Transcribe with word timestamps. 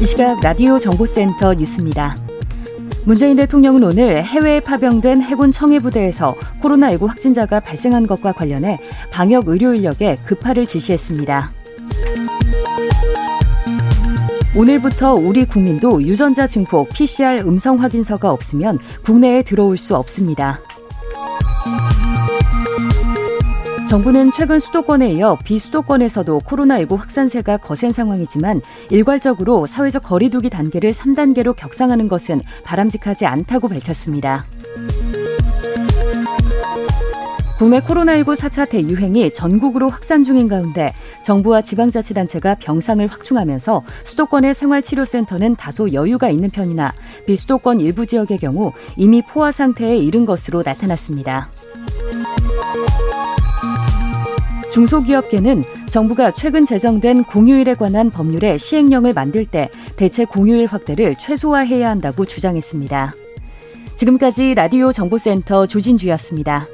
이 0.00 0.06
시각 0.06 0.40
라디오 0.40 0.78
정보센터 0.78 1.54
뉴스입니다. 1.54 2.16
문재인 3.04 3.36
대통령은 3.36 3.84
오늘 3.84 4.24
해외에 4.24 4.60
파병된 4.60 5.20
해군 5.20 5.52
청해부대에서 5.52 6.34
코로나19 6.62 7.06
확진자가 7.06 7.60
발생한 7.60 8.06
것과 8.06 8.32
관련해 8.32 8.78
방역 9.10 9.48
의료 9.48 9.74
인력에 9.74 10.16
급파를 10.24 10.66
지시했습니다. 10.66 11.52
오늘부터 14.56 15.14
우리 15.14 15.44
국민도 15.44 16.02
유전자 16.02 16.46
증폭 16.46 16.90
PCR 16.90 17.42
음성 17.46 17.78
확인서가 17.80 18.30
없으면 18.30 18.78
국내에 19.02 19.42
들어올 19.42 19.76
수 19.76 19.96
없습니다. 19.96 20.60
정부는 23.92 24.32
최근 24.32 24.58
수도권에 24.58 25.12
이어 25.12 25.36
비수도권에서도 25.44 26.40
코로나19 26.46 26.96
확산세가 26.96 27.58
거센 27.58 27.92
상황이지만 27.92 28.62
일괄적으로 28.88 29.66
사회적 29.66 30.04
거리두기 30.04 30.48
단계를 30.48 30.92
3단계로 30.92 31.54
격상하는 31.54 32.08
것은 32.08 32.40
바람직하지 32.64 33.26
않다고 33.26 33.68
밝혔습니다. 33.68 34.46
국내 37.58 37.80
코로나19 37.80 38.34
4차 38.34 38.70
대유행이 38.70 39.34
전국으로 39.34 39.90
확산 39.90 40.24
중인 40.24 40.48
가운데 40.48 40.94
정부와 41.22 41.60
지방자치단체가 41.60 42.54
병상을 42.60 43.06
확충하면서 43.06 43.82
수도권의 44.04 44.54
생활치료센터는 44.54 45.56
다소 45.56 45.92
여유가 45.92 46.30
있는 46.30 46.48
편이나 46.48 46.94
비수도권 47.26 47.80
일부 47.80 48.06
지역의 48.06 48.38
경우 48.38 48.72
이미 48.96 49.20
포화 49.20 49.52
상태에 49.52 49.98
이른 49.98 50.24
것으로 50.24 50.62
나타났습니다. 50.64 51.50
중소기업계는 54.72 55.62
정부가 55.90 56.30
최근 56.30 56.64
제정된 56.64 57.24
공휴일에 57.24 57.74
관한 57.74 58.08
법률의 58.10 58.58
시행령을 58.58 59.12
만들 59.12 59.44
때 59.44 59.68
대체 59.96 60.24
공휴일 60.24 60.66
확대를 60.66 61.16
최소화해야 61.16 61.90
한다고 61.90 62.24
주장했습니다. 62.24 63.12
지금까지 63.96 64.54
라디오 64.54 64.90
정보센터 64.90 65.66
조진주였습니다. 65.66 66.66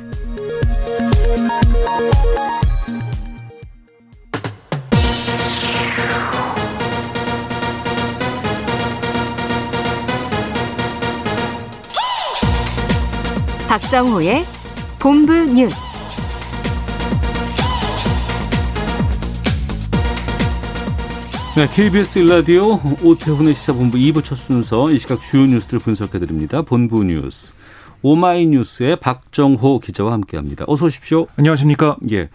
박정호의 13.68 14.44
본부 14.98 15.34
뉴스. 15.34 15.87
네, 21.58 21.66
KBS 21.66 22.20
일라디오 22.20 22.78
오태훈의 23.02 23.52
시사본부 23.52 23.98
2부 23.98 24.22
첫 24.22 24.36
순서 24.36 24.92
이 24.92 24.98
시각 25.00 25.20
주요 25.20 25.44
뉴스를 25.44 25.80
분석해드립니다. 25.80 26.62
본부 26.62 27.02
뉴스. 27.02 27.52
오마이뉴스의 28.02 28.94
박정호 29.00 29.80
기자와 29.80 30.12
함께합니다. 30.12 30.66
어서 30.68 30.86
오십시오. 30.86 31.26
안녕하십니까. 31.36 31.96
예. 32.12 32.28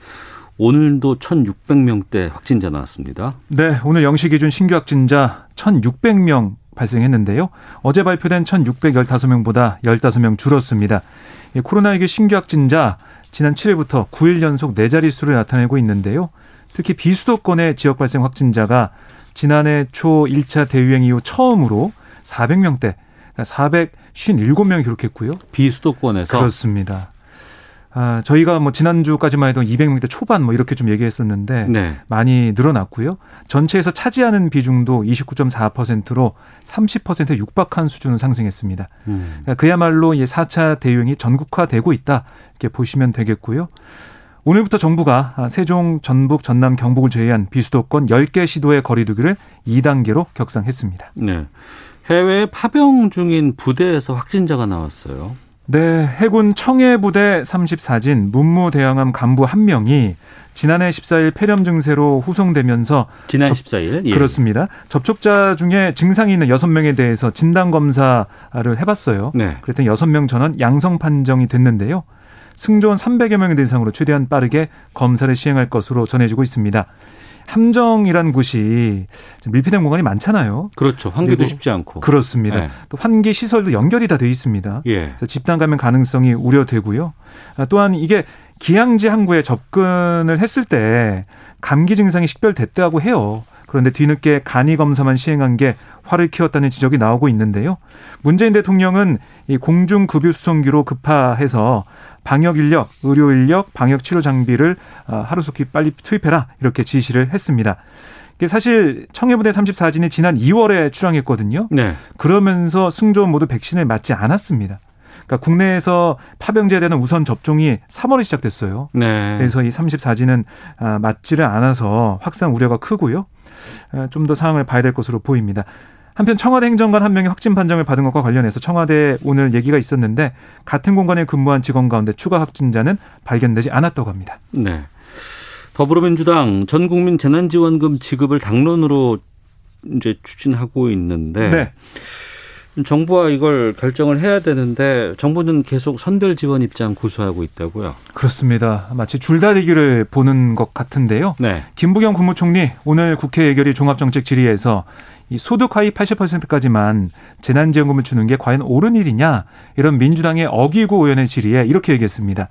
오늘도 0.57 1.19
1,600명대 1.19 2.33
확진자 2.33 2.69
나왔습니다. 2.69 3.35
네, 3.47 3.79
오늘 3.85 4.03
영시 4.03 4.27
기준 4.27 4.49
신규 4.49 4.75
확진자 4.75 5.47
1,600명 5.55 6.55
발생했는데요. 6.75 7.47
어제 7.81 8.03
발표된 8.03 8.43
1,615명보다 8.43 9.79
15명 9.83 10.37
줄었습니다. 10.37 11.01
코로나19 11.55 12.07
신규 12.07 12.35
확진자 12.35 12.97
지난 13.31 13.53
7일부터 13.53 14.09
9일 14.11 14.41
연속 14.41 14.75
4자릿수를 14.75 15.31
나타내고 15.31 15.77
있는데요. 15.77 16.29
특히 16.73 16.93
비수도권의 16.95 17.77
지역 17.77 17.97
발생 17.97 18.23
확진자가 18.25 18.91
지난해 19.33 19.85
초 19.91 20.25
1차 20.25 20.69
대유행 20.69 21.03
이후 21.03 21.19
처음으로 21.21 21.91
400명대, 22.23 22.95
그러니까 23.33 23.43
457명이 23.43 24.83
기록했고요. 24.83 25.37
비수도권에서 25.51 26.37
그렇습니다. 26.37 27.13
아, 27.95 28.21
저희가 28.25 28.59
뭐 28.59 28.71
지난주까지만 28.71 29.49
해도 29.49 29.61
200명대 29.61 30.09
초반 30.09 30.41
뭐 30.43 30.53
이렇게 30.53 30.73
좀 30.73 30.89
얘기했었는데 30.89 31.67
네. 31.69 31.95
많이 32.07 32.53
늘어났고요. 32.55 33.17
전체에서 33.47 33.91
차지하는 33.91 34.49
비중도 34.49 35.03
29.4%로 35.03 36.33
30%에 36.63 37.37
육박한 37.37 37.87
수준으로 37.87 38.17
상승했습니다. 38.17 38.89
음. 39.09 39.41
그러니까 39.43 39.53
그야말로 39.55 40.15
이 40.15 40.23
4차 40.23 40.79
대유행이 40.79 41.17
전국화되고 41.17 41.93
있다 41.93 42.23
이렇게 42.53 42.69
보시면 42.69 43.11
되겠고요. 43.11 43.67
오늘부터 44.45 44.77
정부가 44.77 45.35
세종, 45.49 45.99
전북, 46.01 46.43
전남, 46.43 46.75
경북을 46.75 47.09
제외한 47.09 47.47
비수도권 47.49 48.07
10개 48.07 48.45
시도의 48.45 48.83
거리두기를 48.83 49.37
2단계로 49.67 50.25
격상했습니다. 50.33 51.11
네. 51.15 51.45
해외 52.09 52.45
파병 52.47 53.09
중인 53.09 53.55
부대에서 53.55 54.13
확진자가 54.15 54.65
나왔어요. 54.65 55.31
네, 55.65 56.05
해군 56.17 56.53
청해부대 56.55 57.43
34진 57.43 58.31
문무대항함 58.33 59.13
간부 59.13 59.45
한 59.45 59.63
명이 59.63 60.17
지난해 60.53 60.89
14일 60.89 61.33
폐렴 61.33 61.63
증세로 61.63 62.19
후송되면서 62.25 63.07
지난 63.29 63.47
접- 63.47 63.53
14일. 63.55 64.05
예. 64.05 64.13
그렇습니다. 64.13 64.67
접촉자 64.89 65.55
중에 65.55 65.93
증상이 65.95 66.33
있는 66.33 66.47
6명에 66.49 66.97
대해서 66.97 67.31
진단 67.31 67.71
검사를 67.71 68.25
해 68.77 68.83
봤어요. 68.83 69.31
네. 69.33 69.55
그랬더니 69.61 69.87
6명 69.87 70.27
전원 70.27 70.59
양성 70.59 70.99
판정이 70.99 71.45
됐는데요. 71.45 72.03
승조원 72.55 72.97
300여 72.97 73.37
명에 73.37 73.55
대상으로 73.55 73.91
최대한 73.91 74.27
빠르게 74.29 74.69
검사를 74.93 75.33
시행할 75.35 75.69
것으로 75.69 76.05
전해지고 76.05 76.43
있습니다. 76.43 76.85
함정이란 77.45 78.31
곳이 78.31 79.05
밀폐된 79.47 79.83
공간이 79.83 80.01
많잖아요. 80.01 80.71
그렇죠. 80.75 81.09
환기도 81.09 81.45
쉽지 81.45 81.69
않고. 81.69 81.99
그렇습니다. 81.99 82.59
네. 82.61 82.69
또 82.89 82.97
환기 82.99 83.33
시설도 83.33 83.73
연결이 83.73 84.07
다 84.07 84.17
돼 84.17 84.29
있습니다. 84.29 84.83
예. 84.85 85.07
그래서 85.07 85.25
집단 85.25 85.59
감염 85.59 85.77
가능성이 85.77 86.33
우려되고요. 86.33 87.13
아, 87.57 87.65
또한 87.65 87.95
이게 87.95 88.23
기항지 88.59 89.07
항구에 89.07 89.41
접근을 89.41 90.39
했을 90.39 90.63
때 90.63 91.25
감기 91.59 91.95
증상이 91.95 92.27
식별됐다고 92.27 93.01
해요. 93.01 93.43
그런데 93.73 93.89
뒤늦게 93.89 94.41
간이 94.43 94.77
검사만 94.77 95.17
시행한 95.17 95.57
게 95.57 95.75
화를 96.03 96.27
키웠다는 96.27 96.69
지적이 96.69 96.99
나오고 96.99 97.27
있는데요. 97.29 97.77
문재인 98.21 98.53
대통령은 98.53 99.17
이 99.47 99.57
공중 99.57 100.05
급유 100.05 100.31
수송기로 100.31 100.83
급파해서 100.83 101.83
방역 102.23 102.59
인력, 102.59 102.91
의료 103.01 103.31
인력, 103.31 103.73
방역 103.73 104.03
치료 104.03 104.21
장비를 104.21 104.75
아, 105.07 105.25
하루속히 105.27 105.65
빨리 105.65 105.89
투입해라 105.89 106.49
이렇게 106.61 106.83
지시를 106.83 107.33
했습니다. 107.33 107.77
사실 108.47 109.07
청해부대 109.11 109.49
34진이 109.49 110.11
지난 110.11 110.37
2월에 110.37 110.91
출항했거든요. 110.91 111.69
네. 111.71 111.95
그러면서 112.17 112.91
승조원 112.91 113.31
모두 113.31 113.47
백신을 113.47 113.85
맞지 113.85 114.13
않았습니다. 114.13 114.81
그러니까 115.25 115.37
국내에서 115.37 116.19
파병제에 116.37 116.79
대한 116.79 116.93
우선 116.93 117.25
접종이 117.25 117.79
3월에 117.89 118.23
시작됐어요. 118.23 118.89
네. 118.93 119.35
그래서 119.39 119.63
이 119.63 119.69
34진은 119.69 120.43
아, 120.77 120.99
맞지를 120.99 121.43
않아서 121.43 122.19
확산 122.21 122.51
우려가 122.51 122.77
크고요. 122.77 123.25
좀 124.09 124.25
더 124.27 124.35
상황을 124.35 124.63
봐야 124.63 124.81
될 124.81 124.93
것으로 124.93 125.19
보입니다. 125.19 125.65
한편 126.15 126.37
청와대 126.37 126.67
행정관 126.67 127.03
한 127.03 127.13
명이 127.13 127.27
확진 127.27 127.55
판정을 127.55 127.83
받은 127.83 128.03
것과 128.03 128.21
관련해서 128.21 128.59
청와대에 128.59 129.17
오늘 129.23 129.53
얘기가 129.53 129.77
있었는데 129.77 130.33
같은 130.63 130.95
공간에 130.95 131.25
근무한 131.25 131.61
직원 131.61 131.89
가운데 131.89 132.13
추가 132.13 132.39
확진자는 132.39 132.97
발견되지 133.25 133.71
않았다고 133.71 134.09
합니다. 134.09 134.39
네. 134.51 134.83
더불어민주당 135.73 136.65
전 136.67 136.87
국민 136.87 137.17
재난지원금 137.17 137.99
지급을 137.99 138.39
당론으로 138.39 139.17
이제 139.95 140.15
추진하고 140.23 140.89
있는데 140.91 141.49
네. 141.49 141.71
정부와 142.83 143.29
이걸 143.29 143.73
결정을 143.73 144.19
해야 144.19 144.39
되는데 144.39 145.13
정부는 145.17 145.63
계속 145.63 145.99
선별 145.99 146.35
지원 146.35 146.61
입장 146.63 146.95
고수하고 146.95 147.43
있다고요. 147.43 147.93
그렇습니다. 148.13 148.87
마치 148.93 149.19
줄다리기를 149.19 150.05
보는 150.09 150.55
것 150.55 150.73
같은데요. 150.73 151.35
네. 151.39 151.63
김부겸 151.75 152.13
국무총리 152.13 152.71
오늘 152.83 153.15
국회 153.15 153.47
예결위 153.47 153.75
종합정책 153.75 154.25
질의에서 154.25 154.85
이 155.29 155.37
소득 155.37 155.75
하위 155.75 155.91
80%까지만 155.91 157.11
재난지원금을 157.41 158.03
주는 158.03 158.25
게 158.27 158.37
과연 158.37 158.61
옳은 158.61 158.95
일이냐 158.95 159.45
이런 159.77 159.97
민주당의 159.97 160.47
어기구 160.49 160.95
의원의 160.95 161.27
질의에 161.27 161.65
이렇게 161.65 161.93
얘기했습니다. 161.93 162.49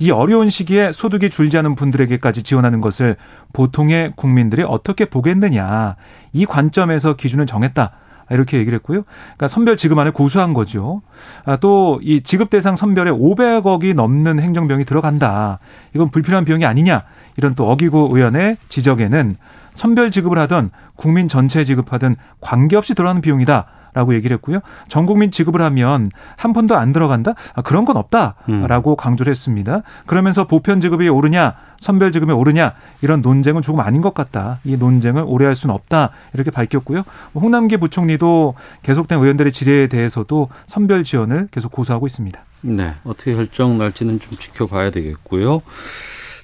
이 0.00 0.10
어려운 0.10 0.48
시기에 0.48 0.92
소득이 0.92 1.28
줄지 1.28 1.58
않은 1.58 1.74
분들에게까지 1.74 2.42
지원하는 2.42 2.80
것을 2.80 3.16
보통의 3.52 4.12
국민들이 4.16 4.62
어떻게 4.62 5.04
보겠느냐. 5.04 5.96
이 6.32 6.46
관점에서 6.46 7.16
기준을 7.16 7.46
정했다. 7.46 7.92
이렇게 8.30 8.58
얘기를 8.58 8.76
했고요. 8.76 9.02
그러니까 9.04 9.48
선별 9.48 9.76
지급안을 9.76 10.12
고수한 10.12 10.54
거죠. 10.54 11.02
아, 11.44 11.56
또 11.56 11.98
이 12.02 12.20
지급 12.22 12.50
대상 12.50 12.76
선별에 12.76 13.10
500억이 13.10 13.94
넘는 13.94 14.40
행정비용이 14.40 14.84
들어간다. 14.84 15.58
이건 15.94 16.10
불필요한 16.10 16.44
비용이 16.44 16.64
아니냐. 16.64 17.02
이런 17.36 17.54
또 17.54 17.68
어기구 17.70 18.10
의원의 18.12 18.56
지적에는 18.68 19.36
선별 19.74 20.10
지급을 20.10 20.38
하던 20.40 20.70
국민 20.96 21.28
전체 21.28 21.64
지급하든 21.64 22.16
관계없이 22.40 22.94
들어가는 22.94 23.20
비용이다. 23.20 23.66
라고 23.98 24.14
얘기를 24.14 24.32
했고요. 24.36 24.60
전 24.86 25.06
국민 25.06 25.32
지급을 25.32 25.60
하면 25.60 26.08
한 26.36 26.52
푼도 26.52 26.76
안 26.76 26.92
들어간다? 26.92 27.34
아, 27.54 27.62
그런 27.62 27.84
건 27.84 27.96
없다라고 27.96 28.90
음. 28.92 28.96
강조를 28.96 29.28
했습니다. 29.28 29.82
그러면서 30.06 30.46
보편 30.46 30.80
지급이 30.80 31.08
오르냐, 31.08 31.54
선별 31.78 32.12
지급이 32.12 32.32
오르냐 32.32 32.74
이런 33.02 33.22
논쟁은 33.22 33.60
조금 33.60 33.80
아닌 33.80 34.00
것 34.00 34.14
같다. 34.14 34.60
이 34.62 34.76
논쟁을 34.76 35.24
오래 35.26 35.46
할 35.46 35.56
수는 35.56 35.74
없다. 35.74 36.10
이렇게 36.32 36.52
밝혔고요. 36.52 37.02
홍남기 37.34 37.76
부총리도 37.76 38.54
계속된 38.84 39.18
의원들의 39.18 39.50
질의에 39.50 39.88
대해서도 39.88 40.48
선별 40.66 41.02
지원을 41.02 41.48
계속 41.50 41.72
고수하고 41.72 42.06
있습니다. 42.06 42.40
네. 42.60 42.94
어떻게 43.02 43.34
결정 43.34 43.78
날지는 43.78 44.20
좀 44.20 44.38
지켜봐야 44.38 44.92
되겠고요. 44.92 45.60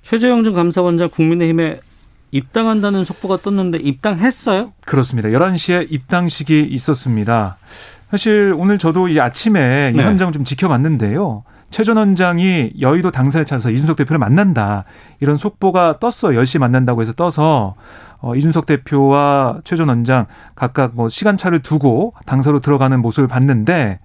최재형 0.03 0.43
전 0.43 0.55
감사원장 0.55 1.09
국민의힘에 1.11 1.79
입당한다는 2.35 3.05
속보가 3.05 3.39
떴는데 3.39 3.79
입당했어요? 3.79 4.73
그렇습니다. 4.85 5.29
11시에 5.29 5.87
입당식이 5.89 6.65
있었습니다. 6.65 7.57
사실 8.11 8.53
오늘 8.59 8.77
저도 8.77 9.07
이 9.07 9.21
아침에 9.21 9.93
이 9.95 9.97
네. 9.97 10.05
현장을 10.05 10.33
좀 10.33 10.45
지켜봤는데요. 10.45 11.45
최전 11.71 11.97
원장이 11.97 12.73
여의도 12.81 13.13
당사를 13.13 13.47
찾아서 13.47 13.71
이준석 13.71 13.97
대표를 13.97 14.19
만난다. 14.19 14.85
이런 15.21 15.37
속보가 15.37 16.01
떴어. 16.01 16.33
10시 16.33 16.59
만난다고 16.59 17.03
해서 17.03 17.13
떠서 17.13 17.77
어, 18.19 18.35
이준석 18.35 18.67
대표와 18.67 19.61
최전 19.63 19.89
원장 19.89 20.27
각각 20.57 20.93
뭐 20.95 21.09
시간차를 21.09 21.61
두고 21.61 22.15
당사로 22.27 22.59
들어가는 22.59 23.01
모습을 23.01 23.29
봤는데 23.29 24.01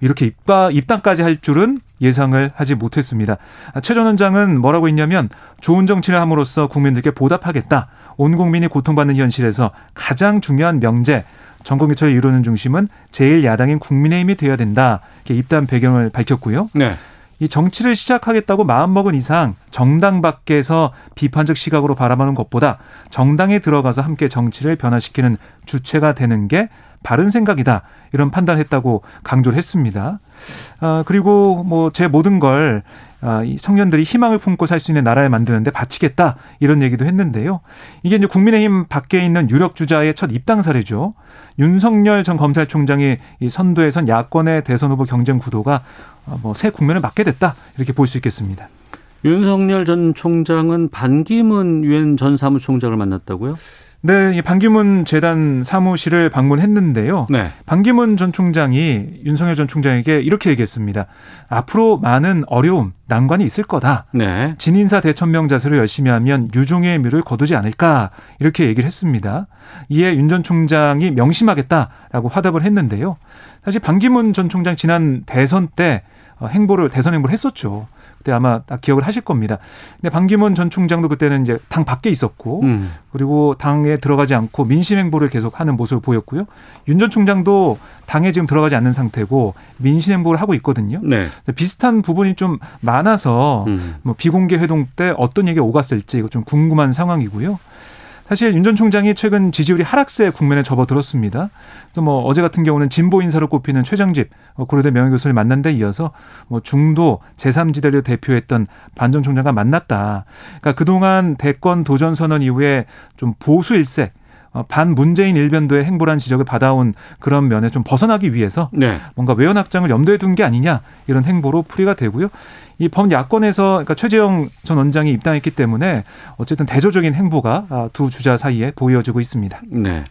이렇게 0.00 0.26
입가, 0.26 0.70
입당까지 0.70 1.22
할 1.22 1.36
줄은 1.40 1.80
예상을 2.00 2.52
하지 2.54 2.74
못했습니다. 2.74 3.36
최 3.82 3.94
전 3.94 4.06
원장은 4.06 4.58
뭐라고 4.60 4.88
했냐면 4.88 5.28
좋은 5.60 5.86
정치를 5.86 6.18
함으로써 6.18 6.66
국민들께 6.66 7.10
보답하겠다. 7.10 7.88
온 8.16 8.36
국민이 8.36 8.66
고통받는 8.68 9.16
현실에서 9.16 9.70
가장 9.94 10.40
중요한 10.40 10.80
명제 10.80 11.24
전국개척을 11.62 12.14
이루는 12.14 12.42
중심은 12.42 12.88
제일 13.10 13.44
야당인 13.44 13.78
국민의힘이 13.78 14.36
되어야 14.36 14.56
된다. 14.56 15.00
이렇게 15.24 15.34
입당 15.34 15.66
배경을 15.66 16.08
밝혔고요. 16.10 16.70
네. 16.74 16.96
이 17.38 17.48
정치를 17.48 17.94
시작하겠다고 17.94 18.64
마음먹은 18.64 19.14
이상 19.14 19.54
정당 19.70 20.20
밖에서 20.20 20.92
비판적 21.14 21.56
시각으로 21.56 21.94
바라보는 21.94 22.34
것보다 22.34 22.78
정당에 23.08 23.58
들어가서 23.60 24.02
함께 24.02 24.28
정치를 24.28 24.76
변화시키는 24.76 25.38
주체가 25.64 26.14
되는 26.14 26.48
게 26.48 26.68
바른 27.02 27.30
생각이다. 27.30 27.82
이런 28.12 28.30
판단했다고 28.30 29.02
강조를 29.22 29.56
했습니다. 29.56 30.18
아, 30.80 31.02
그리고 31.06 31.62
뭐 31.64 31.90
제 31.92 32.08
모든 32.08 32.38
걸 32.38 32.82
아, 33.22 33.42
이 33.44 33.56
청년들이 33.56 34.02
희망을 34.04 34.38
품고 34.38 34.66
살 34.66 34.80
수 34.80 34.90
있는 34.90 35.04
나라를 35.04 35.28
만드는데 35.28 35.70
바치겠다 35.70 36.36
이런 36.58 36.82
얘기도 36.82 37.04
했는데요. 37.04 37.60
이게 38.02 38.16
이제 38.16 38.26
국민의힘 38.26 38.86
밖에 38.86 39.24
있는 39.24 39.50
유력 39.50 39.76
주자의 39.76 40.14
첫 40.14 40.30
입당 40.32 40.62
사례죠. 40.62 41.14
윤석열 41.58 42.24
전 42.24 42.36
검찰총장이 42.38 43.18
이 43.40 43.48
선두에 43.50 43.90
선 43.90 44.08
야권의 44.08 44.64
대선 44.64 44.90
후보 44.90 45.04
경쟁 45.04 45.38
구도가 45.38 45.82
어, 46.26 46.38
뭐새 46.42 46.70
국면을 46.70 47.00
맞게 47.00 47.24
됐다 47.24 47.54
이렇게 47.76 47.92
볼 47.92 48.06
수 48.06 48.16
있겠습니다. 48.18 48.68
윤석열 49.24 49.84
전 49.84 50.14
총장은 50.14 50.88
반기문 50.90 51.84
유엔 51.84 52.16
전 52.16 52.36
사무총장을 52.36 52.96
만났다고요? 52.96 53.54
네, 54.02 54.40
반기문 54.40 55.04
재단 55.04 55.62
사무실을 55.62 56.30
방문했는데요. 56.30 57.26
네. 57.28 57.48
반기문 57.66 58.16
전 58.16 58.32
총장이 58.32 59.20
윤석열 59.26 59.54
전 59.54 59.68
총장에게 59.68 60.22
이렇게 60.22 60.48
얘기했습니다. 60.48 61.04
앞으로 61.50 61.98
많은 61.98 62.44
어려움, 62.46 62.94
난관이 63.08 63.44
있을 63.44 63.64
거다. 63.64 64.06
네. 64.14 64.54
진인사 64.56 65.02
대천명 65.02 65.48
자세로 65.48 65.76
열심히 65.76 66.10
하면 66.10 66.48
유종의 66.54 66.98
미를 67.00 67.20
거두지 67.20 67.54
않을까 67.54 68.08
이렇게 68.38 68.64
얘기를 68.68 68.86
했습니다. 68.86 69.48
이에 69.90 70.16
윤 70.16 70.28
전 70.28 70.42
총장이 70.42 71.10
명심하겠다라고 71.10 72.28
화답을 72.30 72.62
했는데요. 72.62 73.18
사실 73.66 73.80
반기문 73.80 74.32
전 74.32 74.48
총장 74.48 74.76
지난 74.76 75.24
대선 75.26 75.68
때 75.76 76.04
어, 76.38 76.46
행보를 76.46 76.88
대선 76.88 77.12
행보를 77.12 77.34
했었죠. 77.34 77.86
그때 78.20 78.32
아마 78.32 78.60
딱 78.66 78.82
기억을 78.82 79.06
하실 79.06 79.22
겁니다. 79.22 79.56
근데 79.96 80.10
반기문 80.10 80.54
전 80.54 80.68
총장도 80.68 81.08
그때는 81.08 81.40
이제 81.40 81.58
당 81.70 81.86
밖에 81.86 82.10
있었고 82.10 82.60
음. 82.62 82.92
그리고 83.12 83.54
당에 83.58 83.96
들어가지 83.96 84.34
않고 84.34 84.66
민심 84.66 84.98
행보를 84.98 85.30
계속 85.30 85.58
하는 85.58 85.74
모습을 85.76 86.02
보였고요. 86.02 86.44
윤 86.88 86.98
전 87.00 87.08
총장도 87.08 87.78
당에 88.04 88.30
지금 88.30 88.46
들어가지 88.46 88.74
않는 88.74 88.92
상태고 88.92 89.54
민심 89.78 90.12
행보를 90.12 90.38
하고 90.38 90.52
있거든요. 90.54 91.00
네. 91.02 91.28
비슷한 91.54 92.02
부분이 92.02 92.34
좀 92.34 92.58
많아서 92.80 93.64
음. 93.68 93.94
뭐 94.02 94.14
비공개 94.18 94.56
회동 94.58 94.86
때 94.96 95.14
어떤 95.16 95.48
얘기가 95.48 95.64
오갔을지 95.64 96.18
이거 96.18 96.28
좀 96.28 96.44
궁금한 96.44 96.92
상황이고요. 96.92 97.58
사실 98.30 98.54
윤 98.54 98.62
전 98.62 98.76
총장이 98.76 99.16
최근 99.16 99.50
지지율이 99.50 99.82
하락세 99.82 100.30
국면에 100.30 100.62
접어들었습니다. 100.62 101.50
그래서 101.86 102.00
뭐 102.00 102.22
어제 102.22 102.40
같은 102.42 102.62
경우는 102.62 102.88
진보 102.88 103.22
인사로 103.22 103.48
꼽히는 103.48 103.82
최정집 103.82 104.30
어, 104.54 104.66
고려대 104.66 104.92
명예교수를 104.92 105.34
만난 105.34 105.62
데 105.62 105.72
이어서 105.72 106.12
뭐 106.46 106.60
중도 106.60 107.18
제3지대를 107.36 108.04
대표했던 108.04 108.68
반 108.94 109.10
전 109.10 109.24
총장과 109.24 109.50
만났다. 109.50 110.26
그러니까 110.60 110.72
그동안 110.74 111.34
대권 111.34 111.82
도전 111.82 112.14
선언 112.14 112.42
이후에 112.42 112.86
좀 113.16 113.34
보수 113.40 113.74
일색 113.74 114.12
어, 114.12 114.19
반 114.68 114.94
문재인 114.94 115.36
일변도의 115.36 115.84
행보란 115.84 116.18
지적을 116.18 116.44
받아온 116.44 116.94
그런 117.18 117.48
면에 117.48 117.68
좀 117.68 117.84
벗어나기 117.86 118.34
위해서 118.34 118.68
네. 118.72 118.98
뭔가 119.14 119.32
외연 119.34 119.56
확장을 119.56 119.88
염두에 119.88 120.16
둔 120.16 120.34
게 120.34 120.44
아니냐 120.44 120.80
이런 121.06 121.24
행보로 121.24 121.62
풀이가 121.62 121.94
되고요. 121.94 122.28
이 122.78 122.88
범야권에서 122.88 123.62
그러니까 123.72 123.94
최재형 123.94 124.48
전 124.64 124.78
원장이 124.78 125.12
입당했기 125.12 125.50
때문에 125.50 126.04
어쨌든 126.36 126.66
대조적인 126.66 127.14
행보가 127.14 127.66
아, 127.68 127.88
두 127.92 128.08
주자 128.10 128.36
사이에 128.36 128.72
보여지고 128.74 129.20
있습니다. 129.20 129.60
네. 129.68 130.04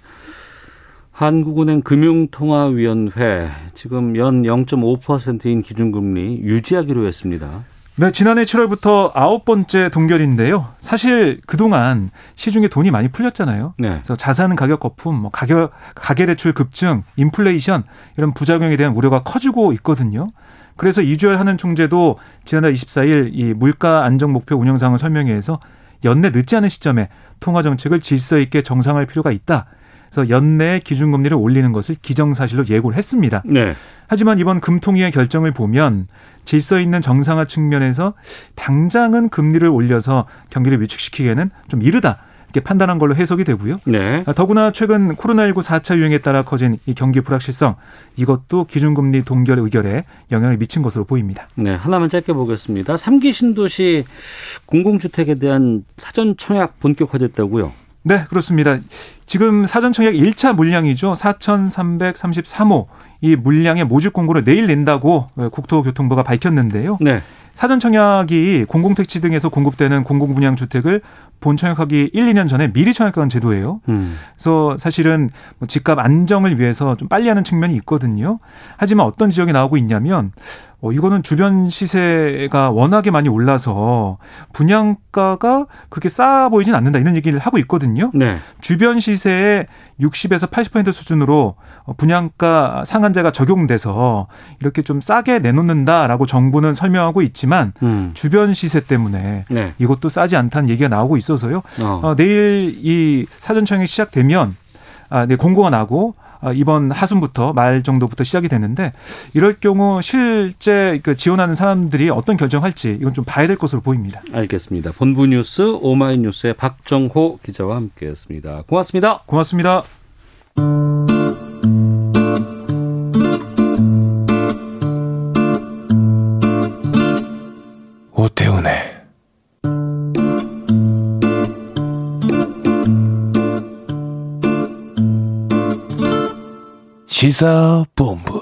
한국은행 1.12 1.81
금융통화위원회 1.81 3.50
지금 3.75 4.15
연 4.15 4.44
0.5%인 4.44 5.62
기준금리 5.62 6.42
유지하기로 6.44 7.06
했습니다. 7.07 7.63
네, 8.00 8.12
지난해 8.12 8.44
7월부터 8.46 9.12
아홉 9.13 9.44
번째 9.44 9.90
동결인데요. 9.90 10.69
사실 10.78 11.42
그동안 11.46 12.12
시중에 12.36 12.69
돈이 12.69 12.92
많이 12.92 13.10
풀렸잖아요. 13.10 13.74
네. 13.78 13.90
그래서 13.90 14.16
자산 14.16 14.56
가격 14.56 14.80
거품, 14.80 15.16
뭐 15.16 15.30
가격 15.30 15.73
가계 15.95 16.26
대출 16.26 16.54
급증, 16.54 17.04
인플레이션 17.18 17.83
이런 18.18 18.33
부작용에 18.33 18.78
대한 18.78 18.94
우려가 18.94 19.23
커지고 19.23 19.73
있거든요. 19.73 20.30
그래서 20.78 21.02
이주열 21.02 21.40
하는 21.40 21.57
총재도 21.57 22.19
지난달 22.45 22.73
24일 22.73 23.31
이 23.33 23.54
물가 23.54 24.06
안정 24.06 24.31
목표 24.31 24.56
운영상을 24.56 24.97
설명회에서 24.97 25.59
연내 26.06 26.30
늦지 26.30 26.56
않은 26.56 26.69
시점에 26.69 27.09
통화 27.42 27.62
정책을 27.62 28.00
질서 28.00 28.40
있게 28.40 28.62
정상할 28.62 29.07
필요가 29.07 29.30
있다. 29.30 29.66
그래서 30.11 30.30
연내 30.30 30.80
기준금리를 30.83 31.35
올리는 31.35 31.71
것을 31.71 31.95
기정사실로 32.01 32.68
예고를 32.68 32.97
했습니다. 32.97 33.42
네. 33.45 33.75
하지만 34.07 34.39
이번 34.39 34.59
금통위의 34.59 35.11
결정을 35.11 35.51
보면 35.51 36.07
질서 36.45 36.80
있는 36.80 36.99
정상화 37.01 37.45
측면에서 37.45 38.13
당장은 38.56 39.30
금리를 39.30 39.68
올려서 39.68 40.25
경기를 40.49 40.81
위축시키기에는 40.81 41.51
좀 41.68 41.81
이르다. 41.81 42.23
이렇게 42.49 42.61
판단한 42.61 42.97
걸로 42.97 43.16
해석이 43.16 43.44
되고요. 43.44 43.78
네. 43.85 44.23
아, 44.25 44.33
더구나 44.33 44.71
최근 44.71 45.16
코로나19 45.16 45.61
4차 45.61 45.97
유행에 45.97 46.18
따라 46.18 46.42
커진 46.42 46.80
이 46.87 46.95
경기 46.95 47.21
불확실성 47.21 47.75
이것도 48.16 48.66
기준금리 48.66 49.23
동결 49.23 49.59
의결에 49.59 50.06
영향을 50.31 50.57
미친 50.57 50.81
것으로 50.81 51.04
보입니다. 51.06 51.47
네, 51.54 51.71
하나만 51.71 52.09
짧게 52.09 52.33
보겠습니다. 52.33 52.95
3기 52.95 53.33
신도시 53.33 54.06
공공주택에 54.66 55.35
대한 55.35 55.85
사전 55.97 56.35
청약 56.37 56.80
본격화됐다고요? 56.80 57.71
네, 58.09 58.25
그렇습니다. 58.28 58.80
지금 59.28 59.68
사전 59.68 59.94
청약 59.94 60.13
1차 60.13 60.56
물량이죠. 60.56 61.13
4,333호 61.13 62.87
이 63.21 63.35
물량의 63.35 63.85
모집 63.85 64.13
공고를 64.13 64.44
내일 64.44 64.66
낸다고 64.66 65.28
국토교통부가 65.51 66.23
밝혔는데요. 66.23 66.97
네. 67.01 67.21
사전 67.54 67.80
청약이 67.80 68.66
공공택지 68.68 69.21
등에서 69.21 69.49
공급되는 69.49 70.04
공공분양 70.04 70.56
주택을 70.56 71.01
본 71.40 71.58
청약하기 71.58 72.12
1, 72.14 72.34
2년 72.34 72.48
전에 72.50 72.72
미리 72.72 72.94
청약하는 72.94 73.30
제도예요. 73.30 73.81
음. 73.90 74.18
그래서 74.36 74.78
사실은 74.78 75.30
뭐 75.58 75.68
집값 75.68 76.00
안정을 76.00 76.60
위해서 76.60 76.96
좀 76.96 77.08
빨리 77.08 77.28
하는 77.28 77.44
측면이 77.44 77.76
있거든요. 77.76 78.40
하지만 78.78 79.06
어떤 79.06 79.30
지적이 79.30 79.54
나오고 79.54 79.78
있냐면 79.78 80.31
어, 80.81 80.94
이거는 80.94 81.24
주변 81.24 81.69
시세가 81.69 82.72
워낙에 82.72 83.12
많이 83.12 83.28
올라서 83.28 84.18
분양가가 84.54 85.66
그렇게 85.90 86.08
싸 86.08 86.48
보이진 86.48 86.74
않는다 86.74 87.00
이런 87.00 87.16
얘기를 87.16 87.38
하고 87.38 87.58
있거든요. 87.60 88.12
네. 88.14 88.38
주변 88.62 89.00
시세의 89.00 89.68
60에서 90.00 90.50
80% 90.50 90.94
수준으로 90.94 91.56
어, 91.84 91.94
분양가 91.98 92.84
상한제가 92.86 93.31
적용돼서 93.31 94.28
이렇게 94.62 94.81
좀 94.81 95.02
싸게 95.02 95.40
내놓는다라고 95.40 96.26
정부는 96.26 96.74
설명하고 96.74 97.22
있지만 97.24 97.74
음. 97.84 98.12
주변 98.14 98.54
시세 98.54 98.80
때문에 98.80 99.46
네. 99.50 99.74
이것도 99.80 100.08
싸지 100.08 100.38
않다는 100.38 100.69
얘기가 100.69 100.88
나오고 100.88 101.18
있어 101.18 101.29
서요. 101.38 101.64
어. 101.81 102.02
어, 102.04 102.16
내일 102.16 102.76
이 102.81 103.26
사전청약이 103.40 103.88
시작되면 103.88 104.56
아, 105.09 105.26
네, 105.26 105.36
공고가 105.36 105.69
나고 105.69 106.16
아, 106.42 106.54
이번 106.54 106.92
하순부터 106.92 107.54
말 107.54 107.83
정도부터 107.83 108.24
시작이 108.24 108.48
되는데 108.48 108.94
이럴 109.33 109.59
경우 109.59 110.02
실제 110.02 111.00
그 111.04 111.18
지원하는 111.18 111.56
사람들이 111.56 112.09
어떤 112.09 112.38
결정할지 112.38 112.98
이건 113.00 113.14
좀 113.14 113.26
봐야 113.26 113.48
될 113.48 113.57
것으로 113.57 113.81
보입니다. 113.81 114.21
알겠습니다. 114.31 114.92
본부 114.94 115.28
뉴스 115.28 115.78
오마이뉴스의 115.81 116.54
박정호 116.54 117.40
기자와 117.44 117.76
함께했습니다. 117.76 118.64
고맙습니다. 118.68 119.24
고맙습니다. 119.26 119.83
시사본부 137.19 138.42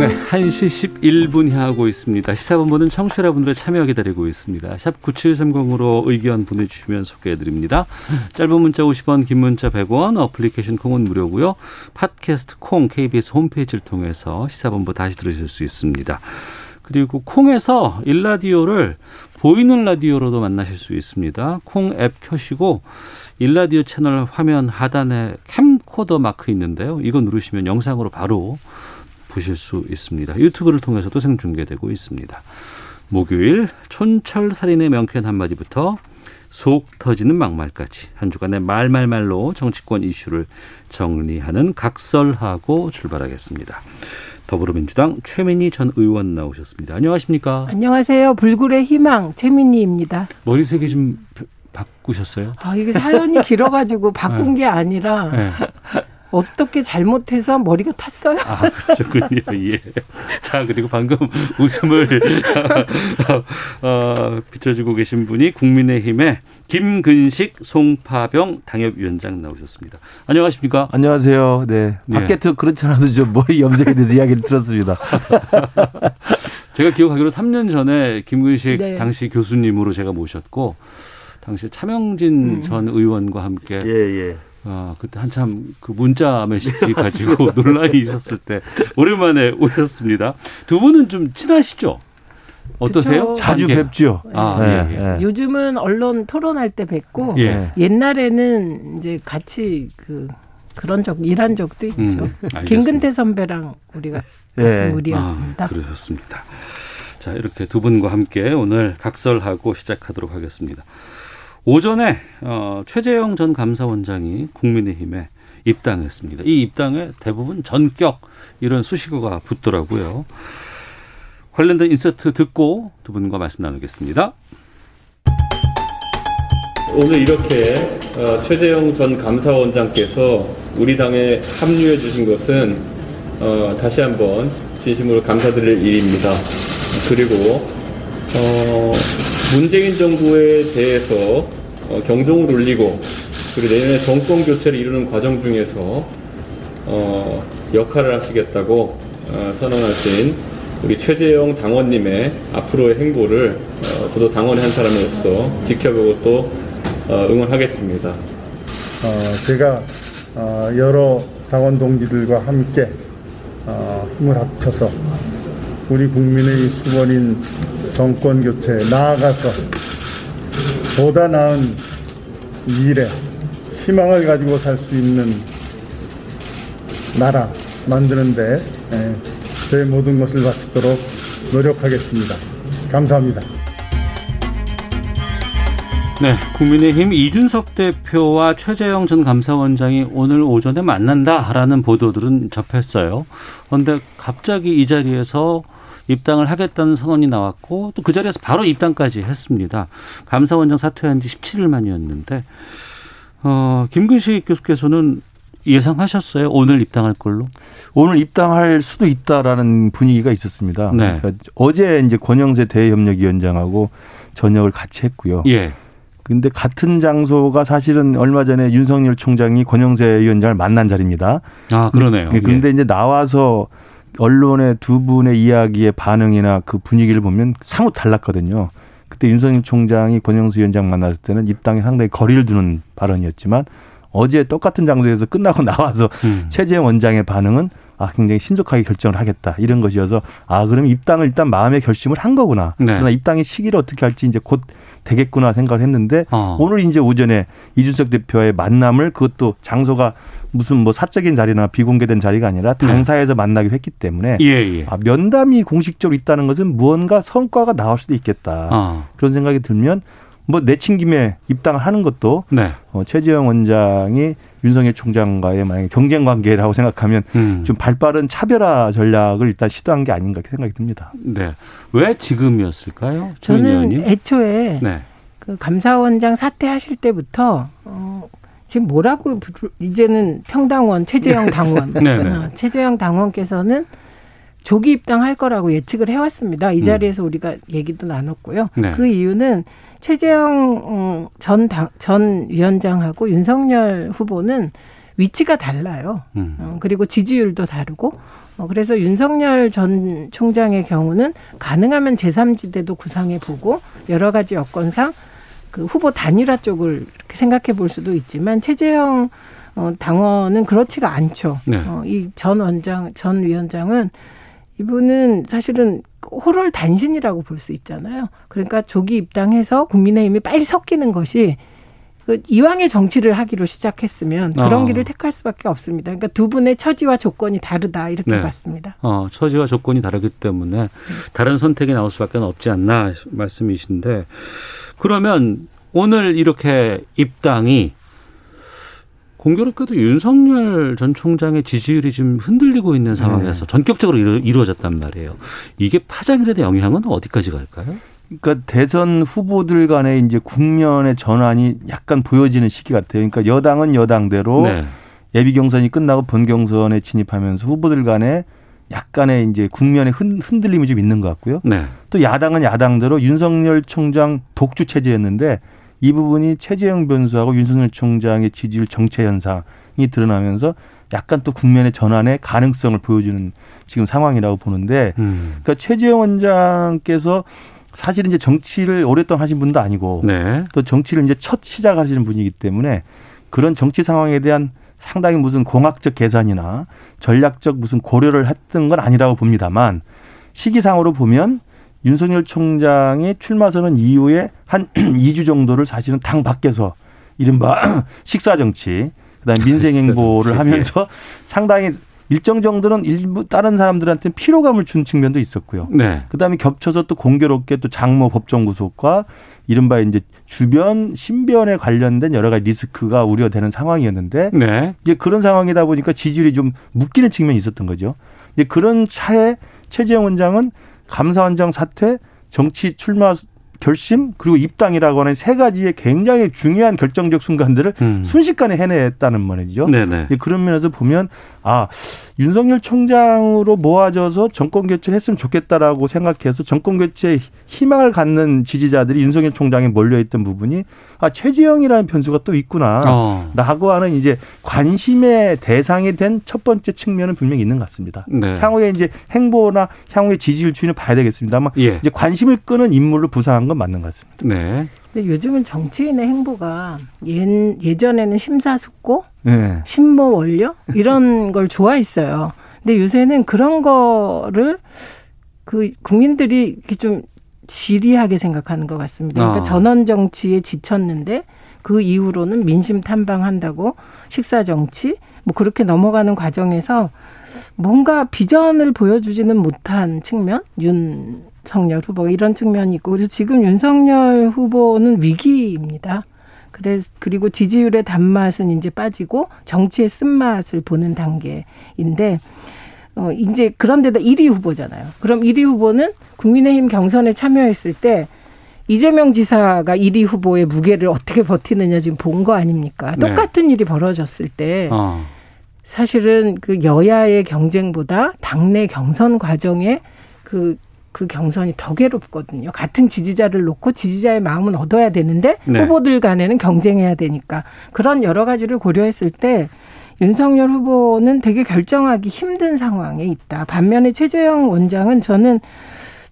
네, 0.00 0.16
1시 0.30 1.00
11분 1.02 1.50
향하고 1.50 1.86
있습니다. 1.86 2.34
시사본부는 2.34 2.88
청취자 2.88 3.24
여러분들의 3.24 3.54
참여 3.54 3.84
기다리고 3.84 4.26
있습니다. 4.26 4.78
샵 4.78 5.02
9730으로 5.02 6.04
의견 6.06 6.46
보내주시면 6.46 7.04
소개해드립니다. 7.04 7.84
짧은 8.32 8.58
문자 8.58 8.82
50원, 8.82 9.26
긴 9.26 9.36
문자 9.36 9.68
100원, 9.68 10.18
어플리케이션 10.18 10.78
콩은 10.78 11.04
무료고요. 11.04 11.56
팟캐스트 11.92 12.56
콩 12.58 12.88
KBS 12.88 13.32
홈페이지를 13.34 13.80
통해서 13.80 14.48
시사본부 14.48 14.94
다시 14.94 15.18
들으실 15.18 15.48
수 15.48 15.62
있습니다. 15.62 16.20
그리고 16.82 17.22
콩에서 17.24 18.00
일라디오를 18.04 18.96
보이는 19.42 19.84
라디오로도 19.84 20.38
만나실 20.38 20.78
수 20.78 20.94
있습니다. 20.94 21.62
콩 21.64 21.98
앱 21.98 22.14
켜시고 22.20 22.80
일라디오 23.40 23.82
채널 23.82 24.24
화면 24.24 24.68
하단에 24.68 25.34
캠코더 25.48 26.20
마크 26.20 26.52
있는데요. 26.52 27.00
이거 27.02 27.20
누르시면 27.20 27.66
영상으로 27.66 28.08
바로 28.08 28.56
보실 29.26 29.56
수 29.56 29.84
있습니다. 29.90 30.38
유튜브를 30.38 30.78
통해서도 30.78 31.18
생중계되고 31.18 31.90
있습니다. 31.90 32.40
목요일 33.08 33.68
촌철살인의 33.88 34.90
명쾌한 34.90 35.26
한마디부터 35.26 35.96
속 36.48 36.86
터지는 37.00 37.34
막말까지 37.34 38.10
한 38.14 38.30
주간의 38.30 38.60
말말말로 38.60 39.54
정치권 39.54 40.04
이슈를 40.04 40.46
정리하는 40.88 41.74
각설하고 41.74 42.92
출발하겠습니다. 42.92 43.82
더불어민주당 44.52 45.16
최민희 45.24 45.70
전 45.70 45.92
의원 45.96 46.34
나오셨습니다. 46.34 46.94
안녕하십니까? 46.96 47.68
안녕하세요. 47.70 48.34
불굴의 48.34 48.84
희망 48.84 49.32
최민희입니다. 49.34 50.28
머리색이 50.44 50.90
좀 50.90 51.26
바꾸셨어요? 51.72 52.52
아 52.58 52.76
이게 52.76 52.92
사연이 52.92 53.40
길어가지고 53.42 54.12
바꾼 54.12 54.54
게 54.54 54.66
아니라 54.66 55.30
네. 55.30 55.50
어떻게 56.32 56.82
잘못해서 56.82 57.58
머리가 57.58 57.92
탔어요. 57.92 58.38
아, 58.44 58.68
그렇군요. 58.94 59.40
예. 59.72 59.80
자, 60.42 60.66
그리고 60.66 60.86
방금 60.88 61.16
웃음을 61.58 62.20
어, 63.80 64.40
비춰주고 64.50 64.94
계신 64.94 65.24
분이 65.26 65.52
국민의힘의 65.52 66.38
김근식 66.72 67.56
송파병 67.60 68.62
당협위원장 68.64 69.42
나오셨습니다. 69.42 69.98
안녕하십니까? 70.26 70.88
안녕하세요. 70.90 71.66
네. 71.68 71.98
네. 72.06 72.18
밖에서 72.18 72.54
그렇지 72.54 72.86
않아도 72.86 73.12
좀 73.12 73.34
머리 73.34 73.60
염색에 73.60 73.92
대해서 73.92 74.14
이야기를 74.14 74.40
들었습니다. 74.40 74.96
제가 76.72 76.92
기억하기로 76.92 77.28
3년 77.28 77.70
전에 77.70 78.22
김근식 78.22 78.78
네. 78.78 78.94
당시 78.94 79.28
교수님으로 79.28 79.92
제가 79.92 80.12
모셨고 80.12 80.76
당시 81.40 81.68
차명진 81.68 82.32
음. 82.32 82.62
전 82.62 82.88
의원과 82.88 83.44
함께 83.44 83.78
예, 83.84 83.90
예. 84.30 84.36
아, 84.64 84.94
그때 84.98 85.20
한참 85.20 85.74
그 85.78 85.92
문자 85.92 86.46
메시지 86.48 86.94
가지고 86.94 87.52
논란이 87.54 87.98
있었을 87.98 88.38
때 88.38 88.62
오랜만에 88.96 89.50
오셨습니다. 89.58 90.32
두 90.66 90.80
분은 90.80 91.10
좀 91.10 91.34
친하시죠? 91.34 91.98
어떠세요? 92.78 93.28
그쵸. 93.28 93.34
자주 93.34 93.66
관계가? 93.66 93.82
뵙죠. 93.82 94.22
아, 94.32 94.58
예, 94.62 94.66
예, 94.66 94.96
예. 94.96 95.16
예. 95.18 95.22
요즘은 95.22 95.78
언론 95.78 96.26
토론할 96.26 96.70
때 96.70 96.84
뵙고 96.84 97.36
예. 97.38 97.72
옛날에는 97.76 98.98
이제 98.98 99.20
같이 99.24 99.88
그 99.96 100.28
그런 100.74 101.02
적 101.02 101.18
일한 101.24 101.54
적도 101.56 101.86
있죠. 101.86 102.00
음. 102.00 102.34
김근태 102.64 103.12
선배랑 103.12 103.74
우리가 103.94 104.20
예. 104.58 104.62
같은 104.62 104.92
무리였습니다. 104.92 105.64
아, 105.64 105.68
그러셨습니다. 105.68 106.44
자, 107.18 107.32
이렇게 107.32 107.66
두 107.66 107.80
분과 107.80 108.08
함께 108.10 108.50
오늘 108.52 108.96
각설하고 108.98 109.74
시작하도록 109.74 110.34
하겠습니다. 110.34 110.82
오전에 111.64 112.16
어, 112.40 112.82
최재형 112.86 113.36
전 113.36 113.52
감사원장이 113.52 114.48
국민의힘에 114.52 115.28
입당했습니다. 115.64 116.42
이 116.44 116.62
입당에 116.62 117.12
대부분 117.20 117.62
전격 117.62 118.20
이런 118.60 118.82
수식어가 118.82 119.40
붙더라고요. 119.44 120.24
관련된 121.52 121.90
인서트 121.90 122.32
듣고 122.32 122.92
두 123.04 123.12
분과 123.12 123.36
말씀 123.36 123.62
나누겠습니다. 123.62 124.32
오늘 126.94 127.20
이렇게 127.20 127.74
어, 128.16 128.42
최재형 128.42 128.92
전 128.94 129.16
감사원장께서 129.18 130.48
우리 130.76 130.96
당에 130.96 131.40
합류해 131.60 131.98
주신 131.98 132.26
것은 132.26 132.78
어, 133.40 133.76
다시 133.80 134.00
한번 134.00 134.50
진심으로 134.82 135.22
감사드릴 135.22 135.86
일입니다. 135.86 136.32
그리고 137.08 137.66
어, 138.34 138.92
문재인 139.54 139.96
정부에 139.96 140.72
대해서 140.72 141.14
어, 141.88 142.02
경종을 142.06 142.54
울리고 142.54 142.98
그리고 143.54 143.74
내년에 143.74 143.98
정권 143.98 144.42
교체를 144.44 144.78
이루는 144.78 145.10
과정 145.10 145.42
중에서 145.42 146.08
어, 146.86 147.44
역할을 147.74 148.14
하시겠다고 148.14 148.98
어, 149.28 149.54
선언하신 149.60 150.51
우리 150.84 150.98
최재형 150.98 151.54
당원님의 151.56 152.32
앞으로의 152.54 152.96
행보를 152.98 153.50
어, 153.52 154.08
저도 154.12 154.32
당원의 154.32 154.62
한 154.64 154.72
사람으로서 154.72 155.64
지켜보고 155.64 156.20
또 156.22 156.50
어, 157.08 157.26
응원하겠습니다. 157.30 158.10
어, 158.10 159.32
제가 159.46 159.82
어, 160.34 160.70
여러 160.76 161.20
당원 161.50 161.78
동지들과 161.78 162.40
함께 162.40 162.90
어, 163.66 164.08
힘을 164.18 164.36
합쳐서 164.36 164.90
우리 165.88 166.08
국민의 166.08 166.68
수건인 166.70 167.36
정권 167.92 168.42
교체 168.42 168.84
나아가서 168.90 169.50
보다 170.96 171.28
나은 171.28 171.74
미래 172.66 173.08
희망을 173.84 174.26
가지고 174.26 174.58
살 174.58 174.76
수 174.78 174.94
있는 174.96 175.32
나라 177.18 177.48
만드는데 177.86 178.60
예, 178.92 179.14
제 179.72 179.86
모든 179.86 180.20
것을 180.20 180.42
바치도록 180.42 180.98
노력하겠습니다. 181.54 182.34
감사합니다. 182.92 183.40
네, 186.20 186.36
국민의힘 186.58 187.14
이준석 187.14 187.74
대표와 187.74 188.54
최재형 188.54 189.06
전 189.06 189.24
감사원장이 189.24 190.08
오늘 190.12 190.42
오전에 190.42 190.82
만난다라는 190.82 191.80
보도들은 191.80 192.50
접했어요. 192.50 193.24
그런데 193.68 194.00
갑자기 194.18 194.78
이 194.78 194.86
자리에서 194.86 195.62
입당을 196.06 196.50
하겠다는 196.50 196.94
선언이 196.94 197.28
나왔고 197.28 197.92
또 197.94 198.02
그 198.02 198.12
자리에서 198.12 198.40
바로 198.42 198.66
입당까지 198.66 199.22
했습니다. 199.22 199.86
감사원장 200.26 200.76
사퇴한 200.76 201.22
지 201.22 201.28
17일 201.28 201.66
만이었는데 201.68 202.44
어, 203.42 203.86
김근식 203.90 204.44
교수께서는 204.44 205.22
예상하셨어요? 205.66 206.48
오늘 206.50 206.80
입당할 206.80 207.14
걸로? 207.14 207.48
오늘 207.94 208.18
입당할 208.18 208.82
수도 208.82 209.06
있다라는 209.06 209.90
분위기가 209.92 210.32
있었습니다. 210.32 210.92
네. 210.92 211.18
그러니까 211.20 211.32
어제 211.54 212.02
이제 212.04 212.16
권영세 212.16 212.66
대협력위원장하고 212.66 213.90
저녁을 214.34 214.70
같이 214.70 215.04
했고요. 215.04 215.42
예. 215.46 215.72
근데 216.22 216.48
같은 216.48 217.00
장소가 217.00 217.64
사실은 217.64 218.16
얼마 218.16 218.44
전에 218.44 218.72
윤석열 218.72 219.16
총장이 219.16 219.64
권영세 219.64 220.20
위원장을 220.20 220.54
만난 220.54 220.88
자리입니다. 220.88 221.40
아, 221.72 221.90
그러네요. 221.90 222.30
예, 222.32 222.40
근데 222.40 222.70
이제 222.70 222.84
나와서 222.84 223.66
언론의 224.18 224.76
두 224.80 225.02
분의 225.02 225.42
이야기의 225.42 225.92
반응이나 225.92 226.60
그 226.64 226.78
분위기를 226.78 227.20
보면 227.20 227.54
사뭇 227.62 227.92
달랐거든요. 227.92 228.68
그때 229.08 229.28
윤석열 229.28 229.62
총장이 229.62 230.20
권영수 230.20 230.60
위원장 230.60 230.88
만났을 230.88 231.16
때는 231.16 231.48
입당에 231.48 231.82
상당히 231.82 232.08
거리를 232.08 232.46
두는 232.46 232.82
발언이었지만 232.94 233.64
어제 234.12 234.44
똑같은 234.44 234.86
장소에서 234.86 235.26
끝나고 235.26 235.62
나와서 235.64 236.08
음. 236.24 236.46
최재형 236.48 236.84
원장의 236.84 237.24
반응은 237.24 237.70
아 237.98 238.10
굉장히 238.12 238.40
신속하게 238.40 238.82
결정을 238.82 239.18
하겠다 239.18 239.54
이런 239.58 239.80
것이어서 239.80 240.22
아 240.46 240.66
그럼 240.66 240.86
입당을 240.86 241.26
일단 241.26 241.48
마음의 241.50 241.82
결심을 241.82 242.18
한 242.18 242.34
거구나. 242.34 242.74
네. 242.78 242.86
그러나 242.86 243.10
입당의 243.10 243.44
시기를 243.44 243.78
어떻게 243.78 244.04
할지 244.04 244.26
이제 244.26 244.40
곧 244.42 244.60
되겠구나 245.04 245.52
생각을 245.52 245.82
했는데 245.82 246.24
어. 246.30 246.56
오늘 246.58 246.80
이제 246.80 246.98
오전에 247.00 247.46
이준석 247.76 248.10
대표의 248.10 248.54
만남을 248.54 249.10
그것도 249.10 249.54
장소가 249.60 250.14
무슨 250.50 250.78
뭐 250.78 250.92
사적인 250.92 251.34
자리나 251.34 251.68
비공개된 251.68 252.20
자리가 252.20 252.46
아니라 252.46 252.74
당사에서 252.74 253.34
만나기로 253.34 253.72
했기 253.74 253.90
때문에 253.90 254.38
예, 254.40 254.46
예. 254.46 254.86
아, 254.88 254.98
면담이 255.00 255.62
공식적으로 255.62 256.14
있다는 256.14 256.46
것은 256.46 256.76
무언가 256.76 257.22
성과가 257.22 257.72
나올 257.72 257.98
수도 257.98 258.14
있겠다. 258.14 258.68
아. 258.70 259.04
그런 259.16 259.32
생각이 259.32 259.60
들면 259.60 260.02
뭐 260.46 260.60
내친 260.60 260.96
김에 260.96 261.36
입당을 261.48 261.80
하는 261.80 262.02
것도 262.02 262.44
네. 262.50 262.70
어, 262.92 263.04
최재형 263.04 263.46
원장이 263.46 264.34
윤석열 264.64 264.92
총장과의 264.92 265.64
만약에 265.64 265.88
경쟁 265.88 266.24
관계라고 266.24 266.72
생각하면 266.72 267.22
음. 267.34 267.62
좀 267.64 267.74
발빠른 267.76 268.28
차별화 268.28 268.92
전략을 268.92 269.48
일단 269.48 269.68
시도한 269.68 270.04
게 270.04 270.12
아닌가 270.12 270.38
이렇게 270.40 270.50
생각이 270.50 270.72
듭니다. 270.74 271.12
네. 271.14 271.52
왜 271.92 272.16
지금이었을까요? 272.16 273.32
저는 273.40 273.66
의원님? 273.66 274.04
애초에 274.04 274.78
네. 274.82 275.00
그 275.38 275.56
감사원장 275.58 276.36
사퇴하실 276.36 276.96
때부터 276.96 277.68
어, 277.84 278.28
지금 278.68 278.86
뭐라고 278.86 279.40
부르- 279.40 279.70
이제는 279.80 280.42
평당원 280.46 281.06
최재형 281.06 281.50
당원 281.50 281.92
네, 282.00 282.18
네. 282.18 282.28
어, 282.30 282.50
최재형 282.54 282.98
당원께서는 282.98 283.84
조기 284.62 284.92
입당할 284.92 285.34
거라고 285.34 285.72
예측을 285.72 286.08
해왔습니다. 286.08 286.70
이 286.70 286.78
음. 286.80 286.84
자리에서 286.84 287.24
우리가 287.24 287.56
얘기도 287.72 288.06
나눴고요. 288.06 288.68
네. 288.76 288.92
그 288.92 289.06
이유는 289.08 289.64
최재형 290.02 290.82
음, 291.22 291.28
전, 291.38 291.68
당, 291.68 291.88
전 291.98 292.46
위원장하고 292.50 293.30
윤석열 293.30 294.10
후보는 294.12 294.72
위치가 295.16 295.56
달라요. 295.56 296.22
음. 296.36 296.56
어, 296.58 296.76
그리고 296.80 297.06
지지율도 297.06 297.64
다르고 297.66 298.12
어, 298.58 298.66
그래서 298.66 298.98
윤석열 298.98 299.70
전 299.70 300.28
총장의 300.32 300.84
경우는 300.86 301.32
가능하면 301.58 302.16
제3지대도 302.16 302.98
구상해 302.98 303.38
보고 303.38 303.80
여러 304.08 304.30
가지 304.32 304.56
여건상 304.56 305.12
그 305.70 305.84
후보 305.86 306.10
단일화 306.10 306.58
쪽을 306.58 307.06
생각해 307.32 307.76
볼 307.78 307.88
수도 307.88 308.12
있지만 308.14 308.60
최재형 308.60 309.30
어, 309.76 309.92
당원은 309.98 310.64
그렇지가 310.66 311.08
않죠. 311.10 311.58
네. 311.66 311.76
어, 311.86 312.02
이 312.04 312.28
전 312.34 312.60
원장 312.60 313.14
전 313.14 313.42
위원장은 313.42 314.10
이분은 314.80 315.44
사실은 315.48 316.02
호롤 316.30 316.70
단신이라고 316.70 317.42
볼 317.42 317.58
수 317.58 317.72
있잖아요. 317.72 318.28
그러니까 318.48 318.82
조기 318.82 319.16
입당해서 319.16 319.84
국민의힘이 319.86 320.40
빨리 320.40 320.64
섞이는 320.64 321.12
것이 321.12 321.56
그 322.26 322.40
이왕의 322.48 322.88
정치를 322.88 323.32
하기로 323.32 323.66
시작했으면 323.66 324.52
그런 324.52 324.82
어. 324.82 324.86
길을 324.86 325.04
택할 325.04 325.32
수밖에 325.32 325.68
없습니다. 325.68 326.10
그러니까 326.12 326.28
두 326.28 326.48
분의 326.48 326.76
처지와 326.76 327.16
조건이 327.16 327.58
다르다 327.60 328.10
이렇게 328.10 328.30
네. 328.30 328.40
봤습니다. 328.40 328.96
어, 329.02 329.26
처지와 329.32 329.66
조건이 329.66 330.00
다르기 330.00 330.28
때문에 330.28 330.88
다른 331.32 331.58
선택이 331.58 331.92
나올 331.92 332.10
수밖에 332.12 332.38
없지 332.38 332.70
않나 332.70 333.12
말씀이신데 333.30 334.26
그러면 334.98 335.68
오늘 335.92 336.38
이렇게 336.38 337.00
입당이 337.16 337.92
공교롭게도 339.42 339.96
윤석열 339.96 340.94
전 340.96 341.14
총장의 341.14 341.64
지지율이 341.64 342.12
좀 342.12 342.38
흔들리고 342.40 342.94
있는 342.94 343.16
상황에서 343.16 343.66
전격적으로 343.66 344.16
이루, 344.16 344.40
이루 344.40 344.60
어졌단 344.60 345.00
말이에요. 345.00 345.34
이게 345.78 345.98
파장이라도 345.98 346.62
영향은 346.62 347.04
어디까지 347.04 347.50
갈까요? 347.50 347.96
그러니까 348.28 348.64
대선 348.66 349.22
후보들 349.22 349.88
간의 349.88 350.22
이제 350.24 350.38
국면의 350.38 351.16
전환이 351.16 351.74
약간 351.88 352.22
보여지는 352.22 352.68
시기 352.68 352.92
같아요. 352.92 353.28
그러니까 353.28 353.44
여당은 353.44 353.96
여당대로 353.96 354.62
네. 354.62 354.84
예비 355.34 355.52
경선이 355.54 355.88
끝나고 355.88 356.22
본 356.22 356.46
경선에 356.46 357.00
진입하면서 357.00 357.66
후보들 357.66 358.04
간에 358.04 358.44
약간의 358.92 359.48
이제 359.50 359.68
국면의 359.72 360.12
흔, 360.12 360.38
흔들림이 360.40 360.86
좀 360.86 361.00
있는 361.00 361.20
것 361.20 361.28
같고요. 361.30 361.60
네. 361.64 361.86
또 362.10 362.22
야당은 362.22 362.62
야당대로 362.62 363.20
윤석열 363.20 363.82
총장 363.82 364.42
독주 364.54 364.84
체제였는데 364.86 365.58
이 366.02 366.12
부분이 366.12 366.56
최재형 366.56 367.06
변수하고 367.06 367.54
윤석열 367.54 367.88
총장의 367.88 368.50
지지율 368.50 368.88
정체 368.88 369.24
현상이 369.24 370.08
드러나면서 370.10 370.74
약간 371.12 371.42
또 371.44 371.52
국면의 371.52 371.92
전환의 371.92 372.38
가능성을 372.42 372.98
보여주는 372.98 373.52
지금 373.86 374.04
상황이라고 374.04 374.56
보는데 374.56 375.14
음. 375.18 375.58
그러니까 375.62 375.74
최재형 375.74 376.18
원장께서 376.18 377.44
사실 377.94 378.26
이제 378.26 378.36
정치를 378.36 379.04
오랫동안 379.04 379.42
하신 379.42 379.60
분도 379.60 379.78
아니고 379.78 380.22
네. 380.24 380.64
또 380.72 380.82
정치를 380.82 381.22
이제 381.24 381.36
첫 381.38 381.60
시작하시는 381.62 382.24
분이기 382.24 382.50
때문에 382.50 383.04
그런 383.50 383.76
정치 383.76 384.02
상황에 384.02 384.40
대한 384.40 384.72
상당히 384.98 385.36
무슨 385.36 385.62
공학적 385.62 386.16
계산이나 386.16 386.86
전략적 387.20 387.78
무슨 387.78 388.00
고려를 388.00 388.48
했던 388.48 388.88
건 388.88 388.98
아니라고 388.98 389.36
봅니다만 389.36 390.00
시기상으로 390.52 391.12
보면 391.12 391.60
윤석열 392.04 392.44
총장이 392.44 393.36
출마 393.38 393.70
선언 393.70 393.96
이후에 393.96 394.50
한 394.66 394.86
2주 394.94 395.46
정도를 395.46 395.86
사실은 395.86 396.18
당 396.20 396.42
밖에서 396.42 396.94
이른바 397.38 398.04
식사 398.24 398.56
정치, 398.56 399.10
그다음에 399.40 399.64
민생 399.64 399.96
행보를 399.96 400.58
하면서 400.58 401.08
상당히 401.44 401.90
일정 402.28 402.62
정도는 402.62 403.04
일부 403.04 403.46
다른 403.46 403.76
사람들한테 403.76 404.30
피로감을 404.30 404.86
준 404.86 405.04
측면도 405.04 405.38
있었고요. 405.38 405.88
네. 405.90 406.22
그다음에 406.30 406.56
겹쳐서 406.56 407.02
또 407.02 407.14
공교롭게 407.14 407.76
또 407.76 407.88
장모 407.88 408.30
법정 408.30 408.64
구속과 408.64 409.26
이른바 409.66 410.00
이제 410.00 410.20
주변 410.46 411.14
신변에 411.14 411.76
관련된 411.76 412.32
여러 412.32 412.48
가지 412.48 412.64
리스크가 412.64 413.24
우려되는 413.24 413.70
상황이었는데 413.70 414.50
네. 414.54 414.94
이제 415.02 415.14
그런 415.14 415.42
상황이다 415.42 415.84
보니까 415.84 416.14
지지율이 416.14 416.54
좀 416.54 416.72
묶이는 416.92 417.30
측면이 417.30 417.56
있었던 417.58 417.86
거죠. 417.86 418.14
이제 418.54 418.64
그런 418.64 419.06
차에 419.06 419.56
최재형 419.90 420.24
원장은 420.24 420.70
감사원장 421.12 421.72
사퇴, 421.72 422.16
정치 422.48 422.94
출마 422.94 423.34
결심 423.80 424.32
그리고 424.38 424.56
입당이라고 424.56 425.20
하는 425.20 425.34
세 425.34 425.56
가지의 425.56 425.94
굉장히 425.94 426.52
중요한 426.52 426.96
결정적 426.96 427.42
순간들을 427.42 427.94
음. 428.00 428.22
순식간에 428.24 428.76
해냈다는 428.76 429.40
말이죠. 429.40 429.88
네네. 429.88 430.28
그런 430.38 430.64
면에서 430.64 430.88
보면 430.88 431.28
아 431.62 431.88
윤석열 432.38 432.80
총장으로 432.80 433.76
모아져서 433.76 434.48
정권 434.52 434.86
교체를 434.86 435.14
했으면 435.16 435.36
좋겠다라고 435.36 436.08
생각해서 436.08 436.62
정권 436.62 436.98
교체에 436.98 437.38
희망을 437.66 438.12
갖는 438.12 438.64
지지자들이 438.64 439.22
윤석열 439.22 439.52
총장에 439.52 439.88
몰려있던 439.88 440.42
부분이 440.44 440.84
아 441.18 441.30
최재형이라는 441.30 442.06
변수가 442.06 442.40
또 442.44 442.54
있구나. 442.54 443.02
어. 443.06 443.50
라고 443.54 443.92
하는 443.92 444.14
이제 444.14 444.38
관심의 444.62 445.58
대상이 445.60 446.16
된 446.16 446.40
첫 446.44 446.64
번째 446.64 446.92
측면은 446.92 447.34
분명히 447.34 447.62
있는 447.62 447.78
것 447.78 447.84
같습니다. 447.86 448.26
네. 448.28 448.54
향후에 448.58 448.90
이제 448.90 449.08
행보나 449.30 449.88
향후의 450.12 450.38
지지율 450.38 450.72
추이는 450.72 450.94
봐야 450.94 451.14
되겠습니다만 451.14 451.72
예. 451.78 451.96
이제 451.96 452.10
관심을 452.10 452.58
끄는 452.64 452.92
인물로 452.92 453.28
부상한 453.28 453.68
건 453.68 453.78
맞는 453.78 454.00
것 454.00 454.06
같습니다. 454.06 454.38
네. 454.44 454.88
근데 455.12 455.28
요즘은 455.28 455.64
정치인의 455.64 456.26
행보가 456.26 456.98
예, 457.26 457.76
예전에는 457.82 458.38
심사숙고, 458.38 459.24
네. 459.42 459.82
신모 459.84 460.32
원료 460.32 460.74
이런 460.94 461.52
걸 461.52 461.68
좋아했어요. 461.68 462.52
근데 462.82 462.98
요새는 462.98 463.44
그런 463.44 463.82
거를 463.82 464.78
그 465.64 465.92
국민들이 466.02 466.68
이렇게 466.68 466.94
좀 466.94 467.22
지리하게 467.66 468.38
생각하는 468.38 468.86
것 468.86 468.98
같습니다. 468.98 469.44
그러니까 469.44 469.60
아. 469.60 469.62
전원 469.62 470.06
정치에 470.06 470.60
지쳤는데 470.60 471.44
그 471.82 472.00
이후로는 472.00 472.64
민심 472.64 473.00
탐방한다고 473.00 473.96
식사 474.28 474.62
정치 474.62 475.16
뭐 475.44 475.54
그렇게 475.54 475.84
넘어가는 475.84 476.34
과정에서 476.34 477.10
뭔가 477.76 478.24
비전을 478.24 478.92
보여주지는 478.92 479.56
못한 479.56 480.22
측면 480.22 480.62
윤 480.80 481.44
석열 481.64 482.00
후보가 482.04 482.30
이런 482.30 482.54
측면이 482.54 482.96
있고 482.96 483.12
그래서 483.12 483.28
지금 483.28 483.62
윤석열 483.64 484.48
후보는 484.48 485.22
위기입니다. 485.22 486.24
그래 486.70 487.00
그리고 487.18 487.50
지지율의 487.50 488.02
단맛은 488.04 488.70
이제 488.76 488.88
빠지고 488.90 489.48
정치의 489.66 490.08
쓴맛을 490.08 490.80
보는 490.80 491.14
단계인데 491.14 492.38
어 493.14 493.30
이제 493.32 493.72
그런데다 493.76 494.20
1위 494.20 494.48
후보잖아요. 494.48 495.06
그럼 495.20 495.40
1위 495.40 495.64
후보는 495.64 496.12
국민의힘 496.36 496.88
경선에 496.88 497.32
참여했을 497.34 497.92
때 497.92 498.26
이재명 498.88 499.32
지사가 499.32 499.96
1위 499.96 500.26
후보의 500.26 500.64
무게를 500.66 501.08
어떻게 501.08 501.42
버티느냐 501.42 502.00
지금 502.00 502.16
본 502.16 502.42
거 502.42 502.54
아닙니까? 502.54 503.14
네. 503.18 503.28
똑같은 503.28 503.70
일이 503.70 503.84
벌어졌을 503.84 504.48
때 504.48 504.88
어. 504.90 505.24
사실은 505.84 506.54
그 506.60 506.82
여야의 506.82 507.44
경쟁보다 507.44 508.32
당내 508.40 508.86
경선 508.86 509.38
과정에 509.38 510.00
그, 510.42 510.76
그 511.12 511.26
경선이 511.26 511.74
더 511.76 511.94
괴롭거든요. 511.94 512.72
같은 512.72 513.08
지지자를 513.08 513.64
놓고 513.64 513.92
지지자의 513.92 514.40
마음은 514.40 514.74
얻어야 514.74 515.10
되는데 515.10 515.58
네. 515.66 515.82
후보들 515.82 516.20
간에는 516.20 516.58
경쟁해야 516.58 517.14
되니까 517.14 517.64
그런 517.92 518.22
여러 518.22 518.44
가지를 518.44 518.78
고려했을 518.78 519.30
때 519.30 519.68
윤석열 520.20 520.70
후보는 520.70 521.40
되게 521.40 521.62
결정하기 521.64 522.28
힘든 522.28 522.76
상황에 522.76 523.24
있다. 523.24 523.64
반면에 523.64 524.12
최재형 524.12 524.70
원장은 524.70 525.20
저는 525.20 525.60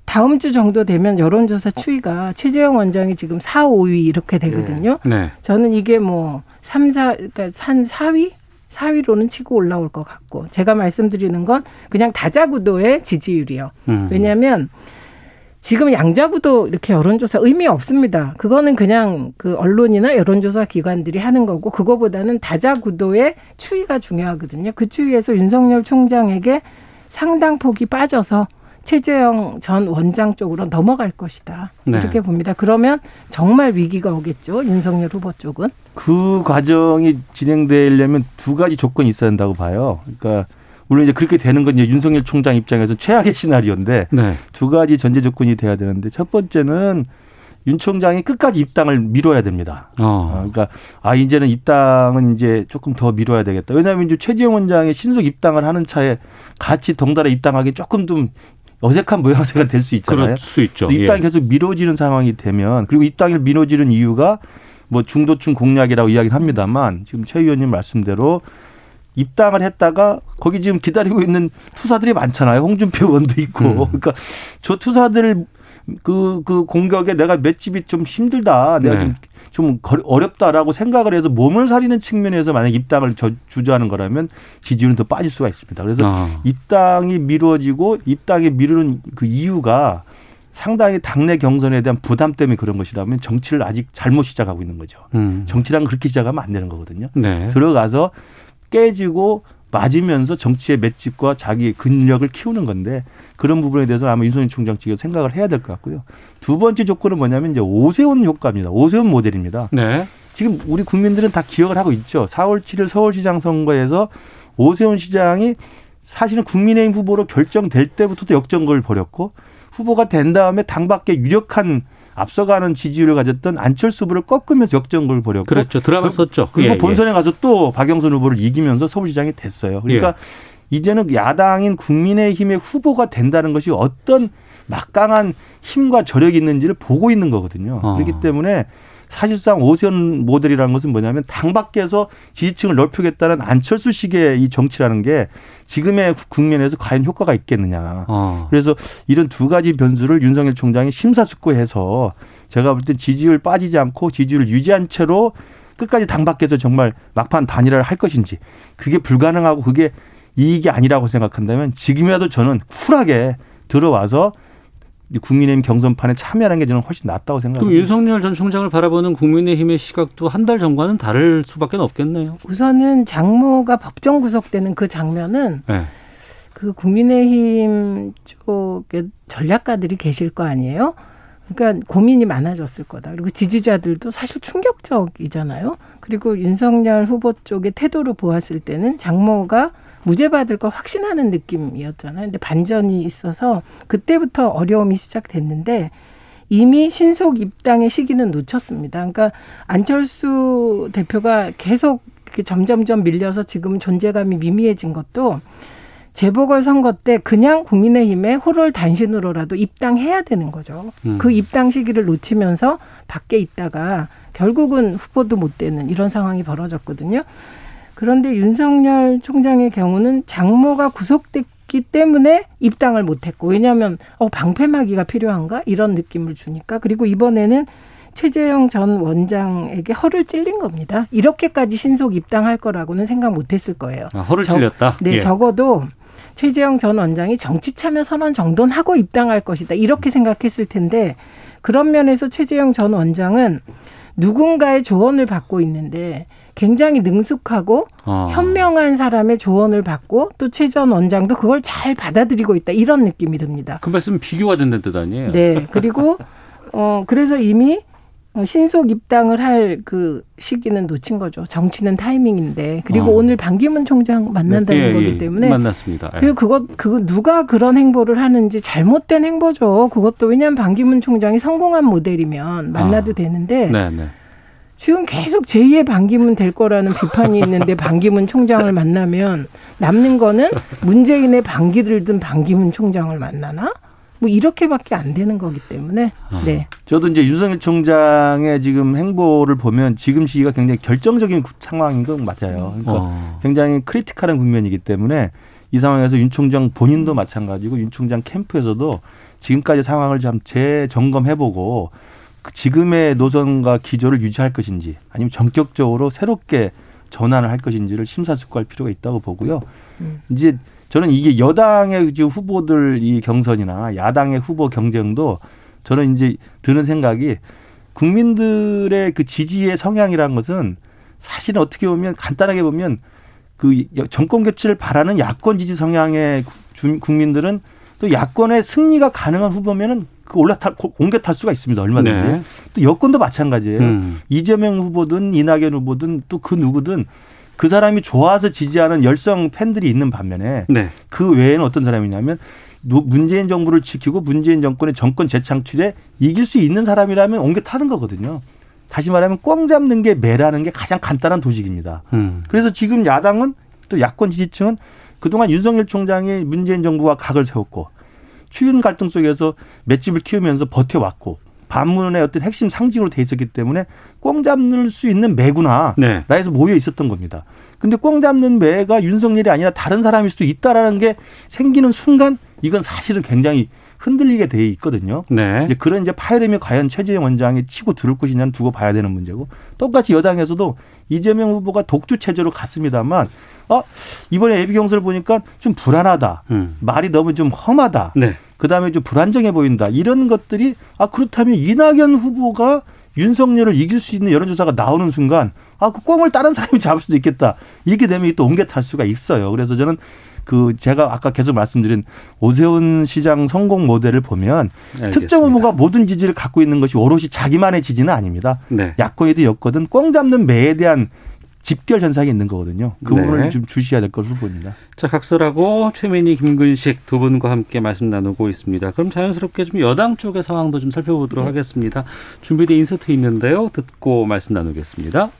다음 0.05 0.39
주 0.39 0.51
정도 0.51 0.85
되면 0.85 1.19
여론조사 1.19 1.71
추이가 1.73 2.33
최재형 2.33 2.77
원장이 2.77 3.15
지금 3.17 3.39
4, 3.41 3.67
5위 3.67 4.05
이렇게 4.05 4.39
되거든요. 4.39 4.99
네. 5.05 5.31
저는 5.43 5.73
이게 5.73 5.99
뭐 5.99 6.43
3, 6.63 6.91
4, 6.91 7.15
그러니까 7.15 7.51
한 7.59 7.85
4위? 7.85 8.33
4위로는 8.71 9.29
치고 9.29 9.57
올라올 9.57 9.89
것 9.89 10.05
같고 10.05 10.47
제가 10.51 10.75
말씀드리는 10.75 11.45
건 11.45 11.65
그냥 11.89 12.13
다자구도의 12.13 13.03
지지율이요. 13.03 13.71
음. 13.89 14.09
왜냐하면 14.11 14.69
지금 15.61 15.93
양자구도 15.93 16.69
이렇게 16.69 16.95
여론조사 16.95 17.41
의미 17.43 17.67
없습니다. 17.67 18.35
그거는 18.39 18.75
그냥 18.75 19.33
그 19.37 19.57
언론이나 19.57 20.17
여론조사 20.17 20.65
기관들이 20.65 21.19
하는 21.19 21.45
거고 21.45 21.71
그거보다는 21.71 22.39
다자구도의 22.41 23.35
추이가 23.59 23.99
중요하거든요. 23.99 24.73
그 24.75 24.89
추이에서 24.89 25.37
윤석열 25.37 25.85
총장에게 25.85 26.63
상당 27.11 27.59
폭이 27.59 27.87
빠져서 27.87 28.47
최재형 28.85 29.61
전 29.61 29.87
원장 29.89 30.35
쪽으로 30.35 30.67
넘어갈 30.67 31.11
것이다. 31.11 31.73
네. 31.85 31.99
이렇게 31.99 32.21
봅니다. 32.21 32.53
그러면 32.57 32.99
정말 33.31 33.73
위기가 33.75 34.13
오겠죠. 34.13 34.65
윤석열 34.65 35.09
후보 35.13 35.33
쪽은. 35.33 35.69
그 35.95 36.43
과정이 36.45 37.19
진행되려면 37.33 38.25
두 38.37 38.55
가지 38.55 38.77
조건이 38.77 39.09
있어야 39.09 39.29
한다고 39.29 39.53
봐요. 39.53 40.01
그러니까 40.05 40.47
물론 40.89 41.05
이제 41.05 41.13
그렇게 41.13 41.37
되는 41.37 41.65
건 41.65 41.75
이제 41.75 41.87
윤석열 41.87 42.25
총장 42.25 42.57
입장에서 42.57 42.95
최악의 42.95 43.35
시나리오인데 43.35 44.09
네. 44.11 44.35
두 44.53 44.69
가지 44.71 44.99
전제 44.99 45.21
조건이 45.21 45.57
돼야 45.57 45.77
되는데 45.77 46.11
첫 46.11 46.31
번째는 46.31 47.05
윤 47.67 47.79
총장이 47.79 48.23
끝까지 48.23 48.59
입당을 48.59 49.01
미뤄야 49.01 49.43
됩니다. 49.43 49.91
어, 50.01 50.05
어. 50.05 50.31
그러니까 50.33 50.69
아 51.03 51.15
이제는 51.15 51.49
입당은 51.49 52.33
이제 52.33 52.65
조금 52.69 52.95
더 52.95 53.13
미뤄야 53.13 53.43
되겠다. 53.45 53.75
왜냐하면 53.75 54.07
이제 54.07 54.17
최지영 54.17 54.55
원장이 54.55 54.95
신속 54.95 55.25
입당을 55.25 55.65
하는 55.65 55.85
차에 55.85 56.19
같이 56.59 56.97
덩달아 56.97 57.29
입당하기 57.29 57.75
조금 57.75 58.07
좀 58.07 58.31
어색한 58.81 59.23
모양새가 59.23 59.67
될 59.69 59.83
수 59.83 59.95
있잖아요. 59.97 60.25
그럴 60.25 60.39
수 60.39 60.61
있죠. 60.63 60.91
입당이 60.91 61.19
예. 61.19 61.23
계속 61.23 61.45
미뤄지는 61.45 61.97
상황이 61.97 62.37
되면 62.37 62.87
그리고 62.87 63.03
입당이 63.03 63.39
미뤄지는 63.39 63.91
이유가 63.91 64.39
뭐 64.89 65.03
중도층 65.03 65.55
공략이라고 65.55 66.09
이야기를 66.09 66.35
합니다만 66.35 67.05
지금 67.05 67.25
최 67.25 67.41
의원님 67.41 67.71
말씀대로 67.71 68.41
입당을 69.17 69.63
했다가 69.63 70.21
거기 70.41 70.61
지금 70.61 70.79
기다리고 70.79 71.21
있는 71.21 71.51
투사들이 71.75 72.13
많잖아요. 72.13 72.61
홍준표 72.61 73.07
의원도 73.07 73.41
있고. 73.43 73.65
음. 73.65 73.77
그러니까 74.01 74.15
저 74.63 74.77
투사들 74.77 75.47
그, 76.03 76.43
그 76.45 76.65
공격에 76.65 77.15
내가 77.15 77.37
맷집이 77.37 77.85
좀 77.85 78.03
힘들다. 78.05 78.79
내가 78.81 78.95
네. 78.97 79.01
좀, 79.01 79.15
좀 79.51 79.79
거- 79.83 79.99
어렵다라고 80.05 80.73
생각을 80.73 81.13
해서 81.15 81.29
몸을 81.29 81.67
사리는 81.67 81.99
측면에서 81.99 82.53
만약 82.53 82.75
입당을 82.75 83.15
저- 83.15 83.31
주저하는 83.49 83.89
거라면 83.89 84.29
지지율은 84.61 84.97
더 84.97 85.05
빠질 85.05 85.31
수가 85.31 85.49
있습니다. 85.49 85.83
그래서 85.83 86.03
아. 86.07 86.41
입당이 86.45 87.19
미뤄지고 87.19 87.99
입당이 88.07 88.51
미루는 88.51 89.03
그 89.17 89.27
이유가 89.27 90.05
상당히 90.53 90.99
당내 91.01 91.37
경선에 91.39 91.81
대한 91.83 91.99
부담 92.01 92.33
때문에 92.33 92.57
그런 92.57 92.77
것이라면 92.77 93.21
정치를 93.21 93.63
아직 93.63 93.89
잘못 93.93 94.25
시작하고 94.25 94.63
있는 94.63 94.79
거죠. 94.79 94.99
음. 95.15 95.43
정치란 95.47 95.85
그렇게 95.85 96.09
시작하면 96.09 96.43
안 96.43 96.53
되는 96.53 96.69
거거든요. 96.69 97.09
네. 97.15 97.49
들어가서 97.51 98.11
깨지고 98.71 99.43
맞으면서 99.71 100.35
정치의 100.37 100.79
맷집과 100.79 101.37
자기 101.37 101.73
근력을 101.73 102.27
키우는 102.29 102.65
건데 102.65 103.05
그런 103.37 103.61
부분에 103.61 103.87
대해서 103.87 104.09
아마 104.09 104.25
윤석열 104.25 104.49
총장 104.49 104.77
측에서 104.77 105.01
생각을 105.01 105.35
해야 105.35 105.47
될 105.47 105.61
것 105.61 105.69
같고요. 105.75 106.03
두 106.41 106.59
번째 106.59 106.85
조건은 106.85 107.19
뭐냐면 107.19 107.53
이제 107.53 107.61
오세훈 107.61 108.25
효과입니다. 108.25 108.71
오세훈 108.71 109.07
모델입니다. 109.09 109.69
네. 109.73 110.07
지금 110.35 110.59
우리 110.67 110.83
국민들은 110.83 111.31
다 111.31 111.43
기억을 111.47 111.77
하고 111.77 111.93
있죠. 111.93 112.27
4월 112.27 112.61
7일 112.63 112.89
서울시장 112.89 113.41
선거에서 113.41 114.09
오세훈 114.57 114.97
시장이 114.97 115.55
사실은 116.03 116.45
국민의힘 116.45 116.93
후보로 116.95 117.27
결정될 117.27 117.89
때부터도 117.89 118.35
역전골을 118.35 118.81
벌였고 118.83 119.33
후보가 119.73 120.09
된 120.09 120.33
다음에 120.33 120.63
당 120.63 120.89
밖에 120.89 121.15
유력한 121.15 121.85
앞서가는 122.21 122.75
지지율을 122.75 123.15
가졌던 123.15 123.59
안철수 123.59 124.05
후보를 124.05 124.23
꺾으면서 124.23 124.77
역전골을 124.79 125.23
벌였고 125.23 125.47
그렇죠. 125.47 125.81
드라마 125.81 126.09
그- 126.09 126.15
썼죠. 126.15 126.49
그리고 126.53 126.75
예, 126.75 126.79
본선에 126.79 127.13
가서 127.13 127.33
또 127.41 127.73
박영선 127.73 128.13
후보를 128.13 128.39
이기면서 128.39 128.87
서울시장이 128.89 129.33
됐어요. 129.37 129.81
그러니까 129.83 130.09
예. 130.09 130.15
이제는 130.77 131.13
야당인 131.15 131.77
국민의힘의 131.77 132.59
후보가 132.59 133.11
된다는 133.11 133.53
것이 133.53 133.71
어떤 133.71 134.31
막강한 134.67 135.35
힘과 135.63 136.05
저력이 136.05 136.37
있는지를 136.39 136.77
보고 136.79 137.11
있는 137.11 137.31
거거든요. 137.31 137.81
어. 137.83 137.95
그렇기 137.97 138.21
때문에 138.23 138.67
사실상 139.11 139.61
오세훈 139.61 140.25
모델이라는 140.25 140.73
것은 140.73 140.91
뭐냐면 140.91 141.25
당 141.27 141.53
밖에서 141.53 142.09
지지층을 142.33 142.77
넓히겠다는 142.77 143.43
안철수식의 143.43 144.41
이 144.43 144.49
정치라는 144.49 145.03
게 145.03 145.27
지금의 145.67 146.15
국면에서 146.29 146.77
과연 146.79 147.05
효과가 147.05 147.35
있겠느냐. 147.35 148.07
어. 148.09 148.47
그래서 148.49 148.75
이런 149.09 149.29
두 149.29 149.49
가지 149.49 149.73
변수를 149.75 150.23
윤석열 150.23 150.55
총장이 150.55 150.91
심사숙고해서 150.93 152.15
제가 152.49 152.73
볼 152.73 152.81
때 152.83 152.95
지지율 152.95 153.39
빠지지 153.39 153.79
않고 153.79 154.11
지지율을 154.11 154.49
유지한 154.49 154.89
채로 154.89 155.33
끝까지 155.77 156.07
당 156.07 156.25
밖에서 156.25 156.57
정말 156.57 156.95
막판 157.15 157.47
단일화를 157.47 157.83
할 157.83 157.99
것인지 157.99 158.39
그게 158.77 158.99
불가능하고 158.99 159.63
그게 159.63 159.91
이익이 160.37 160.71
아니라고 160.71 161.09
생각한다면 161.09 161.75
지금이라도 161.75 162.29
저는 162.29 162.61
쿨하게 162.69 163.37
들어와서 163.69 164.33
국민의힘 165.19 165.63
경선판에 165.63 166.15
참여하는 166.15 166.59
게 166.61 166.67
저는 166.67 166.83
훨씬 166.83 167.09
낫다고 167.09 167.41
그럼 167.41 167.55
생각합니다. 167.55 167.79
윤석열 167.79 168.23
전 168.23 168.35
총장을 168.35 168.69
바라보는 168.69 169.15
국민의힘의 169.15 169.79
시각도 169.79 170.29
한 170.29 170.47
달 170.47 170.59
전과는 170.59 170.99
다를 170.99 171.43
수밖에 171.45 171.77
없겠네요. 171.77 172.39
우선은 172.49 173.05
장모가 173.07 173.77
법정 173.79 174.21
구속되는 174.21 174.75
그 174.75 174.89
장면은 174.89 175.63
네. 175.67 175.83
그 176.55 176.73
국민의힘 176.73 178.15
쪽에 178.25 179.05
전략가들이 179.29 179.97
계실 179.97 180.31
거 180.31 180.45
아니에요? 180.45 180.95
그러니까 181.55 181.85
고민이 181.89 182.25
많아졌을 182.27 182.85
거다. 182.85 183.11
그리고 183.11 183.31
지지자들도 183.31 184.11
사실 184.11 184.41
충격적이잖아요. 184.41 185.77
그리고 186.01 186.39
윤석열 186.39 187.05
후보 187.07 187.33
쪽의 187.45 187.73
태도를 187.73 188.15
보았을 188.15 188.61
때는 188.61 188.99
장모가 188.99 189.73
무죄 190.03 190.29
받을 190.29 190.57
걸 190.57 190.71
확신하는 190.71 191.31
느낌이었잖아요. 191.31 192.27
근데 192.27 192.39
반전이 192.39 193.03
있어서 193.03 193.63
그때부터 193.87 194.49
어려움이 194.49 194.97
시작됐는데 194.97 195.91
이미 196.49 196.91
신속 196.91 197.41
입당의 197.41 197.91
시기는 197.91 198.31
놓쳤습니다. 198.31 198.99
그러니까 198.99 199.33
안철수 199.67 200.91
대표가 200.93 201.53
계속 201.57 202.03
점점점 202.45 203.03
밀려서 203.03 203.43
지금 203.43 203.79
존재감이 203.79 204.37
미미해진 204.37 204.93
것도 204.93 205.41
재보궐 206.13 206.63
선거 206.63 206.93
때 206.93 207.19
그냥 207.19 207.65
국민의힘에 207.65 208.35
호를 208.35 208.73
단신으로라도 208.73 209.55
입당해야 209.57 210.23
되는 210.23 210.51
거죠. 210.51 210.93
음. 211.07 211.19
그 211.19 211.31
입당 211.31 211.71
시기를 211.71 212.05
놓치면서 212.05 212.79
밖에 213.07 213.39
있다가 213.39 214.09
결국은 214.33 214.95
후보도 214.97 215.37
못 215.37 215.57
되는 215.57 215.89
이런 215.89 216.09
상황이 216.09 216.43
벌어졌거든요. 216.43 217.23
그런데 218.01 218.35
윤석열 218.35 219.21
총장의 219.21 219.69
경우는 219.73 220.23
장모가 220.25 220.89
구속됐기 220.89 221.83
때문에 221.83 222.45
입당을 222.59 223.03
못했고 223.03 223.49
왜냐하면 223.49 223.99
어 224.17 224.31
방패막이가 224.31 225.05
필요한가 225.05 225.61
이런 225.67 225.95
느낌을 225.95 226.35
주니까 226.35 226.79
그리고 226.79 227.05
이번에는 227.05 227.67
최재형 228.15 228.71
전 228.71 228.97
원장에게 229.03 229.93
허를 229.93 230.25
찔린 230.25 230.61
겁니다. 230.61 231.09
이렇게까지 231.11 231.77
신속 231.77 232.17
입당할 232.17 232.57
거라고는 232.57 233.05
생각 233.05 233.35
못했을 233.35 233.75
거예요. 233.75 234.09
아, 234.15 234.21
허를 234.21 234.45
저- 234.45 234.55
찔렸다. 234.55 234.97
네, 235.03 235.13
예. 235.13 235.19
적어도 235.19 235.83
최재형 236.37 236.79
전 236.79 236.97
원장이 236.97 237.37
정치 237.37 237.75
참여 237.75 238.03
선언 238.03 238.33
정도는 238.33 238.73
하고 238.75 238.97
입당할 238.97 239.43
것이다. 239.43 239.75
이렇게 239.75 240.11
생각했을 240.11 240.65
텐데 240.65 241.17
그런 241.61 241.91
면에서 241.91 242.29
최재형 242.29 242.73
전 242.73 242.95
원장은 242.95 243.61
누군가의 244.17 244.85
조언을 244.85 245.27
받고 245.27 245.61
있는데 245.61 246.25
굉장히 246.55 247.01
능숙하고 247.01 247.87
어. 248.07 248.29
현명한 248.33 248.97
사람의 248.97 249.39
조언을 249.39 249.83
받고 249.83 250.31
또 250.39 250.49
최 250.49 250.69
전 250.69 250.91
원장도 250.93 251.37
그걸 251.37 251.63
잘 251.63 251.95
받아들이고 251.95 252.55
있다. 252.57 252.73
이런 252.73 253.05
느낌이 253.05 253.39
듭니다. 253.39 253.79
그 253.81 253.91
말씀 253.91 254.19
비교가 254.19 254.57
된다는 254.57 254.83
뜻 254.83 254.95
아니에요? 254.97 255.33
네. 255.33 255.67
그리고 255.71 256.19
어 256.73 257.05
그래서 257.07 257.37
이미 257.37 257.81
어, 258.33 258.45
신속 258.45 258.89
입당을 258.91 259.41
할 259.41 259.81
그 259.85 260.23
시기는 260.39 260.87
놓친 260.87 261.19
거죠. 261.19 261.45
정치는 261.49 261.97
타이밍인데 261.97 262.83
그리고 262.85 263.07
어. 263.07 263.15
오늘 263.17 263.37
반기문 263.37 263.85
총장 263.85 264.33
만난다는 264.33 264.81
예, 264.81 264.93
거기 264.93 265.05
예. 265.07 265.19
때문에 265.19 265.49
만났습니다. 265.49 266.13
예. 266.15 266.21
그리고 266.21 266.35
그거 266.37 266.67
그 266.77 267.05
누가 267.07 267.47
그런 267.47 267.77
행보를 267.77 268.19
하는지 268.19 268.61
잘못된 268.61 269.25
행보죠. 269.25 269.89
그것도 269.93 270.29
왜냐하면 270.29 270.55
반기문 270.55 271.01
총장이 271.01 271.41
성공한 271.41 271.85
모델이면 271.87 272.71
만나도 272.73 273.11
아. 273.11 273.15
되는데 273.15 273.67
네, 273.67 273.91
네. 273.91 274.09
지금 274.81 275.05
계속 275.05 275.45
제2의 275.45 275.87
반기문 275.87 276.35
될 276.35 276.53
거라는 276.53 276.95
비판이 276.95 277.39
있는데 277.41 277.75
반기문 277.75 278.27
총장을 278.27 278.73
만나면 278.73 279.47
남는 279.77 280.17
거는 280.17 280.49
문재인의 280.81 281.43
반기를 281.43 282.07
든 282.07 282.19
반기문 282.19 282.73
총장을 282.73 283.17
만나나? 283.19 283.75
뭐 284.21 284.31
이렇게밖에 284.31 284.95
안 284.95 285.13
되는 285.13 285.37
거기 285.37 285.61
때문에 285.61 286.13
아. 286.31 286.43
네. 286.47 286.67
저도 286.87 287.09
이제 287.09 287.23
윤석열 287.27 287.59
총장의 287.59 288.63
지금 288.63 288.97
행보를 288.97 289.57
보면 289.57 289.97
지금 289.97 290.27
시기가 290.27 290.53
굉장히 290.53 290.81
결정적인 290.81 291.43
상황인 291.59 292.03
건 292.03 292.25
맞아요. 292.25 292.71
그러니까 292.71 292.93
어. 292.93 293.39
굉장히 293.43 293.83
critical한 293.85 294.39
국면이기 294.39 294.79
때문에 294.79 295.31
이 295.73 295.79
상황에서 295.79 296.17
윤 296.17 296.31
총장 296.31 296.71
본인도 296.71 297.13
마찬가지고 297.13 297.79
윤 297.79 297.91
총장 297.91 298.23
캠프에서도 298.25 299.01
지금까지 299.41 299.83
상황을 299.83 300.21
좀 300.21 300.41
재점검해보고 300.43 301.91
그 301.93 301.99
지금의 302.53 303.17
노선과 303.17 303.79
기조를 303.79 304.23
유지할 304.23 304.53
것인지 304.53 304.97
아니면 305.11 305.31
전격적으로 305.31 306.11
새롭게 306.11 306.71
전환을 307.11 307.51
할 307.51 307.59
것인지를 307.59 308.07
심사숙고할 308.07 308.65
필요가 308.65 308.91
있다고 308.91 309.19
보고요. 309.21 309.61
음. 310.01 310.23
이제 310.31 310.57
저는 310.89 311.11
이게 311.11 311.39
여당의 311.39 312.13
지금 312.15 312.31
후보들 312.31 312.99
이 313.03 313.21
경선이나 313.21 313.97
야당의 313.97 314.41
후보 314.41 314.69
경쟁도 314.69 315.39
저는 315.85 316.15
이제 316.15 316.37
드는 316.63 316.85
생각이 316.85 317.37
국민들의 317.93 319.13
그 319.13 319.25
지지의 319.25 319.77
성향이라는 319.77 320.35
것은 320.35 320.77
사실은 321.19 321.61
어떻게 321.61 321.87
보면 321.87 322.15
간단하게 322.15 322.63
보면 322.63 322.99
그 323.57 323.85
정권 324.09 324.43
교체를 324.43 324.77
바라는 324.77 325.19
야권 325.19 325.59
지지 325.59 325.75
성향의 325.75 326.45
주- 326.73 326.99
국민들은 326.99 327.61
또 328.01 328.11
야권의 328.11 328.63
승리가 328.63 329.11
가능한 329.11 329.53
후보면은 329.53 330.07
그 330.25 330.39
올라탈 330.39 330.75
옮겨 330.99 331.19
탈 331.19 331.35
수가 331.35 331.53
있습니다 331.53 331.81
얼마든지 331.83 332.23
네. 332.23 332.43
또 332.75 332.83
여권도 332.83 333.19
마찬가지예요 333.19 333.79
음. 333.81 334.21
이재명 334.29 334.79
후보든 334.81 335.35
이낙연 335.35 335.75
후보든 335.75 336.23
또 336.29 336.39
그 336.39 336.55
누구든 336.55 337.05
그 337.57 337.69
사람이 337.69 338.01
좋아서 338.03 338.49
지지하는 338.49 339.05
열성 339.05 339.51
팬들이 339.51 339.91
있는 339.91 340.11
반면에 340.11 340.65
네. 340.71 340.89
그 341.11 341.29
외에는 341.31 341.63
어떤 341.65 341.85
사람이냐면 341.85 342.39
노- 342.81 343.03
문재인 343.03 343.49
정부를 343.49 343.83
지키고 343.83 344.23
문재인 344.23 344.63
정권의 344.63 344.95
정권 344.95 345.29
재창출에 345.29 345.93
이길 346.21 346.47
수 346.47 346.57
있는 346.57 346.87
사람이라면 346.87 347.39
옮겨 347.41 347.61
타는 347.61 347.89
거거든요. 347.89 348.41
다시 348.89 349.11
말하면 349.11 349.39
꽝 349.43 349.67
잡는 349.67 350.01
게 350.01 350.15
매라는 350.15 350.63
게 350.63 350.71
가장 350.71 350.99
간단한 351.03 351.43
도식입니다. 351.43 352.03
음. 352.15 352.43
그래서 352.49 352.73
지금 352.73 353.05
야당은 353.05 353.53
또 353.91 354.01
야권 354.01 354.31
지지층은 354.31 354.79
그동안 355.21 355.51
윤석열 355.51 355.87
총장이 355.87 356.45
문재인 356.45 356.83
정부와 356.83 357.17
각을 357.17 357.45
세웠고 357.45 357.89
추윤 358.49 358.81
갈등 358.81 359.09
속에서 359.09 359.55
맷집을 359.85 360.21
키우면서 360.21 360.65
버텨왔고 360.67 361.39
반문의 361.69 362.21
어떤 362.21 362.43
핵심 362.43 362.69
상징으로 362.69 363.11
돼 363.11 363.23
있었기 363.23 363.47
때문에 363.47 363.87
꽝 364.21 364.43
잡는 364.43 364.89
수 364.89 365.09
있는 365.09 365.37
매구나 365.37 365.95
네. 365.97 366.25
라해서 366.27 366.51
모여 366.51 366.75
있었던 366.75 367.09
겁니다. 367.09 367.45
근데 367.79 367.97
꽝 367.97 368.21
잡는 368.21 368.59
매가 368.59 369.05
윤석열이 369.05 369.49
아니라 369.49 369.71
다른 369.71 370.03
사람일 370.03 370.31
수도 370.31 370.45
있다라는 370.45 370.99
게 370.99 371.15
생기는 371.47 371.93
순간 371.93 372.39
이건 372.61 372.83
사실은 372.83 373.23
굉장히 373.23 373.69
흔들리게 374.01 374.47
돼 374.47 374.67
있거든요. 374.69 375.23
네. 375.29 375.63
이제 375.67 375.75
그런 375.75 376.03
이제 376.03 376.11
파열음이 376.11 376.59
과연 376.59 376.89
최재형 376.89 377.23
원장이 377.23 377.67
치고 377.67 377.93
들을 377.93 378.17
것이냐는 378.17 378.51
두고 378.51 378.71
봐야 378.71 378.95
되는 378.95 379.11
문제고 379.11 379.49
똑같이 379.77 380.15
여당에서도 380.15 380.77
이재명 381.11 381.51
후보가 381.51 381.83
독주 381.83 382.19
체제로 382.19 382.51
갔습니다만 382.51 383.29
어 383.69 383.83
이번에 384.31 384.59
예비 384.59 384.73
경선을 384.73 385.03
보니까 385.03 385.43
좀 385.59 385.75
불안하다. 385.75 386.45
음. 386.51 386.77
말이 386.81 387.11
너무 387.11 387.35
좀 387.35 387.49
험하다. 387.49 388.15
네. 388.17 388.37
그다음에 388.57 388.91
좀 388.91 389.03
불안정해 389.03 389.53
보인다. 389.53 389.89
이런 389.89 390.29
것들이 390.29 390.75
아 390.97 391.07
그렇다면 391.07 391.59
이낙연 391.59 392.15
후보가 392.15 392.83
윤석열을 393.19 393.75
이길 393.75 394.01
수 394.01 394.17
있는 394.17 394.33
여론조사가 394.33 394.73
나오는 394.73 395.11
순간 395.11 395.53
아그 395.79 396.03
꽝을 396.05 396.31
다른 396.31 396.55
사람이 396.55 396.81
잡을 396.81 397.03
수도 397.03 397.17
있겠다. 397.17 397.57
이렇게 397.85 398.07
되면 398.07 398.35
또 398.35 398.47
옮겨 398.47 398.65
탈 398.65 398.83
수가 398.83 399.05
있어요. 399.05 399.51
그래서 399.51 399.77
저는 399.77 399.99
그 400.51 400.73
제가 400.77 401.15
아까 401.15 401.31
계속 401.31 401.53
말씀드린 401.53 402.03
오세훈 402.41 403.05
시장 403.05 403.47
성공 403.47 403.87
모델을 403.87 404.21
보면 404.21 404.71
알겠습니다. 404.95 405.21
특정 405.21 405.45
후보가 405.45 405.71
모든 405.71 406.09
지지를 406.09 406.35
갖고 406.35 406.61
있는 406.61 406.81
것이 406.81 406.99
오롯이 406.99 407.29
자기만의 407.31 407.83
지지는 407.83 408.13
아닙니다. 408.13 408.59
네. 408.67 408.97
야권이든 408.99 409.45
여권든 409.45 409.87
꽝 409.91 410.11
잡는 410.11 410.47
매에 410.47 410.75
대한 410.75 411.09
집결 411.63 412.01
현상이 412.01 412.29
있는 412.29 412.49
거거든요. 412.49 412.97
그 413.05 413.15
네. 413.15 413.21
부분을 413.21 413.51
좀 413.51 413.65
주시해야 413.65 414.01
될 414.01 414.11
것으로 414.11 414.35
보입니다. 414.35 414.75
자, 414.97 415.07
각설하고 415.07 415.93
최민희, 415.95 416.35
김근식 416.35 417.07
두 417.07 417.21
분과 417.21 417.49
함께 417.49 417.79
말씀 417.79 418.11
나누고 418.11 418.49
있습니다. 418.49 418.91
그럼 418.91 419.11
자연스럽게 419.11 419.67
좀 419.67 419.79
여당 419.79 420.17
쪽의 420.17 420.43
상황도 420.43 420.81
좀 420.81 420.91
살펴보도록 420.91 421.47
하겠습니다. 421.47 422.03
준비된 422.41 422.77
인서트 422.77 423.13
있는데요. 423.13 423.69
듣고 423.73 424.27
말씀 424.27 424.55
나누겠습니다. 424.55 425.31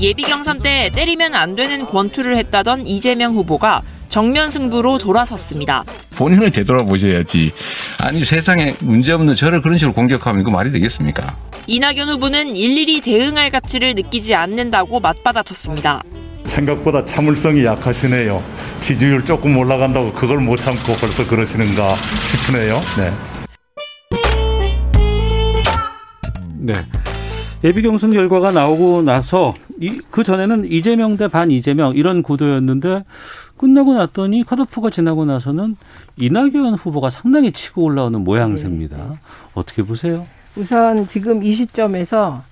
예비 0.00 0.22
경선 0.22 0.58
때 0.58 0.90
때리면 0.94 1.34
안 1.34 1.54
되는 1.56 1.86
권투를 1.86 2.36
했다던 2.36 2.86
이재명 2.86 3.34
후보가 3.34 3.82
정면 4.08 4.50
승부로 4.50 4.98
돌아섰습니다. 4.98 5.84
본인을 6.16 6.50
되돌아보셔야지. 6.50 7.52
아니 8.00 8.24
세상에 8.24 8.74
문제없는 8.80 9.34
저를 9.34 9.62
그런 9.62 9.78
식으로 9.78 9.94
공격하면 9.94 10.42
이거 10.42 10.50
말이 10.50 10.70
되겠습니까? 10.70 11.36
이낙연 11.66 12.08
후보는 12.10 12.54
일일이 12.54 13.00
대응할 13.00 13.50
가치를 13.50 13.94
느끼지 13.94 14.34
않는다고 14.34 15.00
맞받아쳤습니다. 15.00 16.02
생각보다 16.44 17.04
참을성이 17.04 17.64
약하시네요. 17.64 18.42
지지율 18.80 19.24
조금 19.24 19.56
올라간다고 19.56 20.12
그걸 20.12 20.38
못 20.38 20.56
참고 20.58 20.94
벌써 20.94 21.26
그러시는가 21.26 21.94
싶으네요. 21.96 22.80
네. 22.96 23.12
네. 26.58 27.05
예비 27.66 27.82
경선 27.82 28.12
결과가 28.12 28.52
나오고 28.52 29.02
나서 29.02 29.52
이, 29.80 30.00
그 30.10 30.22
전에는 30.22 30.70
이재명 30.70 31.16
대 31.16 31.26
반 31.26 31.50
이재명 31.50 31.96
이런 31.96 32.22
구도였는데 32.22 33.02
끝나고 33.56 33.94
났더니 33.94 34.44
컷오프가 34.44 34.90
지나고 34.90 35.24
나서는 35.24 35.76
이낙연 36.16 36.74
후보가 36.74 37.10
상당히 37.10 37.50
치고 37.50 37.82
올라오는 37.82 38.20
모양새입니다. 38.22 39.14
어떻게 39.54 39.82
보세요? 39.82 40.24
우선 40.56 41.06
지금 41.08 41.42
이 41.42 41.50
시점에서 41.50 42.42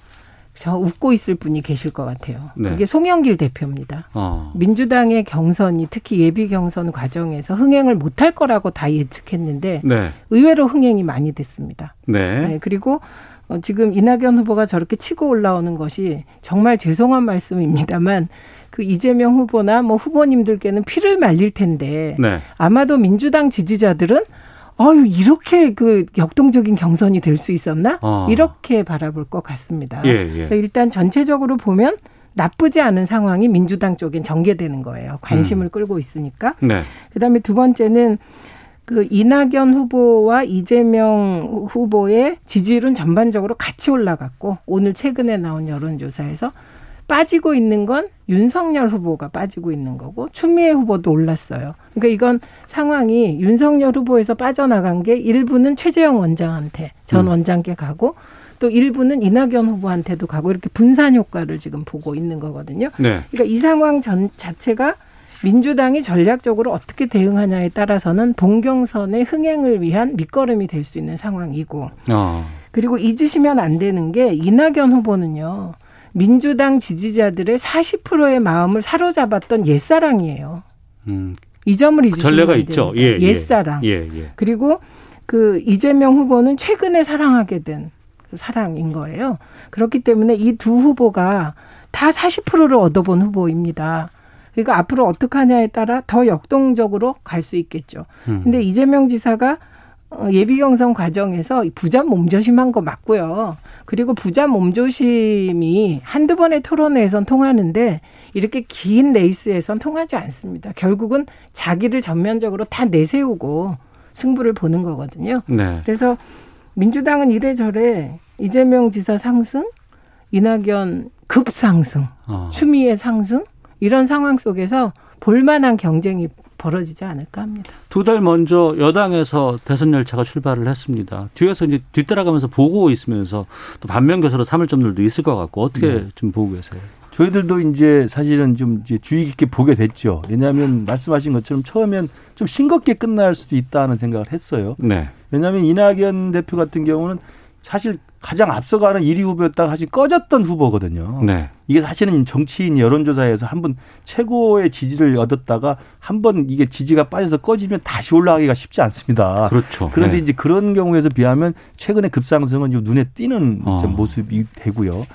저 0.54 0.76
웃고 0.76 1.12
있을 1.12 1.36
분이 1.36 1.62
계실 1.62 1.92
것 1.92 2.04
같아요. 2.04 2.50
네. 2.56 2.72
이게 2.74 2.84
송영길 2.86 3.36
대표입니다. 3.36 4.08
어. 4.14 4.52
민주당의 4.56 5.24
경선이 5.24 5.88
특히 5.90 6.18
예비 6.20 6.48
경선 6.48 6.90
과정에서 6.90 7.54
흥행을 7.54 7.94
못할 7.94 8.32
거라고 8.32 8.70
다 8.70 8.90
예측했는데 8.92 9.82
네. 9.84 10.10
의외로 10.30 10.66
흥행이 10.66 11.02
많이 11.04 11.32
됐습니다. 11.32 11.94
네. 12.06 12.48
네, 12.48 12.58
그리고 12.60 13.00
어, 13.48 13.58
지금 13.60 13.92
이낙연 13.92 14.38
후보가 14.38 14.66
저렇게 14.66 14.96
치고 14.96 15.28
올라오는 15.28 15.74
것이 15.76 16.24
정말 16.42 16.78
죄송한 16.78 17.24
말씀입니다만 17.24 18.28
그 18.70 18.82
이재명 18.82 19.36
후보나 19.36 19.82
뭐 19.82 19.96
후보님들께는 19.96 20.82
피를 20.84 21.18
말릴 21.18 21.50
텐데 21.52 22.16
네. 22.18 22.40
아마도 22.56 22.96
민주당 22.96 23.50
지지자들은 23.50 24.22
어유 24.80 25.06
이렇게 25.06 25.74
그 25.74 26.06
역동적인 26.18 26.74
경선이 26.74 27.20
될 27.20 27.36
수 27.36 27.52
있었나 27.52 27.98
어. 28.02 28.26
이렇게 28.28 28.82
바라볼 28.82 29.24
것 29.24 29.42
같습니다. 29.44 30.02
예, 30.04 30.10
예. 30.10 30.32
그래서 30.32 30.54
일단 30.56 30.90
전체적으로 30.90 31.56
보면 31.56 31.96
나쁘지 32.32 32.80
않은 32.80 33.06
상황이 33.06 33.46
민주당 33.46 33.96
쪽엔 33.96 34.24
전개되는 34.24 34.82
거예요. 34.82 35.18
관심을 35.20 35.68
끌고 35.68 36.00
있으니까. 36.00 36.54
네. 36.58 36.82
그다음에 37.12 37.38
두 37.38 37.54
번째는 37.54 38.18
그 38.84 39.06
이낙연 39.10 39.74
후보와 39.74 40.44
이재명 40.44 41.66
후보의 41.70 42.36
지지율은 42.46 42.94
전반적으로 42.94 43.54
같이 43.54 43.90
올라갔고 43.90 44.58
오늘 44.66 44.92
최근에 44.92 45.38
나온 45.38 45.68
여론조사에서 45.68 46.52
빠지고 47.08 47.54
있는 47.54 47.86
건 47.86 48.08
윤석열 48.28 48.88
후보가 48.88 49.28
빠지고 49.28 49.72
있는 49.72 49.98
거고 49.98 50.28
추미애 50.32 50.70
후보도 50.70 51.10
올랐어요. 51.10 51.74
그러니까 51.92 52.08
이건 52.08 52.40
상황이 52.66 53.40
윤석열 53.40 53.92
후보에서 53.94 54.34
빠져나간 54.34 55.02
게 55.02 55.16
일부는 55.16 55.76
최재형 55.76 56.18
원장한테 56.18 56.92
전 57.04 57.26
음. 57.26 57.28
원장께 57.28 57.74
가고 57.74 58.14
또 58.58 58.70
일부는 58.70 59.22
이낙연 59.22 59.68
후보한테도 59.68 60.26
가고 60.26 60.50
이렇게 60.50 60.70
분산 60.70 61.14
효과를 61.14 61.58
지금 61.58 61.84
보고 61.84 62.14
있는 62.14 62.40
거거든요. 62.40 62.88
네. 62.98 63.20
그러니까 63.30 63.44
이 63.44 63.56
상황 63.56 64.00
전 64.00 64.30
자체가 64.36 64.94
민주당이 65.44 66.02
전략적으로 66.02 66.72
어떻게 66.72 67.06
대응하냐에 67.06 67.68
따라서는 67.68 68.34
동경선의 68.34 69.24
흥행을 69.24 69.80
위한 69.82 70.16
밑거름이 70.16 70.66
될 70.66 70.84
수 70.84 70.98
있는 70.98 71.16
상황이고 71.16 71.90
어. 72.12 72.46
그리고 72.72 72.98
잊으시면 72.98 73.58
안 73.58 73.78
되는 73.78 74.10
게 74.12 74.32
이낙연 74.34 74.92
후보는요. 74.92 75.74
민주당 76.12 76.80
지지자들의 76.80 77.58
40%의 77.58 78.40
마음을 78.40 78.82
사로잡았던 78.82 79.66
옛사랑이에요. 79.66 80.62
음. 81.10 81.34
이 81.66 81.76
점을 81.76 82.04
잊으시면 82.04 82.22
전례가 82.22 82.52
안 82.54 82.58
있죠. 82.60 82.92
예, 82.96 83.16
예. 83.16 83.20
옛사랑. 83.20 83.84
예, 83.84 83.90
예. 84.14 84.30
그리고 84.36 84.80
그 85.26 85.62
이재명 85.66 86.14
후보는 86.16 86.56
최근에 86.56 87.04
사랑하게 87.04 87.60
된 87.60 87.90
그 88.30 88.36
사랑인 88.38 88.92
거예요. 88.92 89.38
그렇기 89.70 90.00
때문에 90.00 90.34
이 90.34 90.56
두 90.56 90.76
후보가 90.78 91.54
다 91.90 92.10
40%를 92.10 92.74
얻어본 92.76 93.22
후보입니다. 93.22 94.10
그러니까 94.54 94.78
앞으로 94.78 95.06
어떻게 95.06 95.36
하냐에 95.38 95.66
따라 95.68 96.02
더 96.06 96.26
역동적으로 96.26 97.16
갈 97.24 97.42
수 97.42 97.56
있겠죠. 97.56 98.06
음. 98.28 98.40
근데 98.42 98.62
이재명 98.62 99.08
지사가 99.08 99.58
어, 100.10 100.28
예비 100.32 100.56
경선 100.56 100.94
과정에서 100.94 101.64
부자 101.74 102.02
몸조심한 102.04 102.72
거 102.72 102.80
맞고요. 102.80 103.56
그리고 103.84 104.14
부자 104.14 104.46
몸조심이 104.46 106.00
한두 106.02 106.36
번의 106.36 106.62
토론회에선 106.62 107.24
통하는데 107.24 108.00
이렇게 108.32 108.60
긴 108.66 109.12
레이스에선 109.12 109.78
통하지 109.80 110.16
않습니다. 110.16 110.72
결국은 110.76 111.26
자기를 111.52 112.00
전면적으로 112.00 112.64
다 112.64 112.84
내세우고 112.84 113.76
승부를 114.14 114.52
보는 114.52 114.82
거거든요. 114.82 115.42
네. 115.46 115.80
그래서 115.84 116.16
민주당은 116.74 117.30
이래저래 117.30 118.18
이재명 118.38 118.90
지사 118.90 119.18
상승, 119.18 119.68
이낙연 120.30 121.10
급상승, 121.26 122.06
어. 122.26 122.50
추미애 122.52 122.96
상승 122.96 123.44
이런 123.80 124.06
상황 124.06 124.36
속에서 124.38 124.92
볼만한 125.20 125.76
경쟁이 125.76 126.28
벌어지지 126.58 127.04
않을까 127.04 127.42
합니다. 127.42 127.70
두 127.90 128.04
달 128.04 128.20
먼저 128.20 128.74
여당에서 128.78 129.58
대선 129.64 129.92
열차가 129.92 130.24
출발을 130.24 130.66
했습니다. 130.68 131.28
뒤에서 131.34 131.64
이제 131.66 131.82
뒤따라가면서 131.92 132.46
보고 132.46 132.90
있으면서 132.90 133.46
또 133.80 133.88
반면 133.88 134.20
교사로 134.20 134.44
삼을 134.44 134.66
점들도 134.66 135.02
있을 135.02 135.24
것 135.24 135.36
같고 135.36 135.62
어떻게 135.62 135.86
네. 135.86 136.08
좀 136.14 136.32
보고 136.32 136.52
계세요? 136.52 136.80
저희들도 137.10 137.60
이제 137.60 138.06
사실은 138.08 138.56
좀 138.56 138.80
이제 138.84 138.98
주의 138.98 139.26
깊게 139.26 139.46
보게 139.46 139.74
됐죠. 139.74 140.22
왜냐하면 140.28 140.84
말씀하신 140.84 141.32
것처럼 141.34 141.62
처음엔 141.62 142.08
좀 142.34 142.46
싱겁게 142.46 142.94
끝날 142.94 143.34
수도 143.34 143.56
있다는 143.56 143.96
생각을 143.96 144.32
했어요. 144.32 144.74
네. 144.78 145.08
왜냐하면 145.30 145.64
이낙연 145.64 146.32
대표 146.32 146.56
같은 146.56 146.84
경우는 146.84 147.18
사실 147.64 147.96
가장 148.20 148.50
앞서가는 148.50 149.00
1위 149.02 149.22
후보였다가 149.22 149.70
사실 149.70 149.88
꺼졌던 149.88 150.44
후보거든요. 150.44 151.22
네. 151.24 151.48
이게 151.66 151.80
사실은 151.80 152.26
정치인 152.26 152.78
여론조사에서 152.78 153.46
한 153.46 153.62
번 153.62 153.76
최고의 154.04 154.70
지지를 154.70 155.16
얻었다가 155.18 155.78
한 155.98 156.20
번 156.20 156.44
이게 156.50 156.66
지지가 156.66 157.08
빠져서 157.08 157.38
꺼지면 157.38 157.80
다시 157.82 158.14
올라가기가 158.14 158.52
쉽지 158.52 158.82
않습니다. 158.82 159.48
그렇죠. 159.48 159.90
그런데 159.94 160.16
네. 160.16 160.18
이제 160.22 160.32
그런 160.32 160.74
경우에서 160.74 161.08
비하면 161.08 161.54
최근의 161.76 162.10
급상승은 162.10 162.70
좀 162.70 162.84
눈에 162.84 163.04
띄는 163.14 163.62
어. 163.64 163.78
좀 163.80 163.96
모습이 163.96 164.44
되고요. 164.56 165.06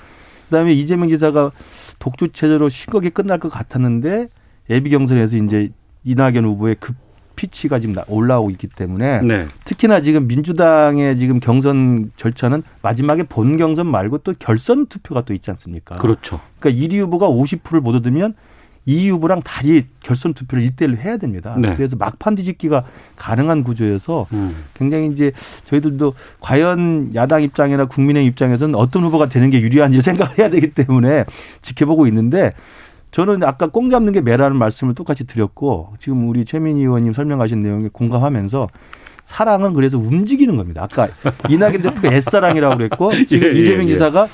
그다음에 0.48 0.72
이재명 0.72 1.08
지사가 1.08 1.52
독주 2.00 2.32
체제로 2.32 2.68
싱겁게 2.68 3.10
끝날 3.10 3.38
것 3.38 3.48
같았는데 3.48 4.26
예비 4.70 4.90
경선에서 4.90 5.36
이제 5.36 5.70
이낙연 6.02 6.44
후보의 6.44 6.76
급 6.80 6.96
피치가 7.40 7.78
지금 7.78 7.94
나- 7.94 8.04
올라오고 8.06 8.50
있기 8.50 8.66
때문에 8.66 9.22
네. 9.22 9.46
특히나 9.64 10.02
지금 10.02 10.26
민주당의 10.28 11.16
지금 11.16 11.40
경선 11.40 12.12
절차는 12.16 12.62
마지막에 12.82 13.22
본 13.22 13.56
경선 13.56 13.86
말고 13.86 14.18
또 14.18 14.34
결선 14.38 14.84
투표가 14.86 15.22
또 15.22 15.32
있지 15.32 15.50
않습니까? 15.50 15.96
그렇죠. 15.96 16.38
그러니까 16.58 16.84
1위 16.86 17.00
후보가 17.00 17.28
50%를 17.28 17.80
못 17.80 17.94
얻으면 17.94 18.34
2위 18.86 19.08
후보랑 19.08 19.40
다시 19.42 19.86
결선 20.00 20.34
투표를 20.34 20.62
일대일로 20.64 20.98
해야 20.98 21.16
됩니다. 21.16 21.56
네. 21.58 21.74
그래서 21.76 21.96
막판 21.96 22.34
뒤집기가 22.34 22.84
가능한 23.16 23.64
구조여서 23.64 24.26
음. 24.34 24.54
굉장히 24.74 25.06
이제 25.08 25.32
저희들도 25.64 26.12
과연 26.40 27.12
야당 27.14 27.42
입장이나 27.42 27.86
국민의 27.86 28.26
입장에서는 28.26 28.74
어떤 28.74 29.02
후보가 29.04 29.30
되는 29.30 29.48
게 29.48 29.62
유리한지 29.62 30.02
생각해야 30.02 30.50
되기 30.50 30.72
때문에 30.72 31.24
지켜보고 31.62 32.06
있는데 32.08 32.52
저는 33.10 33.42
아까 33.42 33.66
꽁 33.66 33.90
잡는 33.90 34.12
게 34.12 34.20
매라는 34.20 34.56
말씀을 34.56 34.94
똑같이 34.94 35.26
드렸고 35.26 35.94
지금 35.98 36.28
우리 36.28 36.44
최민희 36.44 36.82
의원님 36.82 37.12
설명하신 37.12 37.60
내용에 37.62 37.88
공감하면서 37.92 38.68
사랑은 39.24 39.74
그래서 39.74 39.98
움직이는 39.98 40.56
겁니다. 40.56 40.82
아까 40.84 41.08
이낙연 41.48 41.82
대표가 41.82 42.12
옛사랑이라고 42.14 42.76
그랬고 42.76 43.12
지금 43.26 43.48
예, 43.48 43.52
예, 43.56 43.60
이재명 43.60 43.88
예. 43.88 43.92
지사가 43.92 44.26